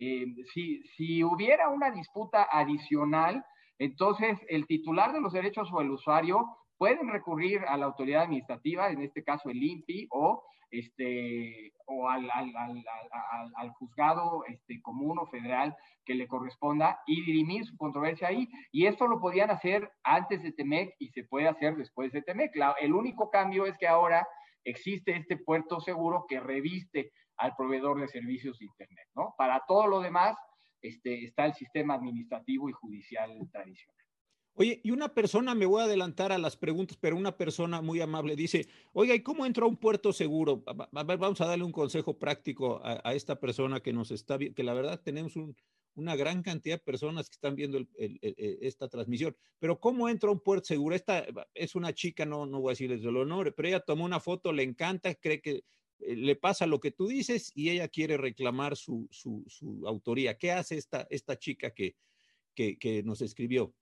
Eh, 0.00 0.26
si, 0.54 0.82
si 0.96 1.24
hubiera 1.24 1.68
una 1.68 1.90
disputa 1.90 2.46
adicional, 2.50 3.44
entonces 3.78 4.38
el 4.48 4.66
titular 4.66 5.12
de 5.12 5.20
los 5.20 5.32
derechos 5.32 5.68
o 5.72 5.80
el 5.80 5.90
usuario 5.90 6.46
pueden 6.78 7.08
recurrir 7.08 7.60
a 7.66 7.76
la 7.76 7.86
autoridad 7.86 8.22
administrativa, 8.22 8.90
en 8.90 9.02
este 9.02 9.24
caso 9.24 9.50
el 9.50 9.62
INPI, 9.62 10.06
o, 10.10 10.44
este, 10.70 11.72
o 11.86 12.08
al, 12.08 12.30
al, 12.30 12.54
al, 12.56 12.84
al, 13.56 13.70
juzgado 13.70 14.44
este, 14.46 14.80
común 14.82 15.18
o 15.18 15.26
federal 15.26 15.74
que 16.04 16.14
le 16.14 16.28
corresponda 16.28 17.00
y 17.06 17.24
dirimir 17.24 17.64
su 17.64 17.76
controversia 17.76 18.28
ahí. 18.28 18.48
Y 18.70 18.86
esto 18.86 19.08
lo 19.08 19.20
podían 19.20 19.50
hacer 19.50 19.90
antes 20.04 20.42
de 20.42 20.52
TEMEC 20.52 20.94
y 20.98 21.08
se 21.08 21.24
puede 21.24 21.48
hacer 21.48 21.76
después 21.76 22.12
de 22.12 22.22
TEMEC. 22.22 22.52
el 22.80 22.94
único 22.94 23.30
cambio 23.30 23.66
es 23.66 23.76
que 23.78 23.88
ahora 23.88 24.26
existe 24.70 25.16
este 25.16 25.36
puerto 25.36 25.80
seguro 25.80 26.24
que 26.28 26.40
reviste 26.40 27.12
al 27.36 27.54
proveedor 27.56 28.00
de 28.00 28.08
servicios 28.08 28.58
de 28.58 28.66
Internet, 28.66 29.08
¿no? 29.14 29.34
Para 29.36 29.62
todo 29.66 29.86
lo 29.86 30.00
demás 30.00 30.36
este, 30.82 31.24
está 31.24 31.46
el 31.46 31.54
sistema 31.54 31.94
administrativo 31.94 32.68
y 32.68 32.72
judicial 32.72 33.30
tradicional. 33.52 33.96
Oye, 34.54 34.80
y 34.82 34.90
una 34.90 35.14
persona, 35.14 35.54
me 35.54 35.66
voy 35.66 35.82
a 35.82 35.84
adelantar 35.84 36.32
a 36.32 36.38
las 36.38 36.56
preguntas, 36.56 36.96
pero 37.00 37.16
una 37.16 37.36
persona 37.36 37.80
muy 37.80 38.00
amable 38.00 38.34
dice, 38.34 38.66
oiga, 38.92 39.14
¿y 39.14 39.22
cómo 39.22 39.46
entro 39.46 39.66
a 39.66 39.68
un 39.68 39.76
puerto 39.76 40.12
seguro? 40.12 40.64
A 40.66 41.04
ver, 41.04 41.16
vamos 41.16 41.40
a 41.40 41.46
darle 41.46 41.62
un 41.62 41.70
consejo 41.70 42.18
práctico 42.18 42.80
a, 42.82 43.14
esta 43.14 43.38
persona 43.38 43.78
que 43.78 43.92
nos 43.92 44.10
está 44.10 44.36
que 44.36 44.64
la 44.64 44.74
verdad 44.74 45.00
tenemos 45.00 45.36
una 45.98 46.16
gran 46.16 46.42
cantidad 46.42 46.76
de 46.76 46.84
personas 46.84 47.28
que 47.28 47.34
están 47.34 47.56
viendo 47.56 47.84
esta 47.96 48.88
transmisión. 48.88 49.36
Pero 49.58 49.80
¿cómo 49.80 50.08
entro 50.08 50.30
a 50.30 50.32
un 50.32 50.40
puerto 50.40 50.66
seguro? 50.66 50.94
Esta 50.94 51.26
es 51.54 51.74
una 51.74 51.92
chica, 51.92 52.24
no, 52.24 52.46
no 52.46 52.60
voy 52.60 52.70
a 52.70 52.72
decirles 52.72 53.04
el 53.04 53.16
honor, 53.16 53.52
pero 53.54 53.68
ella 53.68 53.80
tomó 53.80 54.04
una 54.04 54.20
foto, 54.20 54.52
le 54.52 54.62
encanta, 54.62 55.14
cree 55.14 55.40
que 55.40 55.64
eh, 56.00 56.16
le 56.16 56.36
pasa 56.36 56.66
lo 56.66 56.80
que 56.80 56.92
tú 56.92 57.08
dices 57.08 57.50
y 57.54 57.70
ella 57.70 57.88
quiere 57.88 58.16
reclamar 58.16 58.76
su, 58.76 59.08
su, 59.10 59.44
autoría. 59.86 60.38
¿Qué 60.38 60.52
hace 60.52 60.76
esta, 60.76 61.06
esta 61.10 61.36
chica 61.36 61.70
que, 61.70 61.96
que, 62.54 63.02
nos 63.04 63.20
escribió? 63.20 63.74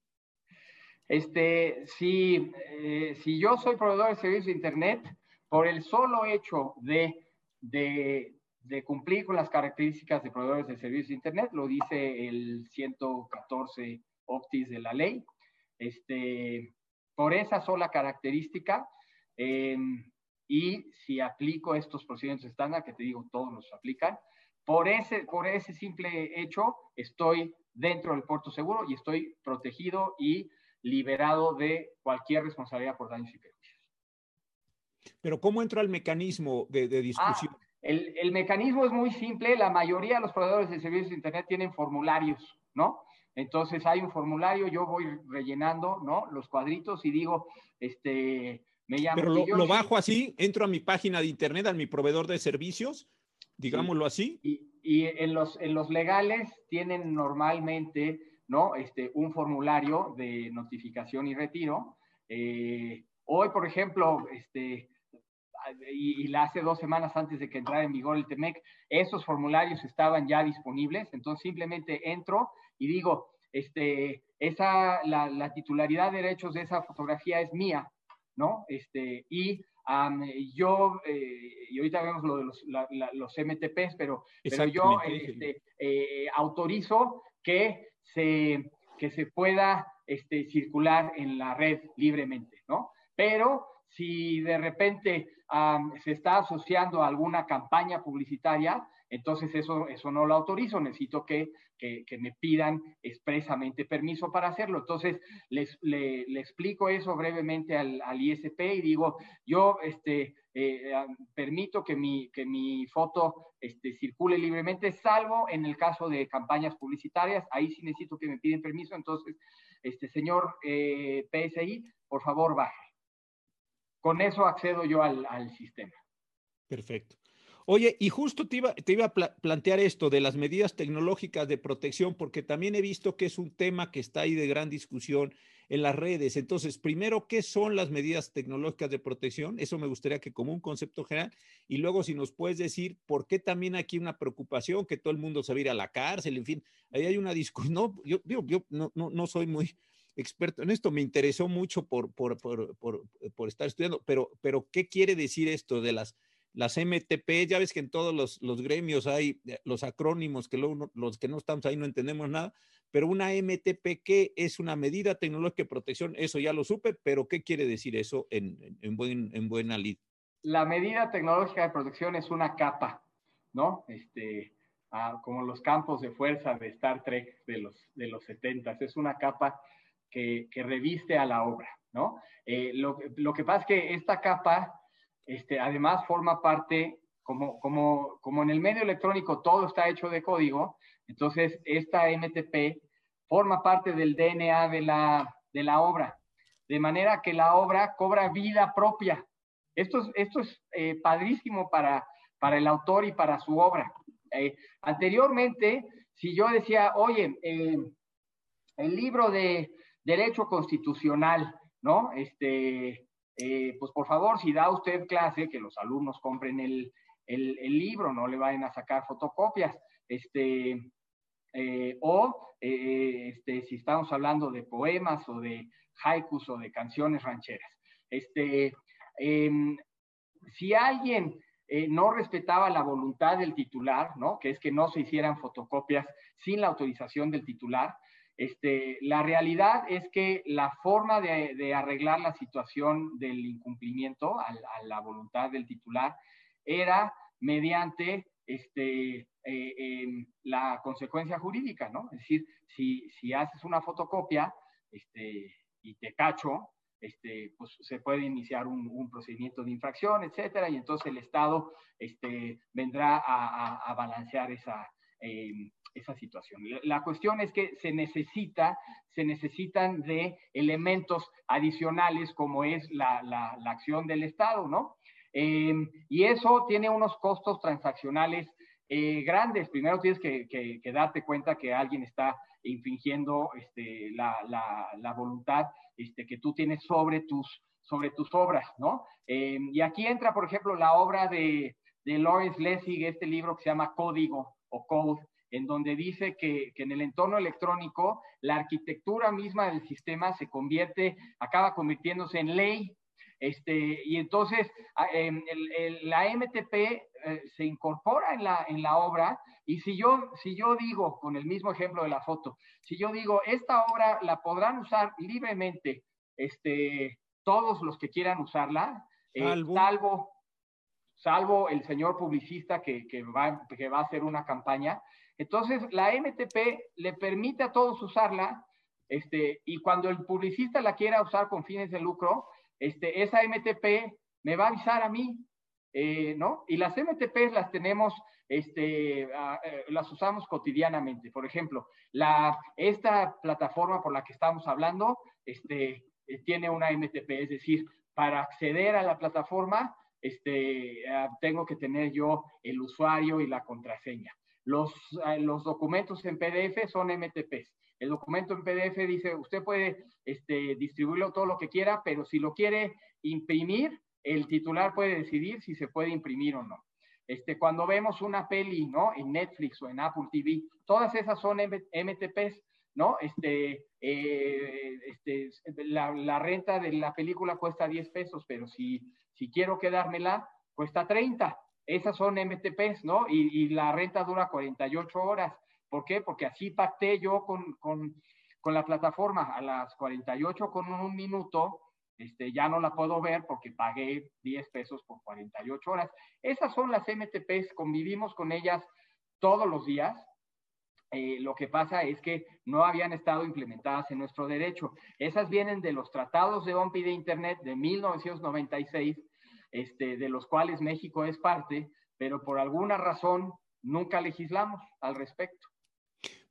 Este, 1.09 1.85
si, 1.99 2.51
eh, 2.81 3.17
si 3.23 3.39
yo 3.39 3.57
soy 3.59 3.77
proveedor 3.77 4.11
de 4.11 4.21
servicios 4.21 4.47
de 4.47 4.53
Internet, 4.53 5.17
por 5.49 5.67
el 5.67 5.83
solo 5.83 6.25
hecho 6.25 6.75
de, 6.81 7.14
de, 7.61 8.36
de, 8.69 8.85
cumplir 8.85 9.25
con 9.25 9.37
las 9.37 9.51
características 9.51 10.23
de 10.23 10.31
proveedores 10.31 10.67
de 10.67 10.77
servicios 10.77 11.09
de 11.09 11.14
Internet, 11.14 11.51
lo 11.53 11.67
dice 11.67 12.29
el 12.29 12.69
114 12.71 14.03
Optis 14.27 14.69
de 14.69 14.79
la 14.81 14.93
ley, 14.93 15.25
este, 15.79 16.75
por 17.14 17.33
esa 17.33 17.61
sola 17.61 17.89
característica, 17.89 18.89
em, 19.37 20.11
y 20.49 20.91
si 20.93 21.21
aplico 21.21 21.75
estos 21.75 22.05
procedimientos 22.05 22.51
estándar, 22.51 22.85
que 22.85 22.93
te 22.93 23.03
digo, 23.03 23.29
todos 23.33 23.53
los 23.53 23.73
aplican, 23.73 24.19
por 24.64 24.89
ese, 24.89 25.21
por 25.25 25.47
ese 25.47 25.73
simple 25.75 26.41
hecho, 26.41 26.75
estoy 26.97 27.55
dentro 27.73 28.12
del 28.12 28.25
puerto 28.25 28.51
seguro 28.51 28.85
y 28.89 28.95
estoy 28.95 29.37
protegido 29.43 30.14
y 30.19 30.51
liberado 30.83 31.55
de 31.55 31.93
cualquier 32.03 32.45
responsabilidad 32.45 32.97
por 32.97 33.11
daños 33.11 33.33
y 33.35 33.39
perjuicios. 33.39 33.81
Pero 35.21 35.41
¿cómo 35.41 35.62
entra 35.62 35.83
el 35.83 35.89
mecanismo 35.89 36.67
de, 36.69 36.89
discusión? 36.89 37.55
Ah, 37.55 37.66
el, 37.83 38.33
mecanismo 38.33 38.85
es 38.85 38.93
muy 38.93 39.11
simple, 39.12 39.57
la 39.57 39.70
mayoría 39.70 40.16
de 40.16 40.22
los 40.22 40.33
proveedores 40.33 40.70
de 40.70 40.81
servicios 40.81 41.11
de 41.11 41.16
Internet 41.16 41.47
tienen 41.49 41.72
formularios, 41.72 42.59
¿no? 42.74 43.01
Entonces 43.35 43.85
hay 43.85 44.01
un 44.01 44.11
formulario, 44.11 44.66
yo 44.68 44.87
voy 44.87 45.05
rellenando, 45.29 46.01
¿no? 46.05 46.27
Los 46.33 46.49
cuadritos 46.49 47.05
y 47.05 47.11
digo, 47.11 47.47
este, 47.79 48.64
me 48.89 48.99
llamo. 48.99 49.16
Pero 49.16 49.57
lo, 49.57 49.66
bajo 49.66 49.97
así, 49.97 50.35
entro 50.39 50.64
a 50.64 50.68
mi 50.68 50.81
página 50.81 51.20
de 51.20 51.27
Internet, 51.27 51.66
a 51.66 51.74
mi 51.74 51.87
proveedor 51.87 52.27
de 52.27 52.39
servicios, 52.39 53.09
digámoslo 53.57 54.07
así. 54.07 54.41
Y, 54.43 55.05
en, 55.07 55.35
los, 55.35 55.59
en 55.61 55.74
los 55.74 55.91
legales 55.91 56.49
tienen 56.68 57.12
normalmente, 57.12 58.20
¿no? 58.49 58.74
Este, 58.74 59.11
un 59.14 59.33
formulario 59.33 60.14
de 60.16 60.51
notificación 60.53 61.27
y 61.27 61.35
retiro. 61.35 61.99
Eh, 62.29 63.05
hoy, 63.24 63.49
por 63.51 63.66
ejemplo, 63.66 64.27
este, 64.33 64.89
y, 65.92 66.28
la 66.28 66.44
hace 66.44 66.61
dos 66.61 66.78
semanas 66.78 67.16
antes 67.16 67.38
de 67.38 67.48
que 67.48 67.59
entrara 67.59 67.84
en 67.84 67.92
vigor 67.92 68.16
el 68.16 68.26
TEMEC, 68.26 68.62
esos 68.88 69.24
formularios 69.24 69.82
estaban 69.84 70.28
ya 70.28 70.42
disponibles, 70.44 71.09
entonces 71.12 71.42
simplemente 71.42 72.11
entro 72.11 72.50
y 72.78 72.86
digo, 72.88 73.30
este, 73.52 74.22
esa, 74.38 75.02
la, 75.04 75.52
titularidad 75.54 76.12
de 76.12 76.18
derechos 76.18 76.54
de 76.54 76.62
esa 76.62 76.82
fotografía 76.82 77.40
es 77.40 77.52
mía, 77.52 77.90
¿no? 78.36 78.64
Este, 78.68 79.24
y 79.30 79.64
yo, 80.54 81.00
eh, 81.07 81.68
y 81.70 81.78
ahorita 81.78 82.02
vemos 82.02 82.22
lo 82.24 82.36
de 82.38 82.44
los, 82.44 82.64
los 83.12 83.34
MTPs, 83.38 83.96
pero, 83.96 84.24
pero 84.42 84.64
yo 84.64 85.00
este, 85.07 85.62
eh, 85.78 86.26
autorizo 86.34 87.22
que 87.42 87.88
se, 88.02 88.70
que 88.98 89.11
se 89.11 89.26
pueda 89.26 89.86
este, 90.07 90.48
circular 90.50 91.12
en 91.16 91.38
la 91.38 91.54
red 91.54 91.80
libremente, 91.96 92.62
¿no? 92.68 92.90
Pero 93.14 93.66
si 93.97 94.40
de 94.40 94.59
repente 94.59 95.28
se 96.05 96.12
está 96.12 96.38
asociando 96.38 97.03
a 97.03 97.09
alguna 97.09 97.47
campaña 97.47 98.03
publicitaria, 98.03 98.86
entonces 99.09 99.55
eso, 99.55 99.88
eso 99.88 100.11
no 100.11 100.26
lo 100.26 100.34
autorizo, 100.34 100.80
necesito 100.80 101.24
que, 101.24 101.51
que, 101.78 102.18
me 102.18 102.32
pidan 102.40 102.82
expresamente 103.03 103.84
permiso 103.84 104.32
para 104.32 104.49
hacerlo. 104.49 104.78
Entonces 104.78 105.20
les, 105.49 105.78
le, 105.82 106.24
explico 106.40 106.88
eso 106.88 107.14
brevemente 107.14 107.76
al, 107.76 108.01
al, 108.03 108.20
ISP 108.20 108.61
y 108.61 108.80
digo, 108.80 109.16
yo 109.47 109.78
este, 109.82 110.34
eh, 110.55 110.92
permito 111.34 111.84
que 111.84 111.94
mi, 111.94 112.30
que 112.32 112.44
mi 112.44 112.86
foto 112.86 113.53
este, 113.61 113.94
circule 113.94 114.38
libremente, 114.38 114.90
salvo 114.90 115.47
en 115.49 115.64
el 115.64 115.76
caso 115.76 116.09
de 116.09 116.26
campañas 116.26 116.74
publicitarias, 116.76 117.47
ahí 117.53 117.70
sí 117.70 117.82
necesito 117.82 118.18
que 118.18 118.28
me 118.28 118.38
piden 118.38 118.62
permiso, 118.62 118.94
entonces, 118.94 119.36
este 119.82 120.09
señor 120.09 120.57
eh, 120.64 121.28
PSI, 121.30 121.84
por 122.09 122.22
favor 122.22 122.57
baje. 122.57 122.86
Con 124.07 124.20
eso 124.20 124.46
accedo 124.46 124.84
yo 124.84 125.02
al, 125.02 125.50
sistema. 125.59 125.90
Perfecto. 126.68 127.16
Oye, 127.64 127.96
y 127.98 128.09
justo 128.09 128.46
te 128.46 128.57
iba, 128.57 129.04
a 129.04 129.14
plantear 129.40 129.80
esto 129.80 130.11
de 130.11 130.20
las 130.20 130.36
medidas 130.36 130.76
tecnológicas 130.76 131.48
de 131.48 131.59
protección, 131.59 132.14
porque 132.14 132.44
también 132.44 132.76
he 132.76 132.80
visto 132.80 133.16
que 133.16 133.26
es 133.26 133.36
un 133.36 133.50
tema 133.50 133.90
que 133.90 133.98
está 133.98 134.20
ahí 134.20 134.34
de 134.34 134.46
gran 134.46 134.70
discusión 134.70 135.34
en 135.68 135.82
las 135.82 135.96
redes. 135.96 136.36
Entonces, 136.36 136.78
primero, 136.78 137.26
¿qué 137.26 137.42
son 137.42 137.74
las 137.74 137.90
medidas 137.90 138.32
tecnológicas 138.32 138.90
de 138.90 139.00
protección? 139.00 139.59
Eso 139.59 139.76
me 139.76 139.88
gustaría 139.88 140.20
que 140.20 140.32
como 140.32 140.52
un 140.52 140.61
concepto 140.61 141.02
general. 141.02 141.32
Y 141.66 141.78
luego, 141.78 142.04
si 142.04 142.14
nos 142.14 142.30
puedes 142.30 142.59
decir 142.59 143.00
por 143.07 143.26
qué 143.26 143.40
también 143.40 143.74
aquí 143.74 143.98
una 143.98 144.18
preocupación, 144.18 144.86
que 144.86 144.98
todo 144.98 145.11
el 145.11 145.18
mundo 145.18 145.42
se 145.42 145.52
va 145.52 145.59
a 145.59 145.61
ir 145.62 145.70
a 145.70 145.74
la 145.74 145.90
cárcel, 145.90 146.36
en 146.36 146.44
fin, 146.44 146.64
ahí 146.92 147.07
hay 147.07 147.16
una 147.16 147.34
discusión. 147.34 147.74
No, 147.74 148.00
yo, 148.04 148.20
yo, 148.24 148.44
yo 148.46 148.64
no, 148.70 148.92
no, 148.94 149.11
no 149.11 149.26
soy 149.26 149.48
muy 149.48 149.76
experto 150.17 150.62
en 150.62 150.71
esto, 150.71 150.91
me 150.91 151.03
interesó 151.03 151.49
mucho 151.49 151.87
por, 151.87 152.12
por, 152.12 152.39
por, 152.39 152.77
por, 152.79 153.49
estar 153.49 153.67
estudiando, 153.67 154.03
pero, 154.05 154.31
pero 154.41 154.67
¿qué 154.73 154.89
quiere 154.89 155.14
decir 155.14 155.49
esto 155.49 155.81
de 155.81 155.93
las, 155.93 156.17
las 156.53 156.77
MTP? 156.77 157.47
Ya 157.49 157.59
ves 157.59 157.73
que 157.73 157.81
en 157.81 157.91
todos 157.91 158.14
los, 158.14 158.41
los 158.43 158.62
gremios 158.62 159.07
hay 159.07 159.41
eh, 159.47 159.61
los 159.64 159.85
acrónimos 159.85 160.49
que 160.49 160.59
luego 160.59 160.91
los 160.95 161.19
que 161.19 161.29
no 161.29 161.39
estamos 161.39 161.67
ahí 161.67 161.77
no 161.77 161.85
entendemos 161.85 162.29
nada, 162.29 162.55
pero 162.91 163.07
una 163.07 163.31
MTP, 163.31 164.03
¿qué 164.03 164.33
es 164.37 164.59
una 164.59 164.75
medida 164.75 165.17
tecnológica 165.17 165.62
de 165.62 165.69
protección? 165.69 166.14
Eso 166.17 166.39
ya 166.39 166.53
lo 166.53 166.64
supe, 166.64 166.95
pero 166.95 167.29
¿qué 167.29 167.43
quiere 167.43 167.67
decir 167.67 167.97
eso 167.97 168.27
en, 168.31 168.79
en 168.81 169.49
buena 169.49 169.79
lid? 169.79 169.99
La 170.47 170.64
medida 170.64 171.11
tecnológica 171.11 171.62
de 171.62 171.71
protección 171.71 172.14
es 172.14 172.31
una 172.31 172.55
capa, 172.55 173.03
¿no? 173.53 173.85
Este, 173.89 174.53
ah, 174.93 175.21
como 175.21 175.43
los 175.43 175.61
campos 175.61 176.01
de 176.01 176.12
fuerza 176.12 176.55
de 176.55 176.69
Star 176.69 177.03
Trek 177.03 177.45
de 177.47 177.59
los, 177.59 177.91
de 177.97 178.07
los 178.07 178.23
70, 178.25 178.79
es 178.81 178.97
una 178.97 179.19
capa 179.19 179.61
que, 180.51 180.62
reviste 180.62 181.19
a 181.19 181.27
la 181.27 181.45
obra, 181.45 181.69
¿no? 181.93 182.21
Eh, 182.47 182.73
lo, 182.75 182.97
que 183.35 183.45
pasa 183.45 183.61
es 183.61 183.67
que 183.67 183.95
esta 183.95 184.21
capa, 184.21 184.81
este, 185.27 185.59
además 185.61 186.07
forma 186.07 186.41
parte, 186.41 187.01
como, 187.23 187.59
como, 187.61 188.19
como 188.21 188.43
en 188.43 188.51
el 188.51 188.61
medio 188.61 188.83
electrónico 188.83 189.43
todo 189.43 189.67
está 189.67 189.89
hecho 189.89 190.09
de 190.09 190.23
código, 190.23 190.79
entonces 191.09 191.61
esta 191.64 192.09
MTP 192.09 192.81
forma 193.29 193.62
parte 193.62 193.93
del 193.93 194.14
DNA 194.14 194.69
de 194.69 194.83
la, 194.83 195.35
de 195.53 195.62
la 195.62 195.81
obra, 195.81 196.17
de 196.69 196.81
manera 196.81 197.21
que 197.23 197.35
la 197.35 197.57
obra 197.57 197.95
cobra 197.97 198.29
vida 198.31 198.73
propia. 198.75 199.25
Esto 199.75 199.99
es, 199.99 200.11
esto 200.14 200.41
es 200.41 200.62
eh, 200.73 200.99
padrísimo 201.03 201.69
para, 201.69 202.07
para 202.39 202.57
el 202.57 202.67
autor 202.67 203.05
y 203.05 203.12
para 203.12 203.39
su 203.41 203.59
obra. 203.59 203.93
Eh, 204.31 204.57
anteriormente, 204.81 205.85
si 206.14 206.35
yo 206.35 206.49
decía, 206.49 206.93
oye, 206.95 207.39
el 207.43 208.97
libro 208.97 209.31
de 209.31 209.71
derecho 210.07 210.46
constitucional, 210.46 211.52
¿no? 211.82 212.12
Este, 212.12 213.09
eh, 213.36 213.76
pues 213.78 213.90
por 213.92 214.07
favor, 214.07 214.38
si 214.38 214.52
da 214.52 214.70
usted 214.70 215.07
clase, 215.07 215.48
que 215.48 215.59
los 215.59 215.76
alumnos 215.78 216.20
compren 216.20 216.61
el, 216.61 216.92
libro, 217.26 218.12
no 218.12 218.28
le 218.28 218.36
vayan 218.36 218.62
a 218.62 218.72
sacar 218.72 219.04
fotocopias. 219.04 219.76
Este, 220.09 220.80
eh, 221.52 221.98
o 222.00 222.54
eh, 222.61 223.30
este, 223.30 223.62
si 223.62 223.74
estamos 223.74 224.12
hablando 224.12 224.52
de 224.52 224.62
poemas 224.62 225.28
o 225.28 225.40
de 225.40 225.68
haikus 226.04 226.48
o 226.50 226.57
de 226.57 226.70
canciones 226.70 227.24
rancheras. 227.24 227.72
Este, 228.09 228.72
em, 229.18 229.76
si 230.52 230.72
alguien 230.72 231.36
no 231.88 232.12
respetaba 232.12 232.70
la 232.70 232.82
voluntad 232.82 233.38
del 233.38 233.52
titular, 233.52 234.16
¿no? 234.16 234.38
que 234.38 234.50
es 234.50 234.61
que 234.61 234.70
no 234.70 234.88
se 234.88 235.00
hicieran 235.00 235.40
fotocopias 235.40 236.07
sin 236.36 236.61
la 236.61 236.68
autorización 236.68 237.32
del 237.32 237.44
titular, 237.44 237.92
este, 238.37 238.99
la 239.01 239.22
realidad 239.22 239.84
es 239.89 240.09
que 240.11 240.43
la 240.47 240.70
forma 240.82 241.20
de, 241.20 241.74
arreglar 241.74 242.20
la 242.20 242.34
situación 242.34 243.18
del 243.18 243.39
incumplimiento 243.45 244.39
a, 244.39 244.55
la 244.84 245.01
voluntad 245.01 245.51
del 245.51 245.66
titular 245.66 246.14
era 246.64 247.12
mediante 247.41 248.26
este, 248.47 249.28
eh, 249.45 250.26
la 250.45 250.80
consecuencia 250.82 251.39
jurídica, 251.39 251.89
¿no? 251.89 252.09
Es 252.12 252.18
decir, 252.18 252.45
si, 252.76 253.32
haces 253.32 253.64
una 253.64 253.80
fotocopia 253.80 254.53
este, 254.91 255.55
y 255.82 255.95
te 255.95 256.14
cacho, 256.14 256.68
pues 257.59 257.76
se 257.80 258.01
puede 258.01 258.22
iniciar 258.22 258.66
un, 258.66 259.11
procedimiento 259.11 259.62
de 259.62 259.70
infracción, 259.70 260.24
etcétera, 260.24 260.68
y 260.68 260.76
entonces 260.76 261.07
el 261.07 261.18
Estado 261.18 261.72
vendrá 262.72 263.22
a, 263.24 263.95
balancear 263.95 264.51
esa, 264.51 264.89
em, 265.20 265.70
esa 265.97 266.14
situación. 266.14 266.62
La 266.82 267.03
cuestión 267.03 267.40
es 267.40 267.53
que 267.53 267.74
se 267.76 267.92
necesita, 267.92 268.78
se 269.14 269.24
necesitan 269.24 270.03
de 270.03 270.38
elementos 270.53 271.28
adicionales 271.49 272.32
como 272.34 272.64
es 272.64 272.88
la, 272.90 273.22
la, 273.22 273.57
acción 273.70 274.07
del 274.07 274.22
Estado, 274.22 274.68
¿no? 274.68 274.97
Em, 275.32 275.88
y 276.09 276.24
eso 276.24 276.64
tiene 276.68 276.88
unos 276.88 277.16
costos 277.18 277.61
transaccionales 277.61 278.49
eh, 278.88 279.22
grandes. 279.22 279.68
Primero 279.70 280.01
tienes 280.01 280.20
que, 280.20 280.47
que, 280.49 280.92
darte 280.92 281.22
cuenta 281.24 281.57
que 281.57 281.74
alguien 281.74 282.03
está 282.03 282.36
infringiendo 282.62 283.51
este, 283.57 284.11
la, 284.12 284.36
la, 284.49 285.12
voluntad 285.14 285.66
este, 285.97 286.26
que 286.26 286.38
tú 286.38 286.53
tienes 286.55 286.82
sobre 286.84 287.22
tus, 287.22 287.62
sobre 287.82 288.11
tus 288.11 288.32
obras, 288.34 288.66
¿no? 288.78 289.05
Em, 289.26 289.68
y 289.72 289.80
aquí 289.80 290.07
entra, 290.07 290.32
por 290.32 290.44
ejemplo, 290.44 290.74
la 290.74 290.94
obra 290.94 291.26
de, 291.28 291.76
de 292.05 292.18
Lawrence 292.18 292.61
Lessig, 292.61 293.05
este 293.05 293.26
libro 293.26 293.57
que 293.57 293.64
se 293.64 293.70
llama 293.70 293.92
Código 293.94 294.57
o 294.70 294.86
Code, 294.86 295.26
en 295.51 295.66
donde 295.66 295.97
dice 295.97 296.36
que, 296.38 296.72
en 296.76 296.92
el 296.92 297.01
entorno 297.01 297.38
electrónico 297.38 298.22
la 298.40 298.57
arquitectura 298.57 299.30
misma 299.32 299.70
del 299.70 299.86
sistema 299.86 300.32
se 300.34 300.49
convierte, 300.49 301.16
acaba 301.38 301.74
convirtiéndose 301.74 302.38
en 302.38 302.57
ley, 302.57 302.97
este, 303.38 304.03
y 304.05 304.16
entonces 304.16 304.70
em, 305.12 305.42
la 306.03 306.34
MTP 306.34 306.74
eh, 306.74 307.42
se 307.57 307.64
incorpora 307.64 308.32
en 308.34 308.44
la, 308.44 308.64
en 308.68 308.82
la 308.82 308.97
obra, 308.97 309.38
y 309.66 309.80
si 309.80 309.97
yo, 309.97 310.30
si 310.42 310.57
yo 310.57 310.76
digo, 310.76 311.18
con 311.18 311.36
el 311.36 311.44
mismo 311.44 311.72
ejemplo 311.72 312.03
de 312.05 312.09
la 312.09 312.20
foto, 312.20 312.57
si 312.82 312.97
yo 312.97 313.11
digo, 313.12 313.42
esta 313.44 313.84
obra 313.84 314.18
la 314.22 314.40
podrán 314.40 314.78
usar 314.78 315.12
libremente 315.18 316.05
este, 316.36 317.18
todos 317.42 317.82
los 317.82 317.99
que 317.99 318.09
quieran 318.09 318.40
usarla, 318.40 319.05
eh, 319.34 319.64
salvo. 319.74 320.30
salvo, 321.14 321.68
el 321.68 321.84
señor 321.84 322.16
publicista 322.16 322.80
que, 322.80 323.07
que, 323.07 323.22
va, 323.22 323.61
que 323.76 323.88
va 323.88 323.99
a 323.99 324.03
hacer 324.03 324.22
una 324.22 324.44
campaña, 324.44 325.01
entonces, 325.39 325.82
la 325.91 326.12
MTP 326.12 326.57
le 326.97 327.12
permite 327.14 327.62
a 327.62 327.72
todos 327.72 328.03
usarla, 328.03 328.64
este, 329.09 329.61
y 329.64 329.78
cuando 329.78 330.09
el 330.09 330.24
publicista 330.24 330.80
la 330.80 330.97
quiera 330.97 331.22
usar 331.22 331.49
con 331.49 331.64
fines 331.64 331.91
de 331.91 332.01
lucro, 332.01 332.47
este, 332.78 333.22
esa 333.22 333.43
MTP 333.43 334.12
me 334.43 334.57
va 334.57 334.64
a 334.64 334.68
avisar 334.68 335.03
a 335.03 335.09
mí. 335.09 335.37
eh, 335.99 336.34
¿no? 336.37 336.64
Y 336.68 336.76
las 336.76 336.95
MTPs 336.95 337.53
las 337.53 337.70
tenemos, 337.70 338.12
este, 338.49 339.22
eh, 339.22 339.28
las 339.89 340.12
usamos 340.12 340.47
cotidianamente. 340.47 341.30
Por 341.30 341.47
ejemplo, 341.47 341.87
la, 342.12 342.59
esta 342.76 343.34
plataforma 343.41 344.03
por 344.03 344.12
la 344.12 344.22
que 344.22 344.34
estamos 344.34 344.68
hablando, 344.68 345.16
este, 345.47 346.05
eh, 346.26 346.39
tiene 346.45 346.68
una 346.68 346.91
MTP, 346.91 347.30
es 347.30 347.49
decir, 347.49 347.87
para 348.12 348.43
acceder 348.43 348.95
a 348.95 349.03
la 349.03 349.16
plataforma, 349.16 349.97
este, 350.20 351.03
tengo 351.41 351.64
que 351.64 351.76
tener 351.76 352.12
yo 352.12 352.45
el 352.62 352.78
usuario 352.80 353.41
y 353.41 353.47
la 353.47 353.62
contraseña. 353.64 354.32
Los, 354.67 354.93
ah, 355.25 355.37
los 355.37 355.64
documentos 355.64 356.25
en 356.25 356.39
PDF 356.39 356.91
son 356.91 357.07
MTPs. 357.07 357.73
El 357.99 358.11
documento 358.11 358.53
en 358.53 358.64
PDF 358.64 358.97
dice, 359.07 359.35
usted 359.35 359.62
puede 359.64 360.05
este, 360.25 360.75
distribuirlo 360.75 361.33
todo 361.33 361.47
lo 361.47 361.57
que 361.57 361.69
quiera, 361.69 362.03
pero 362.05 362.27
si 362.27 362.39
lo 362.39 362.53
quiere 362.53 362.95
imprimir, 363.23 363.99
el 364.23 364.47
titular 364.49 364.93
puede 364.93 365.17
decidir 365.19 365.62
si 365.62 365.75
se 365.75 365.89
puede 365.89 366.11
imprimir 366.11 366.57
o 366.57 366.62
no. 366.62 366.77
Este, 367.29 367.59
cuando 367.59 367.87
vemos 367.87 368.21
una 368.23 368.49
peli, 368.49 368.87
¿no? 368.87 369.12
En 369.17 369.33
Netflix 369.33 369.81
o 369.83 369.89
en 369.89 370.01
Apple 370.01 370.29
TV, 370.31 370.62
todas 370.85 371.14
esas 371.14 371.41
son 371.41 371.59
MTPs, 371.59 372.61
¿no? 372.95 373.17
Este, 373.21 373.87
eh, 374.01 374.99
este, 375.07 375.51
la, 375.85 376.39
renta 376.39 376.81
de 376.81 376.93
la 376.93 377.14
película 377.14 377.57
cuesta 377.57 377.89
10 377.89 378.11
pesos, 378.11 378.45
pero 378.47 378.67
si, 378.67 379.01
si 379.33 379.51
quiero 379.51 379.79
quedármela, 379.79 380.49
cuesta 380.75 381.07
30. 381.07 381.57
Esas 381.87 382.16
son 382.16 382.34
MTPs, 382.34 383.05
¿no? 383.05 383.26
Y, 383.28 383.68
la 383.68 383.93
renta 383.93 384.24
dura 384.24 384.49
48 384.49 385.22
horas. 385.22 385.55
¿Por 385.89 386.05
qué? 386.05 386.20
Porque 386.20 386.47
así 386.47 386.70
pacté 386.70 387.20
yo 387.20 387.45
con, 387.45 387.74
con, 387.74 388.14
con 388.61 388.74
la 388.74 388.84
plataforma 388.84 389.55
a 389.55 389.61
las 389.61 389.95
48 389.95 390.70
con 390.70 390.93
un 390.93 391.14
minuto, 391.14 391.80
este, 392.18 392.53
ya 392.53 392.68
no 392.68 392.80
la 392.80 392.95
puedo 392.95 393.20
ver 393.20 393.45
porque 393.47 393.72
pagué 393.72 394.30
10 394.43 394.70
pesos 394.70 395.05
por 395.05 395.22
48 395.22 395.91
horas. 395.91 396.11
Esas 396.43 396.74
son 396.74 396.91
las 396.91 397.07
MTPs, 397.07 397.74
convivimos 397.74 398.34
con 398.34 398.53
ellas 398.53 398.82
todos 399.39 399.68
los 399.68 399.87
días. 399.87 400.16
Eh, 401.12 401.39
lo 401.41 401.55
que 401.55 401.68
pasa 401.68 402.03
es 402.03 402.20
que 402.20 402.47
no 402.64 402.84
habían 402.84 403.12
estado 403.12 403.45
implementadas 403.45 404.11
en 404.11 404.18
nuestro 404.18 404.47
derecho. 404.47 404.93
Esas 405.18 405.49
vienen 405.49 405.80
de 405.80 405.93
los 405.93 406.11
tratados 406.11 406.64
de 406.64 406.74
OMPI 406.74 407.03
de 407.03 407.11
Internet 407.11 407.59
de 407.62 407.76
1996, 407.76 409.20
este, 409.77 410.16
de 410.16 410.29
los 410.31 410.47
cuales 410.47 410.81
México 410.81 411.24
es 411.24 411.37
parte, 411.37 411.91
pero 412.16 412.43
por 412.43 412.59
alguna 412.59 412.97
razón 412.97 413.53
nunca 413.83 414.22
legislamos 414.22 414.81
al 415.03 415.14
respecto. 415.14 415.68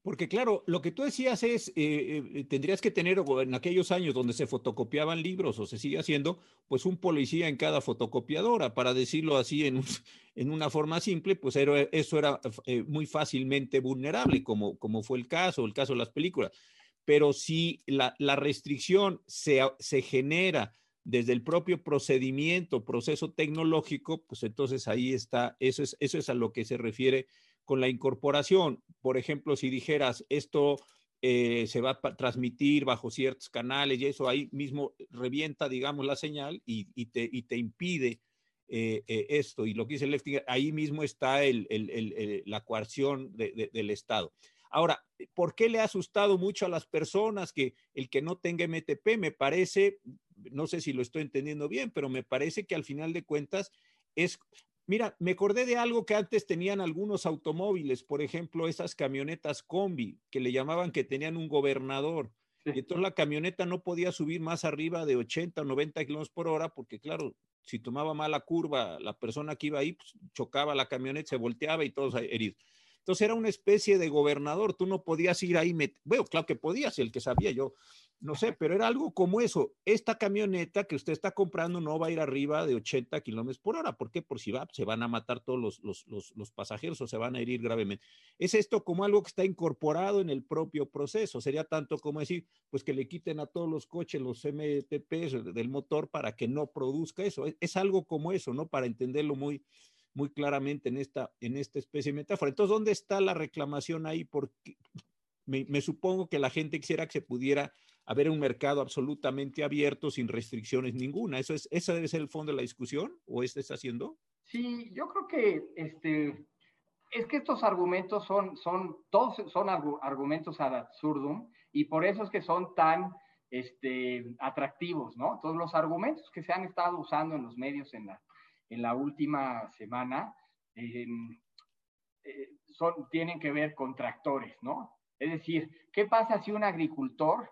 Porque 0.04 0.28
claro, 0.28 0.64
lo 0.68 0.84
que 0.84 0.92
tú 0.92 1.02
decías 1.02 1.42
es, 1.42 1.70
eh, 1.70 2.22
eh, 2.36 2.44
tendrías 2.44 2.80
que 2.80 2.92
tener 2.92 3.24
en 3.42 3.56
aquellos 3.56 3.92
años 3.92 4.14
donde 4.14 4.34
se 4.34 4.46
fotocopiaban 4.46 5.24
libros 5.24 5.58
o 5.58 5.66
se 5.66 5.80
sigue 5.80 5.98
haciendo, 5.98 6.38
pues 6.68 6.86
un 6.86 6.98
policía 6.98 7.48
en 7.48 7.58
cada 7.58 7.82
fotocopiadora, 7.82 8.76
para 8.76 8.94
decirlo 8.94 9.38
así 9.38 9.66
en, 9.66 9.82
en 10.36 10.52
una 10.52 10.70
forma 10.70 11.00
simple, 11.00 11.36
pues 11.36 11.56
eso 11.56 12.20
era 12.20 12.40
eh, 12.68 12.84
muy 12.84 13.08
fácilmente 13.08 13.80
vulnerable, 13.80 14.44
como, 14.44 14.78
como 14.78 15.02
fue 15.02 15.18
el 15.18 15.28
caso, 15.28 15.66
el 15.66 15.74
caso 15.74 15.94
de 15.94 16.00
las 16.00 16.10
películas. 16.10 16.52
Pero 17.04 17.34
si 17.34 17.82
la, 17.88 18.16
la 18.20 18.36
restricción 18.36 19.24
se, 19.26 19.62
se 19.80 20.04
genera 20.04 20.76
desde 21.06 21.34
el 21.34 21.44
propio 21.44 21.84
procedimiento, 21.84 22.84
proceso 22.84 23.32
tecnológico, 23.32 24.26
pues 24.26 24.44
entonces 24.44 24.88
ahí 24.88 25.14
está, 25.14 25.56
eso 25.60 25.84
es, 25.84 25.96
eso 26.00 26.18
es 26.18 26.30
a 26.30 26.34
lo 26.34 26.52
que 26.52 26.66
se 26.66 26.78
refiere 26.78 27.28
con 27.64 27.80
la 27.80 27.88
incorporación. 27.88 28.84
Por 29.02 29.18
ejemplo, 29.18 29.56
si 29.56 29.70
dijeras 29.70 30.26
esto 30.30 30.78
eh, 31.22 31.68
se 31.68 31.80
va 31.80 32.00
a 32.02 32.16
transmitir 32.16 32.86
bajo 32.86 33.10
ciertos 33.10 33.50
canales 33.50 34.00
y 34.00 34.08
eso 34.08 34.28
ahí 34.28 34.50
mismo 34.52 34.94
revienta, 35.12 35.70
digamos, 35.70 36.06
la 36.06 36.16
señal 36.16 36.62
y, 36.66 36.86
te, 37.06 37.30
te, 37.48 37.58
impide 37.58 38.22
eh, 38.68 39.04
eh, 39.08 39.28
esto. 39.30 39.68
Y 39.68 39.76
lo 39.76 39.88
que 39.88 39.96
dice 39.96 40.08
Leftinger, 40.08 40.44
ahí 40.48 40.72
mismo 40.72 41.04
está 41.04 41.44
el, 41.44 41.68
la 42.46 42.64
coerción 42.64 43.32
del 43.36 43.90
Estado. 43.92 44.34
Ahora, 44.70 45.06
¿por 45.34 45.56
qué 45.56 45.70
le 45.70 45.80
ha 45.80 45.86
asustado 45.86 46.38
mucho 46.38 46.66
a 46.66 46.70
las 46.70 46.86
personas 46.86 47.54
que 47.54 47.76
el 47.94 48.10
que 48.10 48.22
no 48.22 48.38
tenga 48.38 48.66
MTP? 48.66 49.18
Me 49.18 49.32
parece, 49.32 50.00
no 50.36 50.68
sé 50.68 50.82
si 50.82 50.94
lo 50.94 51.02
estoy 51.02 51.22
entendiendo 51.24 51.68
bien, 51.70 51.92
pero 51.92 52.10
me 52.10 52.24
parece 52.24 52.66
que 52.66 52.76
al 52.76 52.84
final 52.84 53.14
de 53.14 53.26
cuentas 53.26 53.72
es 54.16 54.40
Mira, 54.88 55.16
me 55.20 55.32
acordé 55.32 55.66
de 55.66 55.78
algo 55.78 56.06
que 56.06 56.14
antes 56.14 56.46
tenían 56.46 56.80
algunos 56.80 57.26
automóviles, 57.26 58.04
por 58.04 58.22
ejemplo, 58.22 58.68
esas 58.68 58.94
camionetas 58.94 59.64
combi, 59.64 60.22
que 60.30 60.40
le 60.40 60.52
llamaban 60.52 60.92
que 60.92 61.04
tenían 61.04 61.38
un 61.38 61.48
gobernador. 61.48 62.32
Y 62.72 62.80
entonces 62.80 63.02
la 63.02 63.16
camioneta 63.16 63.66
no 63.66 63.82
podía 63.82 64.12
subir 64.12 64.42
más 64.42 64.64
arriba 64.64 65.06
de 65.06 65.16
80 65.16 65.62
o 65.62 65.66
90 65.66 66.06
kilómetros 66.06 66.30
por 66.30 66.48
hora, 66.48 66.70
porque 66.70 67.00
claro, 67.00 67.36
si 67.62 67.80
tomaba 67.80 68.14
mala 68.14 68.42
curva, 68.42 69.00
la 69.00 69.18
persona 69.18 69.56
que 69.56 69.68
iba 69.68 69.80
ahí 69.80 69.94
pues, 69.94 70.14
chocaba 70.34 70.76
la 70.76 70.88
camioneta, 70.88 71.30
se 71.30 71.38
volteaba 71.38 71.84
y 71.84 71.90
todos 71.92 72.14
heridos. 72.16 72.64
Entonces 73.06 73.26
era 73.26 73.36
una 73.36 73.50
especie 73.50 74.00
de 74.00 74.10
gobernador, 74.10 74.74
tú 74.74 74.88
no 74.88 75.04
podías 75.04 75.44
ir 75.44 75.60
ahí, 75.60 75.76
bueno, 76.04 76.26
claro 76.26 76.48
que 76.48 76.56
podías, 76.56 76.98
el 76.98 77.12
que 77.12 77.22
sabía 77.22 77.52
yo, 77.52 77.76
no 78.20 78.34
sé, 78.34 78.54
pero 78.54 78.74
era 78.74 78.88
algo 78.88 79.14
como 79.14 79.42
eso. 79.42 79.74
Esta 79.86 80.18
camioneta 80.18 80.86
que 80.86 80.96
usted 80.96 81.14
está 81.14 81.32
comprando 81.32 81.80
no 81.80 82.00
va 82.00 82.08
a 82.08 82.12
ir 82.12 82.20
arriba 82.20 82.66
de 82.66 82.74
80 82.74 83.22
kilómetros 83.22 83.60
por 83.60 83.76
hora. 83.76 83.98
¿Por 83.98 84.10
qué? 84.10 84.24
Por 84.24 84.40
si 84.40 84.52
va, 84.52 84.68
se 84.72 84.86
van 84.86 85.04
a 85.04 85.08
matar 85.08 85.42
todos 85.42 85.80
los, 85.84 86.52
pasajeros 86.52 87.00
o 87.02 87.08
se 87.08 87.18
van 87.18 87.36
a 87.36 87.40
herir 87.40 87.62
gravemente. 87.62 88.04
Es 88.40 88.56
esto 88.56 88.84
como 88.84 89.04
algo 89.04 89.22
que 89.22 89.28
está 89.28 89.46
incorporado 89.46 90.22
en 90.22 90.32
el 90.32 90.44
propio 90.44 90.90
proceso. 90.90 91.42
Sería 91.42 91.66
tanto 91.66 92.00
como 92.00 92.20
decir, 92.20 92.48
pues 92.72 92.84
que 92.84 92.94
le 92.94 93.08
quiten 93.08 93.40
a 93.40 93.46
todos 93.46 93.70
los 93.70 93.86
coches 93.86 94.20
los 94.20 94.44
MTPs 94.44 95.54
del 95.54 95.70
motor 95.70 96.10
para 96.10 96.36
que 96.36 96.48
no 96.48 96.68
produzca 96.68 97.24
eso. 97.24 97.46
Es, 97.60 97.76
algo 97.78 98.06
como 98.06 98.32
eso, 98.32 98.54
¿no? 98.54 98.68
Para 98.68 98.88
entenderlo 98.88 99.36
muy, 99.36 99.62
muy 100.16 100.30
claramente 100.30 100.90
en 100.90 100.98
esta, 100.98 101.32
en 101.42 101.58
esta 101.58 101.78
especie 101.78 102.12
de 102.12 102.16
metáfora. 102.16 102.50
Entonces, 102.50 102.74
¿dónde 102.74 102.92
está 102.92 103.22
la 103.22 103.34
reclamación 103.34 104.08
ahí? 104.08 104.24
Porque 104.24 104.78
me, 105.46 105.82
supongo 105.82 106.28
que 106.28 106.40
la 106.40 106.50
gente 106.50 106.80
quisiera 106.80 107.06
que 107.06 107.20
se 107.20 107.22
pudiera 107.22 107.72
haber 108.06 108.30
un 108.30 108.40
mercado 108.40 108.82
absolutamente 108.82 109.64
abierto 109.64 110.10
sin 110.10 110.28
restricciones 110.28 110.94
ninguna. 110.96 111.38
¿Eso 111.38 111.54
es, 111.54 111.68
¿Ese 111.70 111.94
debe 111.94 112.08
ser 112.08 112.22
el 112.22 112.30
fondo 112.30 112.52
de 112.52 112.56
la 112.56 112.62
discusión 112.62 113.20
o 113.28 113.44
este 113.44 113.60
está 113.60 113.76
haciendo? 113.76 114.18
Sí, 114.46 114.92
yo 114.94 115.10
creo 115.10 115.28
que 115.28 115.64
este, 115.76 116.48
es 117.12 117.28
que 117.28 117.38
estos 117.38 117.62
argumentos 117.64 118.26
son, 118.26 118.56
son, 118.58 118.96
todos 119.10 119.52
son 119.52 119.70
argumentos 119.70 120.62
ad 120.62 120.76
absurdum 120.76 121.50
y 121.72 121.86
por 121.86 122.06
eso 122.06 122.24
es 122.24 122.30
que 122.30 122.42
son 122.42 122.74
tan 122.74 123.12
este, 123.50 124.24
atractivos, 124.40 125.18
¿no? 125.18 125.40
Todos 125.42 125.58
los 125.58 125.76
argumentos 125.76 126.30
que 126.32 126.44
se 126.44 126.54
han 126.54 126.64
estado 126.64 127.00
usando 127.00 127.36
en 127.36 127.44
los 127.44 127.58
medios 127.58 127.94
en 127.94 128.06
la, 128.06 128.22
en 128.70 128.82
la 128.82 128.96
última 128.96 129.70
semana 129.72 130.34
em, 130.76 131.40
eh, 132.24 132.50
son, 132.68 133.08
tienen 133.10 133.40
que 133.40 133.52
ver 133.52 133.76
con 133.76 133.96
tractores, 133.96 134.56
¿no? 134.62 134.98
Es 135.20 135.32
decir, 135.32 135.70
¿qué 135.94 136.06
pasa 136.06 136.42
si 136.42 136.52
un 136.52 136.64
agricultor 136.64 137.50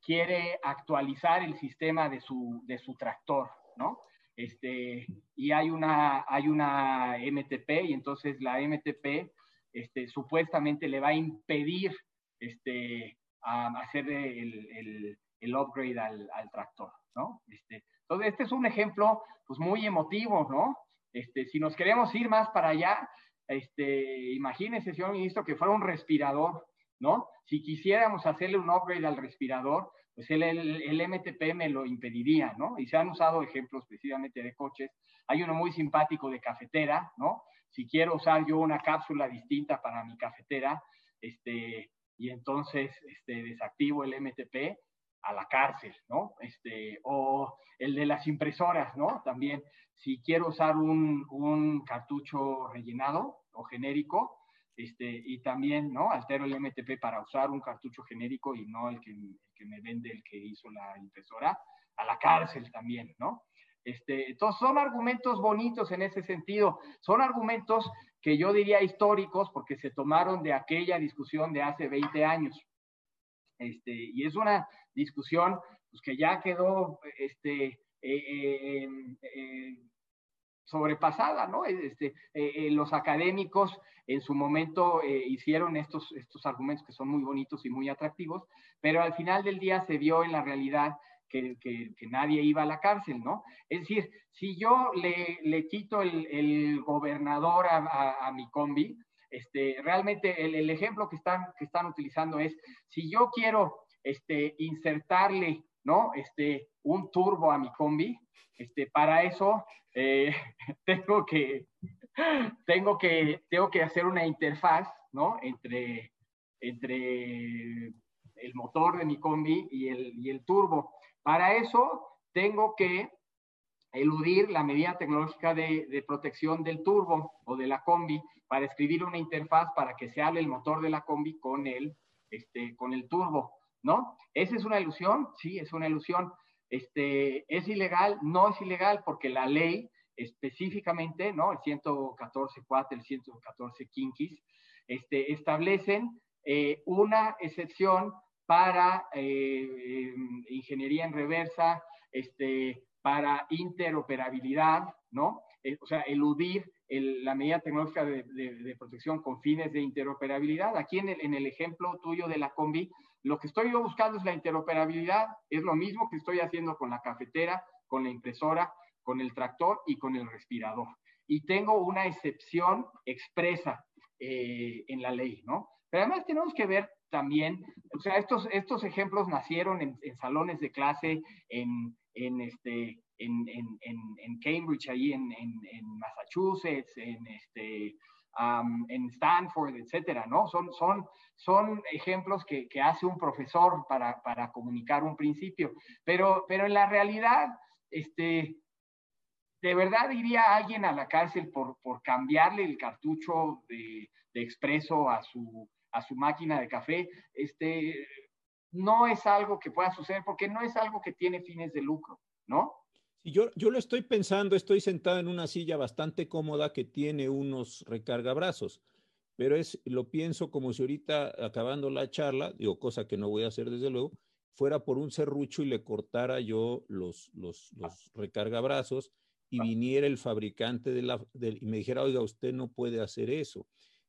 quiere 0.00 0.58
actualizar 0.62 1.42
el 1.42 1.56
sistema 1.58 2.08
de 2.08 2.20
su, 2.20 2.62
de 2.66 2.78
su 2.78 2.94
tractor, 2.94 3.50
¿no? 3.76 4.00
Este, 4.36 5.06
y 5.36 5.52
hay 5.52 5.70
una, 5.70 6.24
hay 6.26 6.48
una 6.48 7.18
MTP 7.18 7.84
y 7.84 7.92
entonces 7.92 8.40
la 8.40 8.60
MTP 8.60 9.30
este, 9.72 10.08
supuestamente 10.08 10.88
le 10.88 11.00
va 11.00 11.08
a 11.08 11.14
impedir 11.14 11.94
este, 12.40 13.18
hacer 13.40 14.10
el, 14.10 15.16
el, 15.40 15.56
upgrade 15.56 15.98
al, 15.98 16.30
al, 16.32 16.50
tractor, 16.50 16.92
¿no? 17.14 17.42
Este, 17.48 17.84
entonces, 18.12 18.32
este 18.32 18.42
es 18.44 18.52
un 18.52 18.66
ejemplo 18.66 19.22
pues, 19.46 19.58
muy 19.58 19.86
emotivo, 19.86 20.46
¿no? 20.50 20.76
Este, 21.12 21.46
si 21.46 21.58
nos 21.58 21.74
queremos 21.76 22.14
ir 22.14 22.28
más 22.28 22.48
para 22.50 22.68
allá, 22.68 23.08
este, 23.48 24.32
imagínese, 24.32 24.94
señor 24.94 25.12
ministro, 25.12 25.44
que 25.44 25.56
fuera 25.56 25.72
un 25.72 25.82
respirador, 25.82 26.66
¿no? 27.00 27.28
Si 27.46 27.62
quisiéramos 27.62 28.26
hacerle 28.26 28.58
un 28.58 28.70
upgrade 28.70 29.06
al 29.06 29.16
respirador, 29.16 29.90
pues 30.14 30.30
el, 30.30 30.42
el, 30.42 31.08
MTP 31.08 31.54
me 31.54 31.68
lo 31.68 31.86
impediría, 31.86 32.52
¿no? 32.58 32.78
Y 32.78 32.86
se 32.86 32.96
han 32.96 33.08
usado 33.08 33.42
ejemplos 33.42 33.86
precisamente 33.86 34.42
de 34.42 34.54
coches. 34.54 34.90
Hay 35.26 35.42
uno 35.42 35.54
muy 35.54 35.72
simpático 35.72 36.30
de 36.30 36.40
cafetera, 36.40 37.10
¿no? 37.16 37.42
Si 37.70 37.86
quiero 37.86 38.16
usar 38.16 38.44
yo 38.46 38.58
una 38.58 38.78
cápsula 38.78 39.28
distinta 39.28 39.80
para 39.80 40.04
mi 40.04 40.16
cafetera, 40.18 40.82
este, 41.20 41.90
y 42.18 42.30
entonces 42.30 42.94
este, 43.08 43.42
desactivo 43.42 44.04
el 44.04 44.20
MTP, 44.20 44.76
a 45.22 45.32
la 45.32 45.46
cárcel, 45.46 45.94
¿no? 46.08 46.34
Este, 46.40 46.98
o 47.04 47.58
el 47.78 47.94
de 47.94 48.06
las 48.06 48.26
impresoras, 48.26 48.96
¿no? 48.96 49.22
También, 49.24 49.62
si 49.94 50.20
quiero 50.22 50.48
usar 50.48 50.76
un, 50.76 51.26
un 51.30 51.84
cartucho 51.84 52.68
rellenado 52.68 53.38
o 53.52 53.64
genérico, 53.64 54.38
este, 54.76 55.22
y 55.24 55.42
también, 55.42 55.92
¿no? 55.92 56.10
Altero 56.10 56.44
el 56.44 56.58
MTP 56.58 56.98
para 57.00 57.20
usar 57.20 57.50
un 57.50 57.60
cartucho 57.60 58.02
genérico 58.02 58.54
y 58.54 58.66
no 58.66 58.88
el 58.88 59.00
que, 59.00 59.14
que 59.54 59.64
me 59.66 59.80
vende 59.80 60.10
el 60.10 60.22
que 60.24 60.36
hizo 60.38 60.70
la 60.70 60.98
impresora, 60.98 61.58
a 61.96 62.04
la 62.04 62.18
cárcel 62.18 62.70
también, 62.72 63.14
¿no? 63.18 63.42
Este, 63.84 64.30
entonces, 64.30 64.58
son 64.60 64.78
argumentos 64.78 65.40
bonitos 65.40 65.90
en 65.92 66.02
ese 66.02 66.22
sentido. 66.22 66.78
Son 67.00 67.20
argumentos 67.20 67.90
que 68.20 68.38
yo 68.38 68.52
diría 68.52 68.82
históricos 68.82 69.50
porque 69.52 69.76
se 69.76 69.90
tomaron 69.90 70.42
de 70.42 70.52
aquella 70.52 70.98
discusión 70.98 71.52
de 71.52 71.62
hace 71.62 71.88
20 71.88 72.24
años. 72.24 72.58
Este, 73.58 73.92
y 73.92 74.24
es 74.24 74.34
una 74.36 74.66
discusión 74.94 75.58
pues, 75.90 76.00
que 76.02 76.16
ya 76.16 76.40
quedó 76.40 77.00
este, 77.18 77.66
eh, 77.66 78.84
eh, 78.84 78.88
eh, 79.22 79.76
sobrepasada, 80.64 81.46
¿no? 81.46 81.64
Este, 81.64 82.14
los 82.70 82.92
académicos 82.92 83.78
en 84.06 84.22
su 84.22 84.34
momento 84.34 85.02
hicieron 85.04 85.76
estos, 85.76 86.10
estos 86.12 86.46
argumentos 86.46 86.86
que 86.86 86.92
son 86.92 87.08
muy 87.08 87.22
bonitos 87.22 87.66
y 87.66 87.70
muy 87.70 87.88
atractivos, 87.90 88.44
pero 88.80 89.02
al 89.02 89.12
final 89.14 89.44
del 89.44 89.58
día 89.58 89.82
se 89.82 89.98
vio 89.98 90.24
en 90.24 90.32
la 90.32 90.42
realidad 90.42 90.96
que, 91.28 92.08
nadie 92.08 92.42
iba 92.42 92.62
a 92.62 92.66
la 92.66 92.80
cárcel, 92.80 93.22
¿no? 93.22 93.44
Es 93.68 93.80
decir, 93.80 94.10
si 94.30 94.58
yo 94.58 94.92
le, 94.94 95.38
le 95.42 95.66
quito 95.68 96.02
el, 96.02 96.26
el 96.30 96.80
gobernador 96.82 97.66
a, 97.66 98.26
a, 98.26 98.32
mi 98.32 98.48
combi, 98.50 98.96
este, 99.30 99.76
realmente 99.82 100.44
el, 100.44 100.54
el, 100.54 100.70
ejemplo 100.70 101.08
que 101.08 101.16
están, 101.16 101.46
que 101.58 101.64
están 101.64 101.86
utilizando 101.86 102.38
es, 102.38 102.54
si 102.88 103.10
yo 103.10 103.30
quiero 103.30 103.86
este, 104.02 104.54
insertarle, 104.58 105.64
¿no? 105.84 106.12
Este, 106.14 106.68
un 106.82 107.10
turbo 107.10 107.50
a 107.50 107.58
mi 107.58 107.70
combi, 107.72 108.18
este, 108.58 108.86
para 108.88 109.22
eso 109.22 109.64
eh, 109.94 110.34
tengo, 110.84 111.24
que, 111.26 111.66
tengo, 112.66 112.98
que, 112.98 113.44
tengo 113.48 113.70
que 113.70 113.82
hacer 113.82 114.06
una 114.06 114.26
interfaz, 114.26 114.88
¿no? 115.12 115.38
Entre, 115.42 116.12
entre 116.60 117.86
el 118.36 118.54
motor 118.54 118.98
de 118.98 119.04
mi 119.04 119.18
combi 119.18 119.68
y 119.70 119.88
el, 119.88 120.12
y 120.16 120.30
el 120.30 120.44
turbo. 120.44 120.94
Para 121.22 121.54
eso 121.54 122.18
tengo 122.32 122.74
que 122.76 123.10
eludir 123.92 124.50
la 124.50 124.64
medida 124.64 124.96
tecnológica 124.96 125.54
de, 125.54 126.04
protección 126.06 126.64
del 126.64 126.82
turbo 126.82 127.34
o 127.44 127.56
de 127.56 127.66
la 127.66 127.82
combi 127.82 128.22
para 128.48 128.66
escribir 128.66 129.04
una 129.04 129.18
interfaz 129.18 129.68
para 129.76 129.94
que 129.96 130.08
se 130.08 130.22
hable 130.22 130.40
el 130.40 130.48
motor 130.48 130.80
de 130.80 130.90
la 130.90 131.02
combi 131.02 131.38
con 131.38 131.66
el, 131.66 131.94
este, 132.30 132.74
con 132.76 132.94
el 132.94 133.08
turbo, 133.08 133.52
¿no? 133.82 134.16
¿Esa 134.34 134.56
es 134.56 134.64
una 134.64 134.80
ilusión? 134.80 135.28
Sí, 135.40 135.58
es 135.58 135.72
una 135.72 135.86
ilusión. 135.86 136.32
Este, 136.70 137.44
¿Es 137.54 137.68
ilegal? 137.68 138.18
No 138.22 138.48
es 138.48 138.60
ilegal 138.60 139.02
porque 139.04 139.28
la 139.28 139.46
ley 139.46 139.90
específicamente, 140.16 141.32
¿no? 141.32 141.52
El 141.52 141.58
114.4, 141.58 142.86
el 142.90 143.02
114 143.02 143.86
quinquis, 143.90 144.42
este, 144.86 145.32
establecen 145.32 146.20
eh, 146.44 146.82
una 146.86 147.36
excepción 147.40 148.12
para 148.46 149.06
eh, 149.14 150.12
em, 150.14 150.44
ingeniería 150.48 151.04
en 151.04 151.12
reversa, 151.12 151.82
este, 152.10 152.84
para 153.00 153.46
interoperabilidad, 153.50 154.82
¿no? 155.10 155.42
Eh, 155.62 155.78
o 155.80 155.86
sea, 155.86 156.00
eludir 156.02 156.70
la 156.88 157.34
medida 157.34 157.60
tecnológica 157.60 158.04
de, 158.04 158.76
protección 158.78 159.22
con 159.22 159.40
fines 159.40 159.72
de 159.72 159.80
interoperabilidad. 159.80 160.76
Aquí 160.76 160.98
en 160.98 161.08
el, 161.08 161.20
en 161.22 161.32
el 161.32 161.46
ejemplo 161.46 161.98
tuyo 162.02 162.28
de 162.28 162.36
la 162.36 162.50
combi, 162.50 162.90
lo 163.22 163.38
que 163.38 163.46
estoy 163.46 163.70
buscando 163.72 164.18
es 164.18 164.24
la 164.24 164.32
interoperabilidad, 164.32 165.28
es 165.48 165.62
lo 165.62 165.74
mismo 165.74 166.08
que 166.10 166.16
estoy 166.16 166.40
haciendo 166.40 166.76
con 166.76 166.90
la 166.90 167.00
cafetera, 167.00 167.64
con 167.86 168.04
la 168.04 168.10
impresora, 168.10 168.72
con 169.02 169.20
el 169.20 169.34
tractor 169.34 169.80
y 169.86 169.98
con 169.98 170.16
el 170.16 170.28
respirador. 170.28 170.88
Y 171.26 171.44
tengo 171.44 171.78
una 171.78 172.06
excepción 172.06 172.86
expresa 173.04 173.84
eh, 174.18 174.84
en 174.88 175.02
la 175.02 175.10
ley, 175.10 175.42
¿no? 175.44 175.68
Pero 175.90 176.04
además 176.04 176.24
tenemos 176.26 176.54
que 176.54 176.66
ver 176.66 176.88
también, 177.10 177.62
o 177.94 178.00
sea, 178.00 178.16
estos, 178.16 178.48
estos 178.50 178.82
ejemplos 178.84 179.28
nacieron 179.28 179.82
en, 179.82 179.98
salones 180.20 180.58
de 180.60 180.72
clase, 180.72 181.20
en, 181.48 181.96
en 182.14 182.40
este, 182.40 182.98
en, 183.18 183.46
en, 183.48 184.38
Cambridge, 184.40 184.88
ahí 184.88 185.12
en, 185.12 185.28
Massachusetts, 185.98 186.96
en, 186.96 187.26
este, 187.26 187.94
en 188.88 189.06
Stanford, 189.10 189.76
etcétera, 189.76 190.24
¿no? 190.26 190.46
Son, 190.48 190.72
son, 190.72 191.06
son 191.36 191.82
ejemplos 191.92 192.44
que, 192.44 192.68
que 192.68 192.80
hace 192.80 193.04
un 193.06 193.18
profesor 193.18 193.84
para, 193.88 194.22
para, 194.22 194.50
comunicar 194.50 195.04
un 195.04 195.16
principio, 195.16 195.72
pero, 196.04 196.44
pero 196.48 196.66
en 196.66 196.74
la 196.74 196.86
realidad, 196.86 197.48
este, 197.90 198.56
¿de 199.60 199.74
verdad 199.74 200.10
iría 200.10 200.56
alguien 200.56 200.84
a 200.84 200.92
la 200.92 201.08
cárcel 201.08 201.50
por, 201.50 201.76
por 201.82 202.00
cambiarle 202.02 202.64
el 202.64 202.78
cartucho 202.78 203.62
de, 203.68 204.10
de 204.32 204.42
expreso 204.42 205.08
a 205.08 205.22
su, 205.22 205.68
a 205.92 206.02
su 206.02 206.14
máquina 206.16 206.60
de 206.60 206.68
café, 206.68 207.08
este, 207.34 208.06
no 208.72 209.06
es 209.06 209.26
algo 209.26 209.58
que 209.58 209.70
pueda 209.70 209.92
suceder 209.92 210.22
porque 210.24 210.48
no 210.48 210.62
es 210.62 210.76
algo 210.76 211.00
que 211.00 211.12
tiene 211.12 211.42
fines 211.42 211.72
de 211.72 211.82
lucro, 211.82 212.18
¿no? 212.46 212.72
Yo, 213.24 213.50
yo 213.54 213.70
lo 213.70 213.78
estoy 213.78 214.02
pensando, 214.02 214.56
estoy 214.56 214.80
sentado 214.80 215.18
en 215.18 215.28
una 215.28 215.46
silla 215.46 215.76
bastante 215.76 216.28
cómoda 216.28 216.72
que 216.72 216.84
tiene 216.84 217.28
unos 217.28 217.84
recargabrazos, 217.86 218.80
pero 219.36 219.56
es, 219.56 219.80
lo 219.84 220.10
pienso 220.10 220.50
como 220.50 220.72
si 220.72 220.82
ahorita 220.82 221.32
acabando 221.44 221.88
la 221.88 222.10
charla, 222.10 222.52
digo, 222.58 222.78
cosa 222.78 223.06
que 223.06 223.16
no 223.16 223.28
voy 223.28 223.44
a 223.44 223.48
hacer 223.48 223.70
desde 223.70 223.90
luego, 223.90 224.12
fuera 224.54 224.84
por 224.84 224.98
un 224.98 225.10
serrucho 225.10 225.62
y 225.62 225.66
le 225.66 225.84
cortara 225.84 226.40
yo 226.40 226.84
los, 226.88 227.30
los, 227.32 227.72
los 227.76 228.10
recargabrazos 228.14 229.12
y 229.50 229.60
viniera 229.60 230.06
el 230.06 230.16
fabricante 230.16 230.92
de 230.92 231.02
la, 231.02 231.24
y 231.34 231.66
me 231.66 231.76
dijera, 231.76 232.02
oiga, 232.02 232.22
usted 232.22 232.54
no 232.54 232.72
puede 232.72 233.00
hacer 233.00 233.30
eso. 233.30 233.66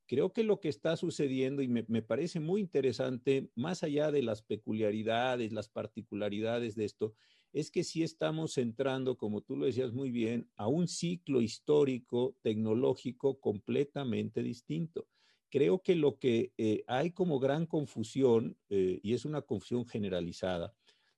Creo 0.08 0.32
que 0.32 0.44
lo 0.44 0.60
que 0.60 0.70
está 0.70 0.96
sucediendo, 0.96 1.62
y 1.62 1.68
me, 1.68 2.02
parece 2.02 2.40
muy 2.40 2.62
interesante, 2.62 3.50
más 3.56 3.84
allá 3.84 4.12
de 4.12 4.22
las 4.22 4.42
peculiaridades, 4.42 5.52
las 5.52 5.70
particularidades 5.70 6.76
de 6.76 6.86
esto, 6.86 7.14
es 7.54 7.70
que 7.70 7.84
sí 7.84 8.02
estamos 8.02 8.58
entrando, 8.58 9.16
como 9.16 9.42
tú 9.42 9.56
lo 9.56 9.68
decías 9.68 9.94
muy 9.94 10.12
bien, 10.12 10.50
a 10.56 10.68
un 10.68 10.88
ciclo 10.88 11.40
histórico, 11.40 12.36
tecnológico 12.42 13.40
completamente 13.40 14.42
distinto. 14.42 15.08
Creo 15.50 15.84
que 15.84 15.96
lo 15.96 16.18
que 16.18 16.52
eh, 16.58 16.84
hay 16.88 17.12
como 17.12 17.40
gran 17.40 17.68
confusión, 17.68 18.58
eh, 18.70 19.00
y 19.04 19.14
es 19.14 19.24
una 19.24 19.44
confusión 19.44 19.86
generalizada, 19.86 20.74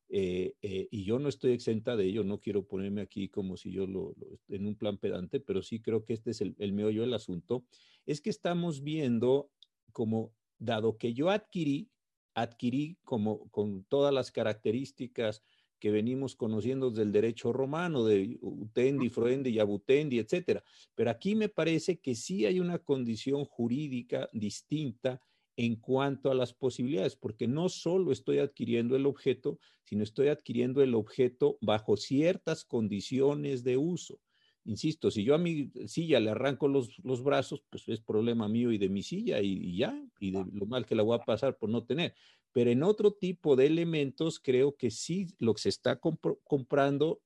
eh, 0.09 0.53
y 0.61 1.03
yo 1.03 1.17
no 1.19 1.29
estoy 1.29 1.53
exenta 1.53 1.95
de 1.95 2.05
ello, 2.05 2.23
no 2.23 2.39
quiero 2.39 2.67
ponerme 2.67 3.01
aquí 3.01 3.29
como 3.29 3.57
si 3.57 3.71
yo 3.71 3.87
lo, 3.87 4.13
en 4.49 4.67
un 4.67 4.75
plan 4.75 4.97
pedante, 4.97 5.39
pero 5.39 5.63
sí 5.63 5.81
creo 5.81 6.03
que 6.03 6.13
este 6.13 6.31
es 6.31 6.41
el, 6.41 6.53
el 6.59 6.73
meollo 6.73 7.01
del 7.01 7.13
asunto, 7.13 7.65
es 8.05 8.21
que 8.21 8.29
estamos 8.29 8.83
viendo 8.83 9.49
como, 9.93 10.33
dado 10.59 10.97
que 10.97 11.13
yo 11.13 11.29
adquirí, 11.29 11.89
adquirí 12.33 12.97
como 13.03 13.49
con 13.49 13.85
todas 13.85 14.13
las 14.13 14.31
características 14.31 15.41
que 15.85 15.91
venimos 15.91 16.35
conociendo 16.35 16.89
del 16.89 17.11
derecho 17.11 17.53
romano, 17.53 18.03
de 18.05 18.39
utendi, 18.41 19.07
froendi 19.11 19.51
y 19.51 19.59
abutendi, 19.59 20.17
etcétera. 20.17 20.63
Pero 20.95 21.11
aquí 21.11 21.35
me 21.35 21.47
parece 21.47 21.99
que 21.99 22.15
sí 22.15 22.47
hay 22.47 22.59
una 22.59 22.79
condición 22.79 23.45
jurídica 23.45 24.27
distinta 24.33 25.21
en 25.55 25.75
cuanto 25.75 26.31
a 26.31 26.33
las 26.33 26.55
posibilidades, 26.55 27.15
porque 27.15 27.47
no 27.47 27.69
solo 27.69 28.11
estoy 28.11 28.39
adquiriendo 28.39 28.95
el 28.95 29.05
objeto, 29.05 29.59
sino 29.83 30.01
estoy 30.01 30.29
adquiriendo 30.29 30.81
el 30.81 30.95
objeto 30.95 31.59
bajo 31.61 31.97
ciertas 31.97 32.65
condiciones 32.65 33.63
de 33.63 33.77
uso. 33.77 34.19
Insisto, 34.63 35.11
si 35.11 35.23
yo 35.23 35.35
a 35.35 35.37
mi 35.37 35.71
silla 35.85 36.19
le 36.19 36.31
arranco 36.31 36.67
los, 36.67 36.97
los 37.03 37.21
brazos, 37.21 37.63
pues 37.69 37.87
es 37.89 38.01
problema 38.01 38.47
mío 38.47 38.71
y 38.71 38.79
de 38.79 38.89
mi 38.89 39.03
silla 39.03 39.39
y, 39.39 39.77
ya, 39.77 40.03
y 40.19 40.31
de 40.31 40.43
lo 40.51 40.65
mal 40.65 40.87
que 40.87 40.95
la 40.95 41.03
voy 41.03 41.15
a 41.15 41.23
pasar 41.23 41.59
por 41.59 41.69
no 41.69 41.85
tener. 41.85 42.15
Pero 42.55 42.71
en 42.71 42.83
otro 42.83 43.11
tipo 43.11 43.57
de 43.57 43.65
elementos, 43.65 44.39
creo 44.39 44.77
que 44.77 44.89
sí 44.89 45.27
lo 45.39 45.53
que 45.53 45.63
se 45.63 45.67
está 45.67 45.99
comprando 45.99 47.19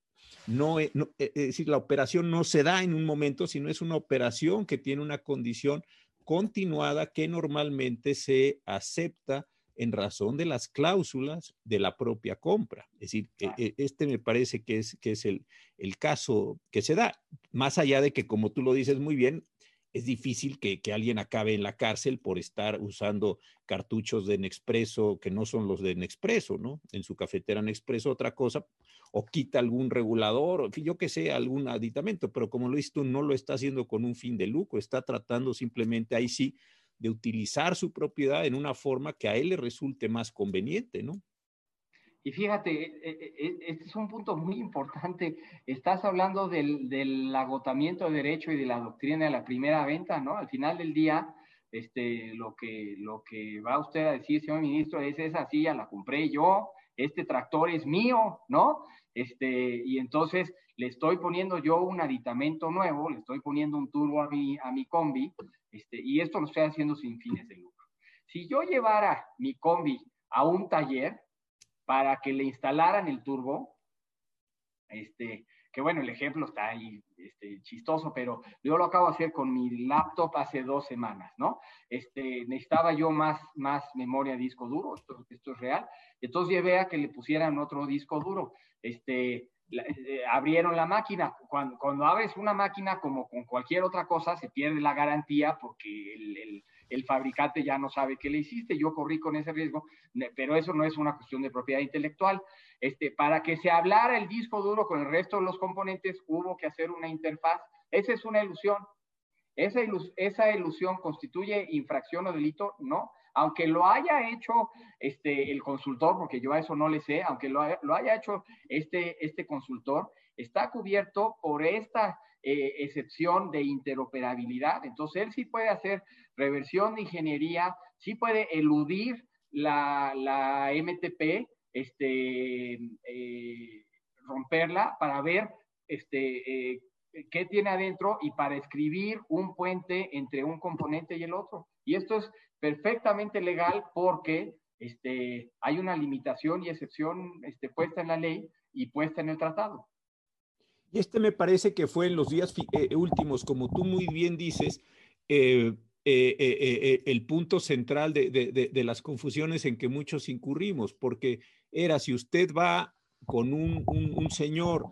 no, 0.48 0.80
e, 0.80 0.90
no, 0.96 1.12
e, 1.20 1.32
es 1.36 1.46
decir, 1.50 1.70
la 1.70 1.78
operación 1.78 2.32
no 2.32 2.44
se 2.44 2.64
da 2.64 2.82
en 2.82 2.96
un 2.96 3.06
momento, 3.06 3.46
sino 3.46 3.70
es 3.70 3.80
una 3.80 3.96
operación 3.96 4.66
que 4.66 4.80
tiene 4.80 5.04
una 5.04 5.20
condición 5.20 5.84
continuada 6.24 7.14
que 7.14 7.28
normalmente 7.28 8.16
se 8.16 8.60
acepta 8.66 9.48
en 9.76 9.92
razón 9.92 10.36
de 10.36 10.46
las 10.46 10.68
cláusulas 10.68 11.54
de 11.64 11.78
la 11.78 11.96
propia 11.96 12.36
compra. 12.36 12.90
Es 12.94 13.00
decir, 13.12 13.30
e, 13.40 13.76
este 13.78 14.08
me 14.08 14.18
parece 14.18 14.64
que 14.64 14.80
es, 14.80 14.98
que 15.00 15.12
es 15.12 15.26
el, 15.26 15.46
el, 15.78 16.00
caso 16.00 16.60
que 16.72 16.82
se 16.82 16.96
da, 16.96 17.22
más 17.52 17.78
allá 17.78 18.02
de 18.02 18.14
que, 18.14 18.26
como 18.26 18.52
tú 18.52 18.64
lo 18.64 18.74
dices 18.74 18.98
muy 18.98 19.16
bien, 19.16 19.46
es 19.94 20.06
difícil 20.06 20.60
que, 20.60 20.82
que 20.82 20.94
alguien 20.94 21.18
acabe 21.18 21.54
en 21.54 21.64
la 21.64 21.76
cárcel 21.76 22.20
por 22.20 22.38
estar 22.38 22.80
usando 22.82 23.40
cartuchos 23.66 24.28
de 24.28 24.38
Nexpreso 24.38 25.20
que 25.20 25.32
no 25.32 25.46
son 25.46 25.68
los 25.68 25.82
de 25.82 25.96
Nexpreso, 25.96 26.58
¿no? 26.58 26.82
En 26.92 27.04
su 27.04 27.16
cafetera 27.16 27.62
Nexpreso 27.62 28.12
otra 28.12 28.36
cosa, 28.36 28.66
o 29.12 29.26
quita 29.26 29.60
algún 29.60 29.90
regulador, 29.90 30.62
o 30.62 30.70
yo 30.70 30.98
que 30.98 31.10
sé, 31.10 31.32
algún 31.32 31.68
aditamento, 31.68 32.32
pero 32.32 32.50
como 32.50 32.70
lo 32.70 32.76
dices 32.76 32.94
tú, 32.94 33.04
no 33.04 33.22
lo 33.22 33.34
está 33.34 33.54
haciendo 33.54 33.88
con 33.88 34.06
un 34.06 34.16
fin 34.16 34.38
de 34.38 34.48
lucro, 34.48 34.78
está 34.78 35.02
tratando 35.02 35.54
simplemente 35.54 36.16
ahí 36.16 36.30
sí 36.30 36.56
de 37.00 37.10
utilizar 37.10 37.76
su 37.76 37.92
propiedad 37.92 38.46
en 38.46 38.56
una 38.56 38.74
forma 38.74 39.14
que 39.14 39.30
a 39.30 39.36
él 39.36 39.50
le 39.50 39.58
resulte 39.58 40.10
más 40.10 40.32
conveniente, 40.32 41.02
¿no? 41.02 41.22
Y 42.30 42.32
fíjate, 42.32 42.72
e, 42.72 43.10
e, 43.10 43.34
e, 43.40 43.58
este 43.72 43.86
es 43.86 43.96
un 43.96 44.08
punto 44.08 44.38
muy 44.38 44.60
importante. 44.60 45.36
Estás 45.66 46.06
hablando 46.06 46.48
del, 46.48 47.36
agotamiento 47.36 48.06
de 48.06 48.18
derecho 48.18 48.52
y 48.52 48.56
de 48.56 48.68
la 48.68 48.80
doctrina 48.80 49.26
de 49.26 49.32
la 49.32 49.44
primera 49.44 49.84
venta, 49.84 50.20
¿no? 50.20 50.38
Al 50.38 50.48
final 50.48 50.78
del 50.78 50.94
día, 50.94 51.28
este, 51.72 52.36
lo, 52.36 52.54
que, 52.54 52.94
lo 53.00 53.24
que 53.28 53.60
va 53.62 53.80
usted 53.80 54.06
a 54.06 54.12
decir, 54.12 54.42
señor 54.42 54.62
ministro, 54.62 55.02
es 55.02 55.18
esa 55.18 55.48
silla 55.48 55.74
la 55.74 55.90
compré 55.90 56.30
yo, 56.30 56.70
este 56.96 57.26
tractor 57.26 57.72
es 57.72 57.84
mío, 57.88 58.42
¿no? 58.48 58.84
Este, 59.16 59.82
y 59.84 59.98
entonces 59.98 60.54
le 60.78 60.86
estoy 60.86 61.18
poniendo 61.18 61.58
yo 61.58 61.82
un 61.82 62.00
aditamento 62.00 62.70
nuevo, 62.70 63.10
le 63.10 63.18
estoy 63.18 63.40
poniendo 63.40 63.76
un 63.76 63.90
turbo 63.90 64.22
a 64.22 64.30
mi, 64.30 64.56
a 64.62 64.72
mi 64.72 64.86
combi, 64.86 65.34
este, 65.72 66.00
y 66.00 66.22
esto 66.22 66.40
lo 66.40 66.46
estoy 66.46 66.62
haciendo 66.62 66.96
sin 66.96 67.20
fines 67.20 67.48
de 67.48 67.56
lucro. 67.56 67.88
Si 68.28 68.48
yo 68.48 68.62
llevara 68.62 69.26
mi 69.40 69.56
combi 69.56 69.98
a 70.30 70.46
un 70.46 70.70
taller 70.70 71.20
para 71.90 72.18
que 72.18 72.32
le 72.32 72.44
instalaran 72.44 73.08
el 73.08 73.24
turbo, 73.24 73.76
este, 74.90 75.48
que 75.74 75.82
bueno, 75.82 76.02
el 76.02 76.10
ejemplo 76.10 76.46
está 76.46 76.68
ahí 76.68 77.04
este, 77.18 77.64
chistoso, 77.64 78.14
pero 78.14 78.44
yo 78.62 78.78
lo 78.78 78.86
acabo 78.86 79.08
de 79.08 79.14
hacer 79.14 79.32
con 79.32 79.52
mi 79.52 79.88
laptop 79.88 80.38
hace 80.38 80.62
dos 80.62 80.86
semanas, 80.86 81.34
¿no? 81.40 81.60
Este, 81.90 82.46
necesitaba 82.46 82.94
yo 82.94 83.10
más, 83.10 83.42
más 83.56 83.84
memoria 83.96 84.38
disco 84.38 84.68
duro, 84.68 84.94
esto, 84.94 85.26
esto 85.32 85.54
es 85.54 85.58
real, 85.58 85.90
entonces 86.22 86.54
llevé 86.54 86.78
a 86.78 86.88
que 86.88 87.00
le 87.00 87.10
pusieran 87.10 87.58
otro 87.58 87.88
disco 87.88 88.20
duro, 88.20 88.54
este, 88.84 89.50
eh, 89.72 90.22
abrieron 90.32 90.76
la 90.76 90.86
máquina. 90.86 91.36
Cuando, 91.48 91.78
cuando, 91.80 92.06
abres 92.06 92.38
una 92.38 92.54
máquina, 92.54 93.00
como 93.00 93.28
con 93.28 93.46
cualquier 93.46 93.82
otra 93.82 94.06
cosa, 94.06 94.38
se 94.38 94.52
pierde 94.52 94.80
la 94.80 94.94
garantía 94.94 95.58
porque 95.60 96.14
el, 96.14 96.38
el, 96.38 96.64
el, 96.90 97.04
fabricante 97.06 97.64
ya 97.64 97.78
no 97.78 97.90
sabe 97.90 98.18
qué 98.18 98.30
le 98.30 98.40
hiciste. 98.40 98.78
Yo 98.78 98.94
corrí 98.94 99.20
con 99.20 99.36
ese 99.36 99.54
riesgo, 99.54 99.86
pero 100.36 100.56
eso 100.56 100.74
no 100.74 100.84
es 100.84 100.98
una 100.98 101.16
cuestión 101.16 101.42
de 101.42 101.52
propiedad 101.52 101.82
intelectual. 101.82 102.42
Este, 102.80 103.12
para 103.12 103.42
que 103.42 103.58
se 103.58 103.70
hablara 103.70 104.18
el 104.18 104.28
disco 104.28 104.62
duro 104.62 104.88
con 104.88 105.02
el 105.02 105.10
resto 105.10 105.38
de 105.38 105.44
los 105.44 105.58
componentes, 105.58 106.22
hubo 106.28 106.58
que 106.58 106.68
hacer 106.68 106.92
una 106.92 107.08
interfaz. 107.08 107.62
Esa 107.92 108.14
es 108.14 108.26
una 108.26 108.44
ilusión. 108.44 108.78
Esa, 109.56 109.82
ilus 109.82 110.14
esa 110.16 110.52
ilusión 110.52 110.98
constituye 110.98 111.68
infracción 111.72 112.28
o 112.28 112.34
delito, 112.34 112.76
no 112.80 113.12
aunque 113.34 113.68
lo 113.68 113.86
haya 113.86 114.30
hecho 114.30 114.70
este, 115.00 115.52
el 115.52 115.62
consultor, 115.64 116.18
porque 116.18 116.42
yo 116.42 116.52
a 116.52 116.60
eso 116.60 116.76
no 116.76 116.90
le 116.90 117.00
sé, 117.00 117.24
aunque 117.24 117.50
lo, 117.50 117.62
lo 117.84 117.96
haya 117.96 118.16
hecho 118.16 118.44
este, 118.68 119.24
este 119.26 119.46
consultor, 119.46 120.12
está 120.36 120.70
cubierto 120.72 121.38
por 121.42 121.64
esta 121.64 122.20
eh, 122.44 122.74
excepción 122.80 123.52
de 123.52 123.62
interoperabilidad. 123.62 124.86
Entonces, 124.86 125.24
él 125.24 125.32
sí 125.34 125.46
puede 125.46 125.70
hacer 125.70 126.04
reversión 126.36 126.96
de 126.96 127.02
ingeniería, 127.02 127.76
sí 127.98 128.16
puede 128.16 128.48
eludir 128.58 129.26
la, 129.52 130.72
MTP, 130.74 131.48
este, 131.74 132.74
eh, 133.04 133.84
romperla 134.26 134.96
para 135.00 135.22
ver 135.22 135.50
este, 135.88 136.72
eh, 136.72 136.82
qué 137.32 137.46
tiene 137.46 137.70
adentro 137.72 138.18
y 138.22 138.32
para 138.32 138.56
escribir 138.56 139.20
un 139.28 139.56
puente 139.56 140.16
entre 140.18 140.44
un 140.44 140.60
componente 140.60 141.18
y 141.18 141.24
el 141.24 141.34
otro. 141.34 141.68
Y 141.84 141.96
esto 141.96 142.18
es 142.18 142.32
perfectamente 142.60 143.42
legal 143.42 143.84
porque 143.94 144.56
este, 144.80 145.52
hay 145.62 145.78
una 145.78 145.96
limitación 145.96 146.64
y 146.64 146.70
excepción 146.70 147.32
este, 147.44 147.70
puesta 147.70 148.02
en 148.02 148.08
la 148.08 148.18
ley 148.18 148.50
y 148.72 148.88
puesta 148.92 149.22
en 149.22 149.30
el 149.30 149.38
tratado. 149.38 149.88
Y 150.92 151.00
este 151.00 151.20
me 151.20 151.32
parece 151.32 151.74
que 151.74 151.88
fue 151.88 152.08
en 152.08 152.16
los 152.16 152.30
días 152.30 152.54
eh, 152.74 152.96
últimos, 152.96 153.44
como 153.44 153.70
tú 153.70 153.84
muy 153.84 154.08
bien 154.08 154.38
dices, 154.38 154.82
eh, 155.28 155.74
eh, 156.06 157.04
el 157.06 157.26
punto 157.26 157.60
central 157.60 158.14
de, 158.14 158.30
de, 158.32 158.84
las 158.84 159.02
confusiones 159.02 159.66
en 159.66 159.78
que 159.78 159.88
muchos 159.88 160.28
incurrimos, 160.30 160.94
porque 160.94 161.42
era 161.72 162.00
si 162.00 162.14
usted 162.14 162.52
va 162.54 162.96
con 163.26 163.54
un, 163.54 163.84
un, 163.86 164.32
señor 164.32 164.86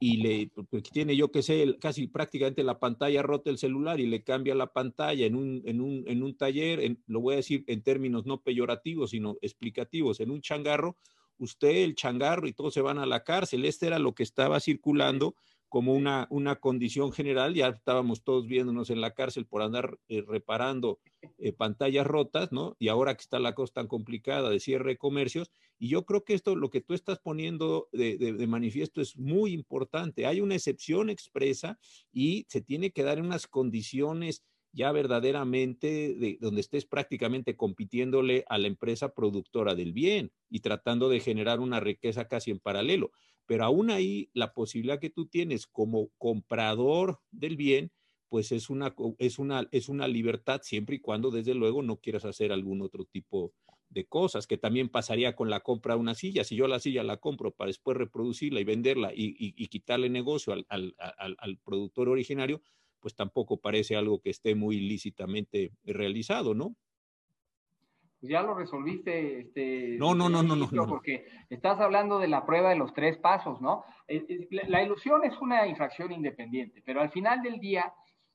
y 0.00 0.16
le 0.16 0.50
pues, 0.70 0.82
tiene 0.84 1.16
yo 1.16 1.30
que 1.30 1.42
sé 1.42 1.76
casi 1.80 2.08
prácticamente 2.08 2.64
la 2.64 2.80
pantalla 2.80 3.22
rota 3.22 3.50
el 3.50 3.58
celular 3.58 4.00
y 4.00 4.06
le 4.06 4.24
cambia 4.24 4.54
la 4.54 4.72
pantalla 4.72 5.26
en 5.26 5.36
un, 5.36 5.62
en 5.64 5.80
un, 5.80 6.04
en 6.06 6.22
un 6.22 6.36
taller, 6.36 6.98
lo 7.06 7.20
voy 7.20 7.34
a 7.34 7.36
decir 7.36 7.64
en 7.68 7.82
términos 7.82 8.26
no 8.26 8.42
peyorativos, 8.42 9.10
sino 9.10 9.36
explicativos, 9.40 10.18
en 10.20 10.30
un 10.30 10.40
changarro, 10.40 10.96
usted, 11.38 11.76
el 11.84 11.94
changarro 11.94 12.46
y 12.46 12.52
todos 12.52 12.74
se 12.74 12.80
van 12.80 12.98
a 12.98 13.06
la 13.06 13.24
cárcel. 13.24 13.64
Este 13.64 13.86
era 13.86 13.98
lo 13.98 14.14
que 14.14 14.22
estaba 14.22 14.60
circulando 14.60 15.34
como 15.68 15.92
una, 15.94 16.28
una 16.30 16.56
condición 16.56 17.12
general. 17.12 17.54
Ya 17.54 17.68
estábamos 17.68 18.22
todos 18.22 18.46
viéndonos 18.46 18.90
en 18.90 19.00
la 19.00 19.12
cárcel 19.12 19.44
por 19.44 19.60
andar 19.60 19.98
eh, 20.08 20.22
reparando 20.24 21.00
eh, 21.38 21.52
pantallas 21.52 22.06
rotas, 22.06 22.52
¿no? 22.52 22.76
Y 22.78 22.88
ahora 22.88 23.16
que 23.16 23.22
está 23.22 23.40
la 23.40 23.56
cosa 23.56 23.72
tan 23.72 23.88
complicada 23.88 24.50
de 24.50 24.60
cierre 24.60 24.90
de 24.90 24.98
comercios, 24.98 25.50
y 25.78 25.88
yo 25.88 26.04
creo 26.04 26.24
que 26.24 26.34
esto, 26.34 26.54
lo 26.54 26.70
que 26.70 26.80
tú 26.80 26.94
estás 26.94 27.18
poniendo 27.18 27.88
de, 27.90 28.16
de, 28.18 28.34
de 28.34 28.46
manifiesto 28.46 29.00
es 29.00 29.16
muy 29.16 29.52
importante. 29.52 30.26
Hay 30.26 30.40
una 30.40 30.54
excepción 30.54 31.10
expresa 31.10 31.78
y 32.12 32.46
se 32.48 32.60
tiene 32.60 32.92
que 32.92 33.02
dar 33.02 33.18
en 33.18 33.26
unas 33.26 33.48
condiciones 33.48 34.44
ya 34.74 34.92
verdaderamente 34.92 36.14
de, 36.14 36.36
donde 36.40 36.60
estés 36.60 36.84
prácticamente 36.84 37.56
compitiéndole 37.56 38.44
a 38.48 38.58
la 38.58 38.66
empresa 38.66 39.14
productora 39.14 39.74
del 39.74 39.92
bien 39.92 40.32
y 40.50 40.60
tratando 40.60 41.08
de 41.08 41.20
generar 41.20 41.60
una 41.60 41.80
riqueza 41.80 42.28
casi 42.28 42.50
en 42.50 42.58
paralelo 42.58 43.12
pero 43.46 43.64
aún 43.64 43.90
ahí 43.90 44.30
la 44.32 44.52
posibilidad 44.52 45.00
que 45.00 45.10
tú 45.10 45.26
tienes 45.26 45.66
como 45.66 46.08
comprador 46.18 47.20
del 47.30 47.56
bien, 47.56 47.92
pues 48.28 48.52
es 48.52 48.70
una, 48.70 48.94
es 49.18 49.38
una, 49.38 49.68
es 49.70 49.88
una 49.88 50.08
libertad 50.08 50.60
siempre 50.62 50.96
y 50.96 51.00
cuando 51.00 51.30
desde 51.30 51.54
luego 51.54 51.82
no 51.82 51.98
quieras 51.98 52.24
hacer 52.24 52.52
algún 52.52 52.82
otro 52.82 53.04
tipo 53.04 53.52
de 53.88 54.06
cosas, 54.06 54.46
que 54.46 54.58
también 54.58 54.88
pasaría 54.88 55.36
con 55.36 55.50
la 55.50 55.60
compra 55.60 55.94
de 55.94 56.00
una 56.00 56.14
silla. 56.14 56.42
Si 56.42 56.56
yo 56.56 56.66
la 56.66 56.80
silla 56.80 57.04
la 57.04 57.18
compro 57.18 57.52
para 57.52 57.68
después 57.68 57.96
reproducirla 57.96 58.60
y 58.60 58.64
venderla 58.64 59.12
y, 59.14 59.52
quitarle 59.68 60.08
negocio 60.08 60.52
al, 60.52 60.66
al, 60.68 60.96
al, 61.38 61.58
productor 61.58 62.08
originario, 62.08 62.60
pues 63.04 63.14
tampoco 63.14 63.58
parece 63.58 63.96
algo 63.96 64.22
que 64.22 64.30
esté 64.30 64.54
muy 64.54 64.80
lícitamente 64.80 65.72
realizado, 65.84 66.54
¿no? 66.54 66.74
Pues, 68.18 68.30
ya 68.32 68.40
lo 68.40 68.54
resolviste. 68.54 69.40
Este, 69.40 69.98
no, 69.98 70.14
no, 70.14 70.30
no, 70.30 70.42
no, 70.42 70.56
no, 70.56 70.70
no, 70.72 70.86
Porque 70.86 71.26
estás 71.50 71.78
hablando 71.80 72.18
de 72.18 72.28
la 72.28 72.46
prueba 72.46 72.70
de 72.70 72.76
los 72.76 72.94
tres 72.94 73.18
pasos, 73.18 73.60
¿no? 73.60 73.84
Eh, 74.08 74.24
eh, 74.26 74.48
La 74.68 74.82
ilusión 74.82 75.22
es 75.22 75.38
una 75.38 75.66
infracción 75.66 76.12
independiente, 76.12 76.82
pero 76.82 77.02
al 77.02 77.10
final 77.10 77.42
del 77.42 77.60
día, 77.60 77.92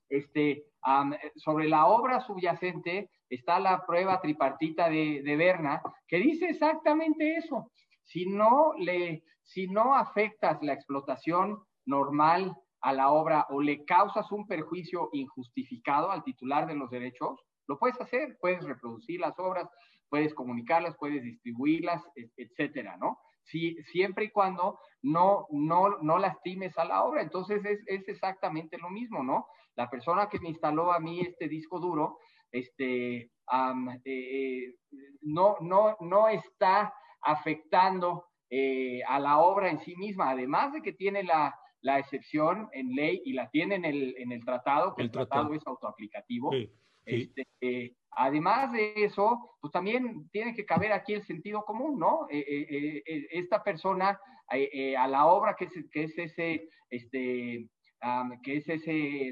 este, 0.07 0.65
um, 0.85 1.13
sobre 1.35 1.67
la 1.67 1.87
obra 1.87 2.21
subyacente 2.21 3.09
está 3.27 3.59
la 3.59 3.87
prueba 3.87 4.21
tripartita 4.21 4.87
de, 4.87 5.23
de 5.23 5.35
Berna, 5.35 5.81
que 6.07 6.17
dice 6.17 6.45
exactamente 6.45 7.37
eso. 7.37 7.71
Si 8.03 8.27
no, 8.27 8.73
le, 8.77 9.23
si 9.41 9.65
no 9.65 9.95
afectas 9.95 10.61
la 10.61 10.73
explotación 10.73 11.57
normal 11.87 12.55
a 12.81 12.93
la 12.93 13.11
obra 13.11 13.45
o 13.49 13.61
le 13.61 13.83
causas 13.85 14.31
un 14.31 14.47
perjuicio 14.47 15.09
injustificado 15.13 16.11
al 16.11 16.23
titular 16.23 16.67
de 16.67 16.75
los 16.75 16.89
derechos, 16.89 17.39
lo 17.67 17.77
puedes 17.77 17.99
hacer, 18.01 18.37
puedes 18.39 18.63
reproducir 18.63 19.19
las 19.19 19.37
obras, 19.37 19.69
puedes 20.09 20.33
comunicarlas, 20.33 20.95
puedes 20.97 21.23
distribuirlas, 21.23 22.01
etcétera, 22.35 22.97
¿no? 22.97 23.19
Si, 23.43 23.75
siempre 23.91 24.25
y 24.25 24.31
cuando 24.31 24.79
no, 25.01 25.45
no, 25.51 25.99
no 26.01 26.17
lastimes 26.17 26.77
a 26.77 26.85
la 26.85 27.03
obra. 27.03 27.21
Entonces 27.21 27.63
es, 27.65 27.79
es, 27.85 28.07
exactamente 28.07 28.77
lo 28.77 28.89
mismo, 28.89 29.23
¿no? 29.23 29.45
La 29.75 29.89
persona 29.89 30.29
que 30.29 30.39
me 30.39 30.49
instaló 30.49 30.91
a 30.91 30.99
mí 30.99 31.21
este 31.21 31.47
disco 31.47 31.79
duro, 31.79 32.19
este, 32.51 33.31
um, 33.51 33.89
eh, 34.03 34.73
no, 35.21 35.57
no, 35.61 35.95
no 35.99 36.27
está 36.27 36.93
afectando 37.21 38.25
eh, 38.49 39.01
a 39.07 39.19
la 39.19 39.39
obra 39.39 39.69
en 39.69 39.79
sí 39.79 39.95
misma, 39.95 40.31
además 40.31 40.73
de 40.73 40.81
que 40.81 40.93
tiene 40.93 41.23
la, 41.23 41.55
la 41.81 41.99
excepción 41.99 42.69
en 42.73 42.95
ley 42.95 43.21
y 43.25 43.33
la 43.33 43.49
tiene 43.49 43.75
en 43.75 43.85
el, 43.85 44.15
en 44.17 44.31
el 44.31 44.43
tratado, 44.43 44.95
que 44.95 45.03
el, 45.03 45.07
el 45.07 45.11
tratado, 45.11 45.41
tratado, 45.41 45.55
es 45.55 45.67
autoaplicativo. 45.67 46.51
Sí. 46.51 46.71
Este, 47.05 47.47
eh, 47.61 47.95
además 48.11 48.71
de 48.71 48.93
eso, 48.97 49.57
pues 49.61 49.71
también 49.71 50.29
tiene 50.31 50.53
que 50.53 50.65
caber 50.65 50.91
aquí 50.91 51.13
el 51.13 51.23
sentido 51.23 51.63
común, 51.63 51.97
¿no? 51.97 52.27
Eh, 52.29 52.39
eh, 52.47 53.03
eh 53.05 53.27
esta 53.31 53.63
persona 53.63 54.19
eh, 54.51 54.95
a 54.95 55.07
la 55.07 55.25
obra 55.25 55.55
que 55.55 55.65
es, 55.65 55.73
que 55.91 56.03
es 56.03 56.17
ese, 56.17 56.69
este, 56.89 57.69
um, 58.03 58.41
que 58.41 58.57
es 58.57 58.67
ese, 58.67 59.31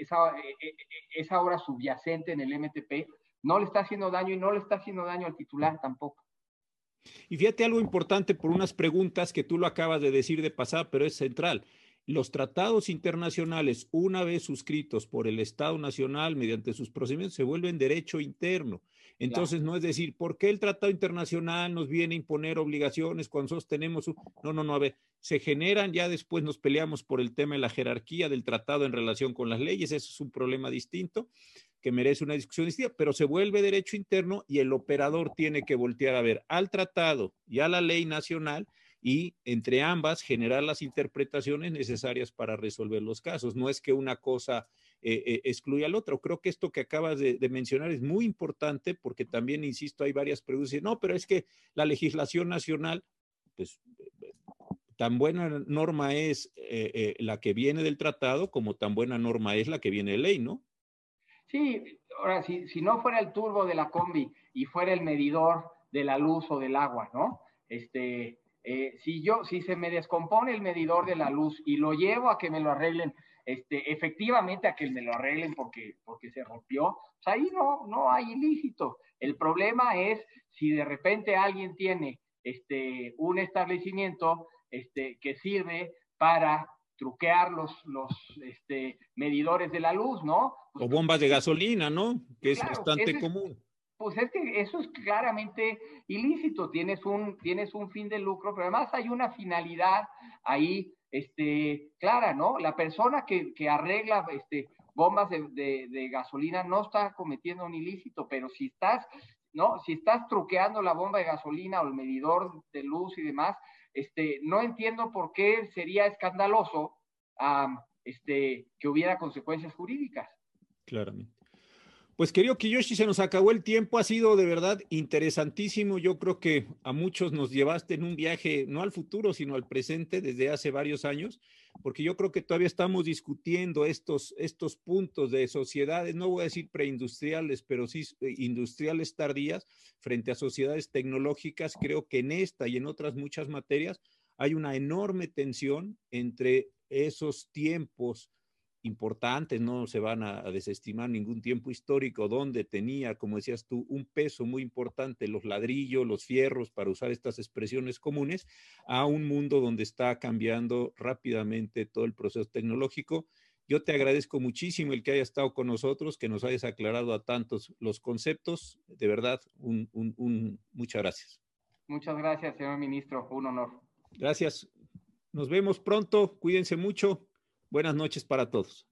esa, 0.00 0.34
esa 1.14 1.40
obra 1.40 1.58
subyacente 1.58 2.32
en 2.32 2.40
el 2.40 2.58
MTP, 2.58 3.08
no 3.42 3.58
le 3.58 3.64
está 3.64 3.80
haciendo 3.80 4.10
daño 4.10 4.34
y 4.34 4.38
no 4.38 4.52
le 4.52 4.58
está 4.58 4.76
haciendo 4.76 5.04
daño 5.04 5.26
al 5.26 5.36
titular 5.36 5.80
tampoco. 5.80 6.21
Y 7.28 7.36
fíjate 7.36 7.64
algo 7.64 7.80
importante 7.80 8.34
por 8.34 8.50
unas 8.50 8.72
preguntas 8.72 9.32
que 9.32 9.44
tú 9.44 9.58
lo 9.58 9.66
acabas 9.66 10.00
de 10.00 10.10
decir 10.10 10.42
de 10.42 10.50
pasada, 10.50 10.90
pero 10.90 11.04
es 11.04 11.16
central 11.16 11.64
los 12.06 12.30
tratados 12.30 12.88
internacionales, 12.88 13.88
una 13.92 14.24
vez 14.24 14.42
suscritos 14.42 15.06
por 15.06 15.28
el 15.28 15.38
Estado 15.38 15.78
Nacional 15.78 16.36
mediante 16.36 16.72
sus 16.72 16.90
procedimientos, 16.90 17.34
se 17.34 17.44
vuelven 17.44 17.78
derecho 17.78 18.20
interno. 18.20 18.82
Entonces, 19.18 19.60
claro. 19.60 19.72
no 19.72 19.76
es 19.76 19.82
decir, 19.82 20.16
¿por 20.16 20.36
qué 20.36 20.50
el 20.50 20.58
Tratado 20.58 20.90
Internacional 20.90 21.72
nos 21.72 21.88
viene 21.88 22.14
a 22.14 22.16
imponer 22.16 22.58
obligaciones 22.58 23.28
cuando 23.28 23.50
sostenemos? 23.50 24.08
Un... 24.08 24.16
No, 24.42 24.52
no, 24.52 24.64
no, 24.64 24.74
a 24.74 24.80
ver, 24.80 24.96
se 25.20 25.38
generan, 25.38 25.92
ya 25.92 26.08
después 26.08 26.42
nos 26.42 26.58
peleamos 26.58 27.04
por 27.04 27.20
el 27.20 27.34
tema 27.34 27.54
de 27.54 27.60
la 27.60 27.68
jerarquía 27.68 28.28
del 28.28 28.42
tratado 28.42 28.84
en 28.84 28.92
relación 28.92 29.32
con 29.32 29.48
las 29.48 29.60
leyes, 29.60 29.92
eso 29.92 30.10
es 30.10 30.20
un 30.20 30.32
problema 30.32 30.70
distinto 30.70 31.28
que 31.82 31.92
merece 31.92 32.24
una 32.24 32.34
discusión 32.34 32.66
distinta, 32.66 32.94
pero 32.96 33.12
se 33.12 33.24
vuelve 33.24 33.60
derecho 33.60 33.96
interno 33.96 34.44
y 34.46 34.60
el 34.60 34.72
operador 34.72 35.32
tiene 35.36 35.62
que 35.62 35.74
voltear 35.74 36.14
a 36.14 36.22
ver 36.22 36.44
al 36.48 36.70
tratado 36.70 37.34
y 37.46 37.58
a 37.58 37.68
la 37.68 37.80
ley 37.80 38.06
nacional 38.06 38.66
y 39.02 39.34
entre 39.44 39.82
ambas 39.82 40.22
generar 40.22 40.62
las 40.62 40.80
interpretaciones 40.80 41.72
necesarias 41.72 42.30
para 42.30 42.56
resolver 42.56 43.02
los 43.02 43.20
casos. 43.20 43.56
No 43.56 43.68
es 43.68 43.80
que 43.80 43.92
una 43.92 44.14
cosa 44.14 44.68
eh, 45.02 45.24
eh, 45.26 45.40
excluya 45.42 45.86
al 45.86 45.96
otro. 45.96 46.20
Creo 46.20 46.40
que 46.40 46.48
esto 46.48 46.70
que 46.70 46.82
acabas 46.82 47.18
de, 47.18 47.36
mencionar 47.50 47.90
es 47.90 48.00
muy 48.00 48.24
importante 48.24 48.94
porque 48.94 49.24
también, 49.24 49.64
insisto, 49.64 50.04
hay 50.04 50.12
varias 50.12 50.40
preguntas. 50.40 50.80
No, 50.82 51.00
pero 51.00 51.16
es 51.16 51.26
que 51.26 51.46
la 51.74 51.84
legislación 51.84 52.48
nacional, 52.48 53.02
pues 53.56 53.80
tan 54.96 55.18
buena 55.18 55.48
norma 55.66 56.14
es 56.14 56.52
eh, 56.54 57.16
la 57.18 57.40
que 57.40 57.54
viene 57.54 57.82
del 57.82 57.98
tratado 57.98 58.52
como 58.52 58.76
tan 58.76 58.94
buena 58.94 59.18
norma 59.18 59.56
es 59.56 59.66
la 59.66 59.80
que 59.80 59.90
viene 59.90 60.12
de 60.12 60.18
ley, 60.18 60.38
¿no? 60.38 60.62
Sí, 61.52 61.84
ahora, 62.18 62.42
si, 62.42 62.66
si 62.68 62.80
no 62.80 63.02
fuera 63.02 63.18
el 63.18 63.34
turbo 63.34 63.66
de 63.66 63.74
la 63.74 63.90
combi 63.90 64.32
y 64.54 64.64
fuera 64.64 64.94
el 64.94 65.02
medidor 65.02 65.70
de 65.90 66.02
la 66.02 66.16
luz 66.16 66.50
o 66.50 66.58
del 66.58 66.74
agua, 66.76 67.10
¿no? 67.12 67.40
Este, 67.68 68.38
eh, 68.64 68.94
si 69.04 69.22
yo, 69.22 69.44
si 69.44 69.60
se 69.60 69.76
me 69.76 69.90
descompone 69.90 70.54
el 70.54 70.62
medidor 70.62 71.04
de 71.04 71.14
la 71.14 71.28
luz 71.28 71.62
y 71.66 71.76
lo 71.76 71.92
llevo 71.92 72.30
a 72.30 72.38
que 72.38 72.50
me 72.50 72.60
lo 72.60 72.70
arreglen, 72.70 73.12
este, 73.44 73.92
efectivamente 73.92 74.66
a 74.66 74.74
que 74.74 74.90
me 74.90 75.02
lo 75.02 75.12
arreglen 75.12 75.52
porque, 75.52 75.96
porque 76.06 76.30
se 76.30 76.42
rompió, 76.42 76.96
pues 77.22 77.36
ahí 77.36 77.50
no, 77.52 77.86
no 77.86 78.10
hay 78.10 78.32
ilícito. 78.32 78.96
El 79.20 79.36
problema 79.36 79.96
es 79.96 80.24
si 80.52 80.70
de 80.70 80.86
repente 80.86 81.36
alguien 81.36 81.76
tiene 81.76 82.18
este, 82.42 83.14
un 83.18 83.38
establecimiento 83.38 84.46
este, 84.70 85.18
que 85.20 85.34
sirve 85.34 85.92
para 86.16 86.66
truquear 86.96 87.50
los, 87.52 87.72
los 87.84 88.10
este, 88.44 88.98
medidores 89.16 89.70
de 89.72 89.80
la 89.80 89.92
luz, 89.92 90.22
¿no? 90.24 90.54
o 90.74 90.88
bombas 90.88 91.20
de 91.20 91.28
gasolina, 91.28 91.90
¿no? 91.90 92.20
Que 92.40 92.52
es 92.52 92.60
bastante 92.60 93.18
común. 93.20 93.58
pues 93.96 94.16
es 94.16 94.30
que 94.30 94.60
eso 94.60 94.80
es 94.80 94.88
claramente 94.88 95.78
ilícito, 96.08 96.70
tienes 96.70 97.04
un, 97.04 97.38
tienes 97.38 97.74
un 97.74 97.90
fin 97.90 98.08
de 98.08 98.18
lucro, 98.18 98.54
pero 98.54 98.64
además 98.64 98.92
hay 98.92 99.08
una 99.08 99.32
finalidad 99.32 100.04
ahí 100.44 100.92
este, 101.10 101.90
clara, 101.98 102.34
¿no? 102.34 102.58
La 102.58 102.74
persona 102.74 103.24
que, 103.26 103.52
que 103.54 103.68
arregla 103.68 104.26
este, 104.30 104.66
bombas 104.94 105.28
de, 105.30 105.88
de, 105.88 106.08
gasolina 106.08 106.64
no 106.64 106.82
está 106.82 107.12
cometiendo 107.12 107.64
un 107.64 107.74
ilícito, 107.74 108.26
pero 108.28 108.48
si 108.48 108.66
estás, 108.66 109.06
¿no? 109.52 109.78
Si 109.80 109.92
estás 109.92 110.26
truqueando 110.28 110.80
la 110.80 110.94
bomba 110.94 111.18
de 111.18 111.26
gasolina 111.26 111.82
o 111.82 111.86
el 111.86 111.94
medidor 111.94 112.50
de 112.72 112.82
luz 112.82 113.16
y 113.18 113.22
demás, 113.22 113.56
este, 113.94 114.40
no 114.42 114.62
entiendo 114.62 115.10
por 115.12 115.32
qué 115.32 115.66
sería 115.74 116.06
escandaloso 116.06 116.94
este, 118.04 118.68
que 118.78 118.88
hubiera 118.88 119.18
consecuencias 119.18 119.74
jurídicas. 119.74 120.28
Claramente. 120.84 121.32
Pues 122.16 122.30
querido 122.30 122.58
Kiyoshi, 122.58 122.94
se 122.94 123.06
nos 123.06 123.18
acabó 123.20 123.50
el 123.50 123.64
tiempo, 123.64 123.98
ha 123.98 124.04
sido 124.04 124.36
de 124.36 124.44
verdad 124.44 124.78
interesantísimo. 124.90 125.98
Yo 125.98 126.18
creo 126.18 126.40
que 126.40 126.66
a 126.82 126.92
muchos 126.92 127.32
nos 127.32 127.50
llevaste 127.50 127.94
en 127.94 128.04
un 128.04 128.16
viaje, 128.16 128.66
no 128.68 128.82
al 128.82 128.92
futuro, 128.92 129.32
sino 129.32 129.54
al 129.54 129.66
presente 129.66 130.20
desde 130.20 130.50
hace 130.50 130.70
varios 130.70 131.04
años, 131.04 131.40
porque 131.82 132.02
yo 132.02 132.16
creo 132.16 132.32
que 132.32 132.42
todavía 132.42 132.66
estamos 132.66 133.04
discutiendo 133.04 133.84
estos, 133.84 134.34
estos 134.36 134.76
puntos 134.76 135.30
de 135.30 135.48
sociedades, 135.48 136.14
no 136.14 136.28
voy 136.28 136.42
a 136.42 136.44
decir 136.44 136.70
preindustriales, 136.70 137.62
pero 137.62 137.86
sí 137.86 138.02
eh, 138.20 138.34
industriales 138.36 139.16
tardías 139.16 139.66
frente 139.98 140.30
a 140.30 140.36
sociedades 140.36 140.90
tecnológicas. 140.90 141.74
Creo 141.80 142.06
que 142.06 142.20
en 142.20 142.32
esta 142.32 142.68
y 142.68 142.76
en 142.76 142.86
otras 142.86 143.14
muchas 143.14 143.48
materias 143.48 144.00
hay 144.36 144.54
una 144.54 144.76
enorme 144.76 145.28
tensión 145.28 145.98
entre 146.10 146.70
esos 146.88 147.48
tiempos 147.52 148.30
importantes, 148.82 149.60
no 149.60 149.86
se 149.86 150.00
van 150.00 150.22
a, 150.22 150.42
desestimar 150.50 151.08
ningún 151.08 151.40
tiempo 151.40 151.70
histórico 151.70 152.28
donde 152.28 152.64
tenía, 152.64 153.14
como 153.16 153.36
decías 153.36 153.66
tú, 153.66 153.86
un 153.88 154.04
peso 154.04 154.44
muy 154.44 154.62
importante 154.62 155.28
los 155.28 155.44
ladrillos, 155.44 156.06
los 156.06 156.24
fierros, 156.24 156.70
para 156.70 156.90
usar 156.90 157.10
estas 157.10 157.38
expresiones 157.38 157.98
comunes, 157.98 158.46
a 158.86 159.06
un 159.06 159.26
mundo 159.26 159.60
donde 159.60 159.82
está 159.82 160.18
cambiando 160.18 160.92
rápidamente 160.96 161.86
todo 161.86 162.04
el 162.04 162.14
proceso 162.14 162.48
tecnológico. 162.48 163.26
Yo 163.68 163.84
te 163.84 163.92
agradezco 163.92 164.40
muchísimo 164.40 164.92
el 164.92 165.02
que 165.02 165.12
haya 165.12 165.22
estado 165.22 165.54
con 165.54 165.68
nosotros, 165.68 166.18
que 166.18 166.28
nos 166.28 166.44
hayas 166.44 166.64
aclarado 166.64 167.14
a 167.14 167.24
tantos 167.24 167.72
los 167.78 168.00
conceptos. 168.00 168.78
De 168.88 169.06
verdad, 169.06 169.40
un, 169.58 169.88
un, 169.92 170.58
muchas 170.72 171.02
gracias. 171.02 171.40
Muchas 171.86 172.16
gracias, 172.16 172.56
señor 172.56 172.78
ministro. 172.78 173.28
Un 173.30 173.46
honor. 173.46 173.70
Gracias. 174.18 174.68
Nos 175.32 175.48
vemos 175.48 175.78
pronto. 175.78 176.38
Cuídense 176.38 176.76
mucho. 176.76 177.26
Buenas 177.72 177.94
noches 177.94 178.22
para 178.22 178.50
todos. 178.50 178.86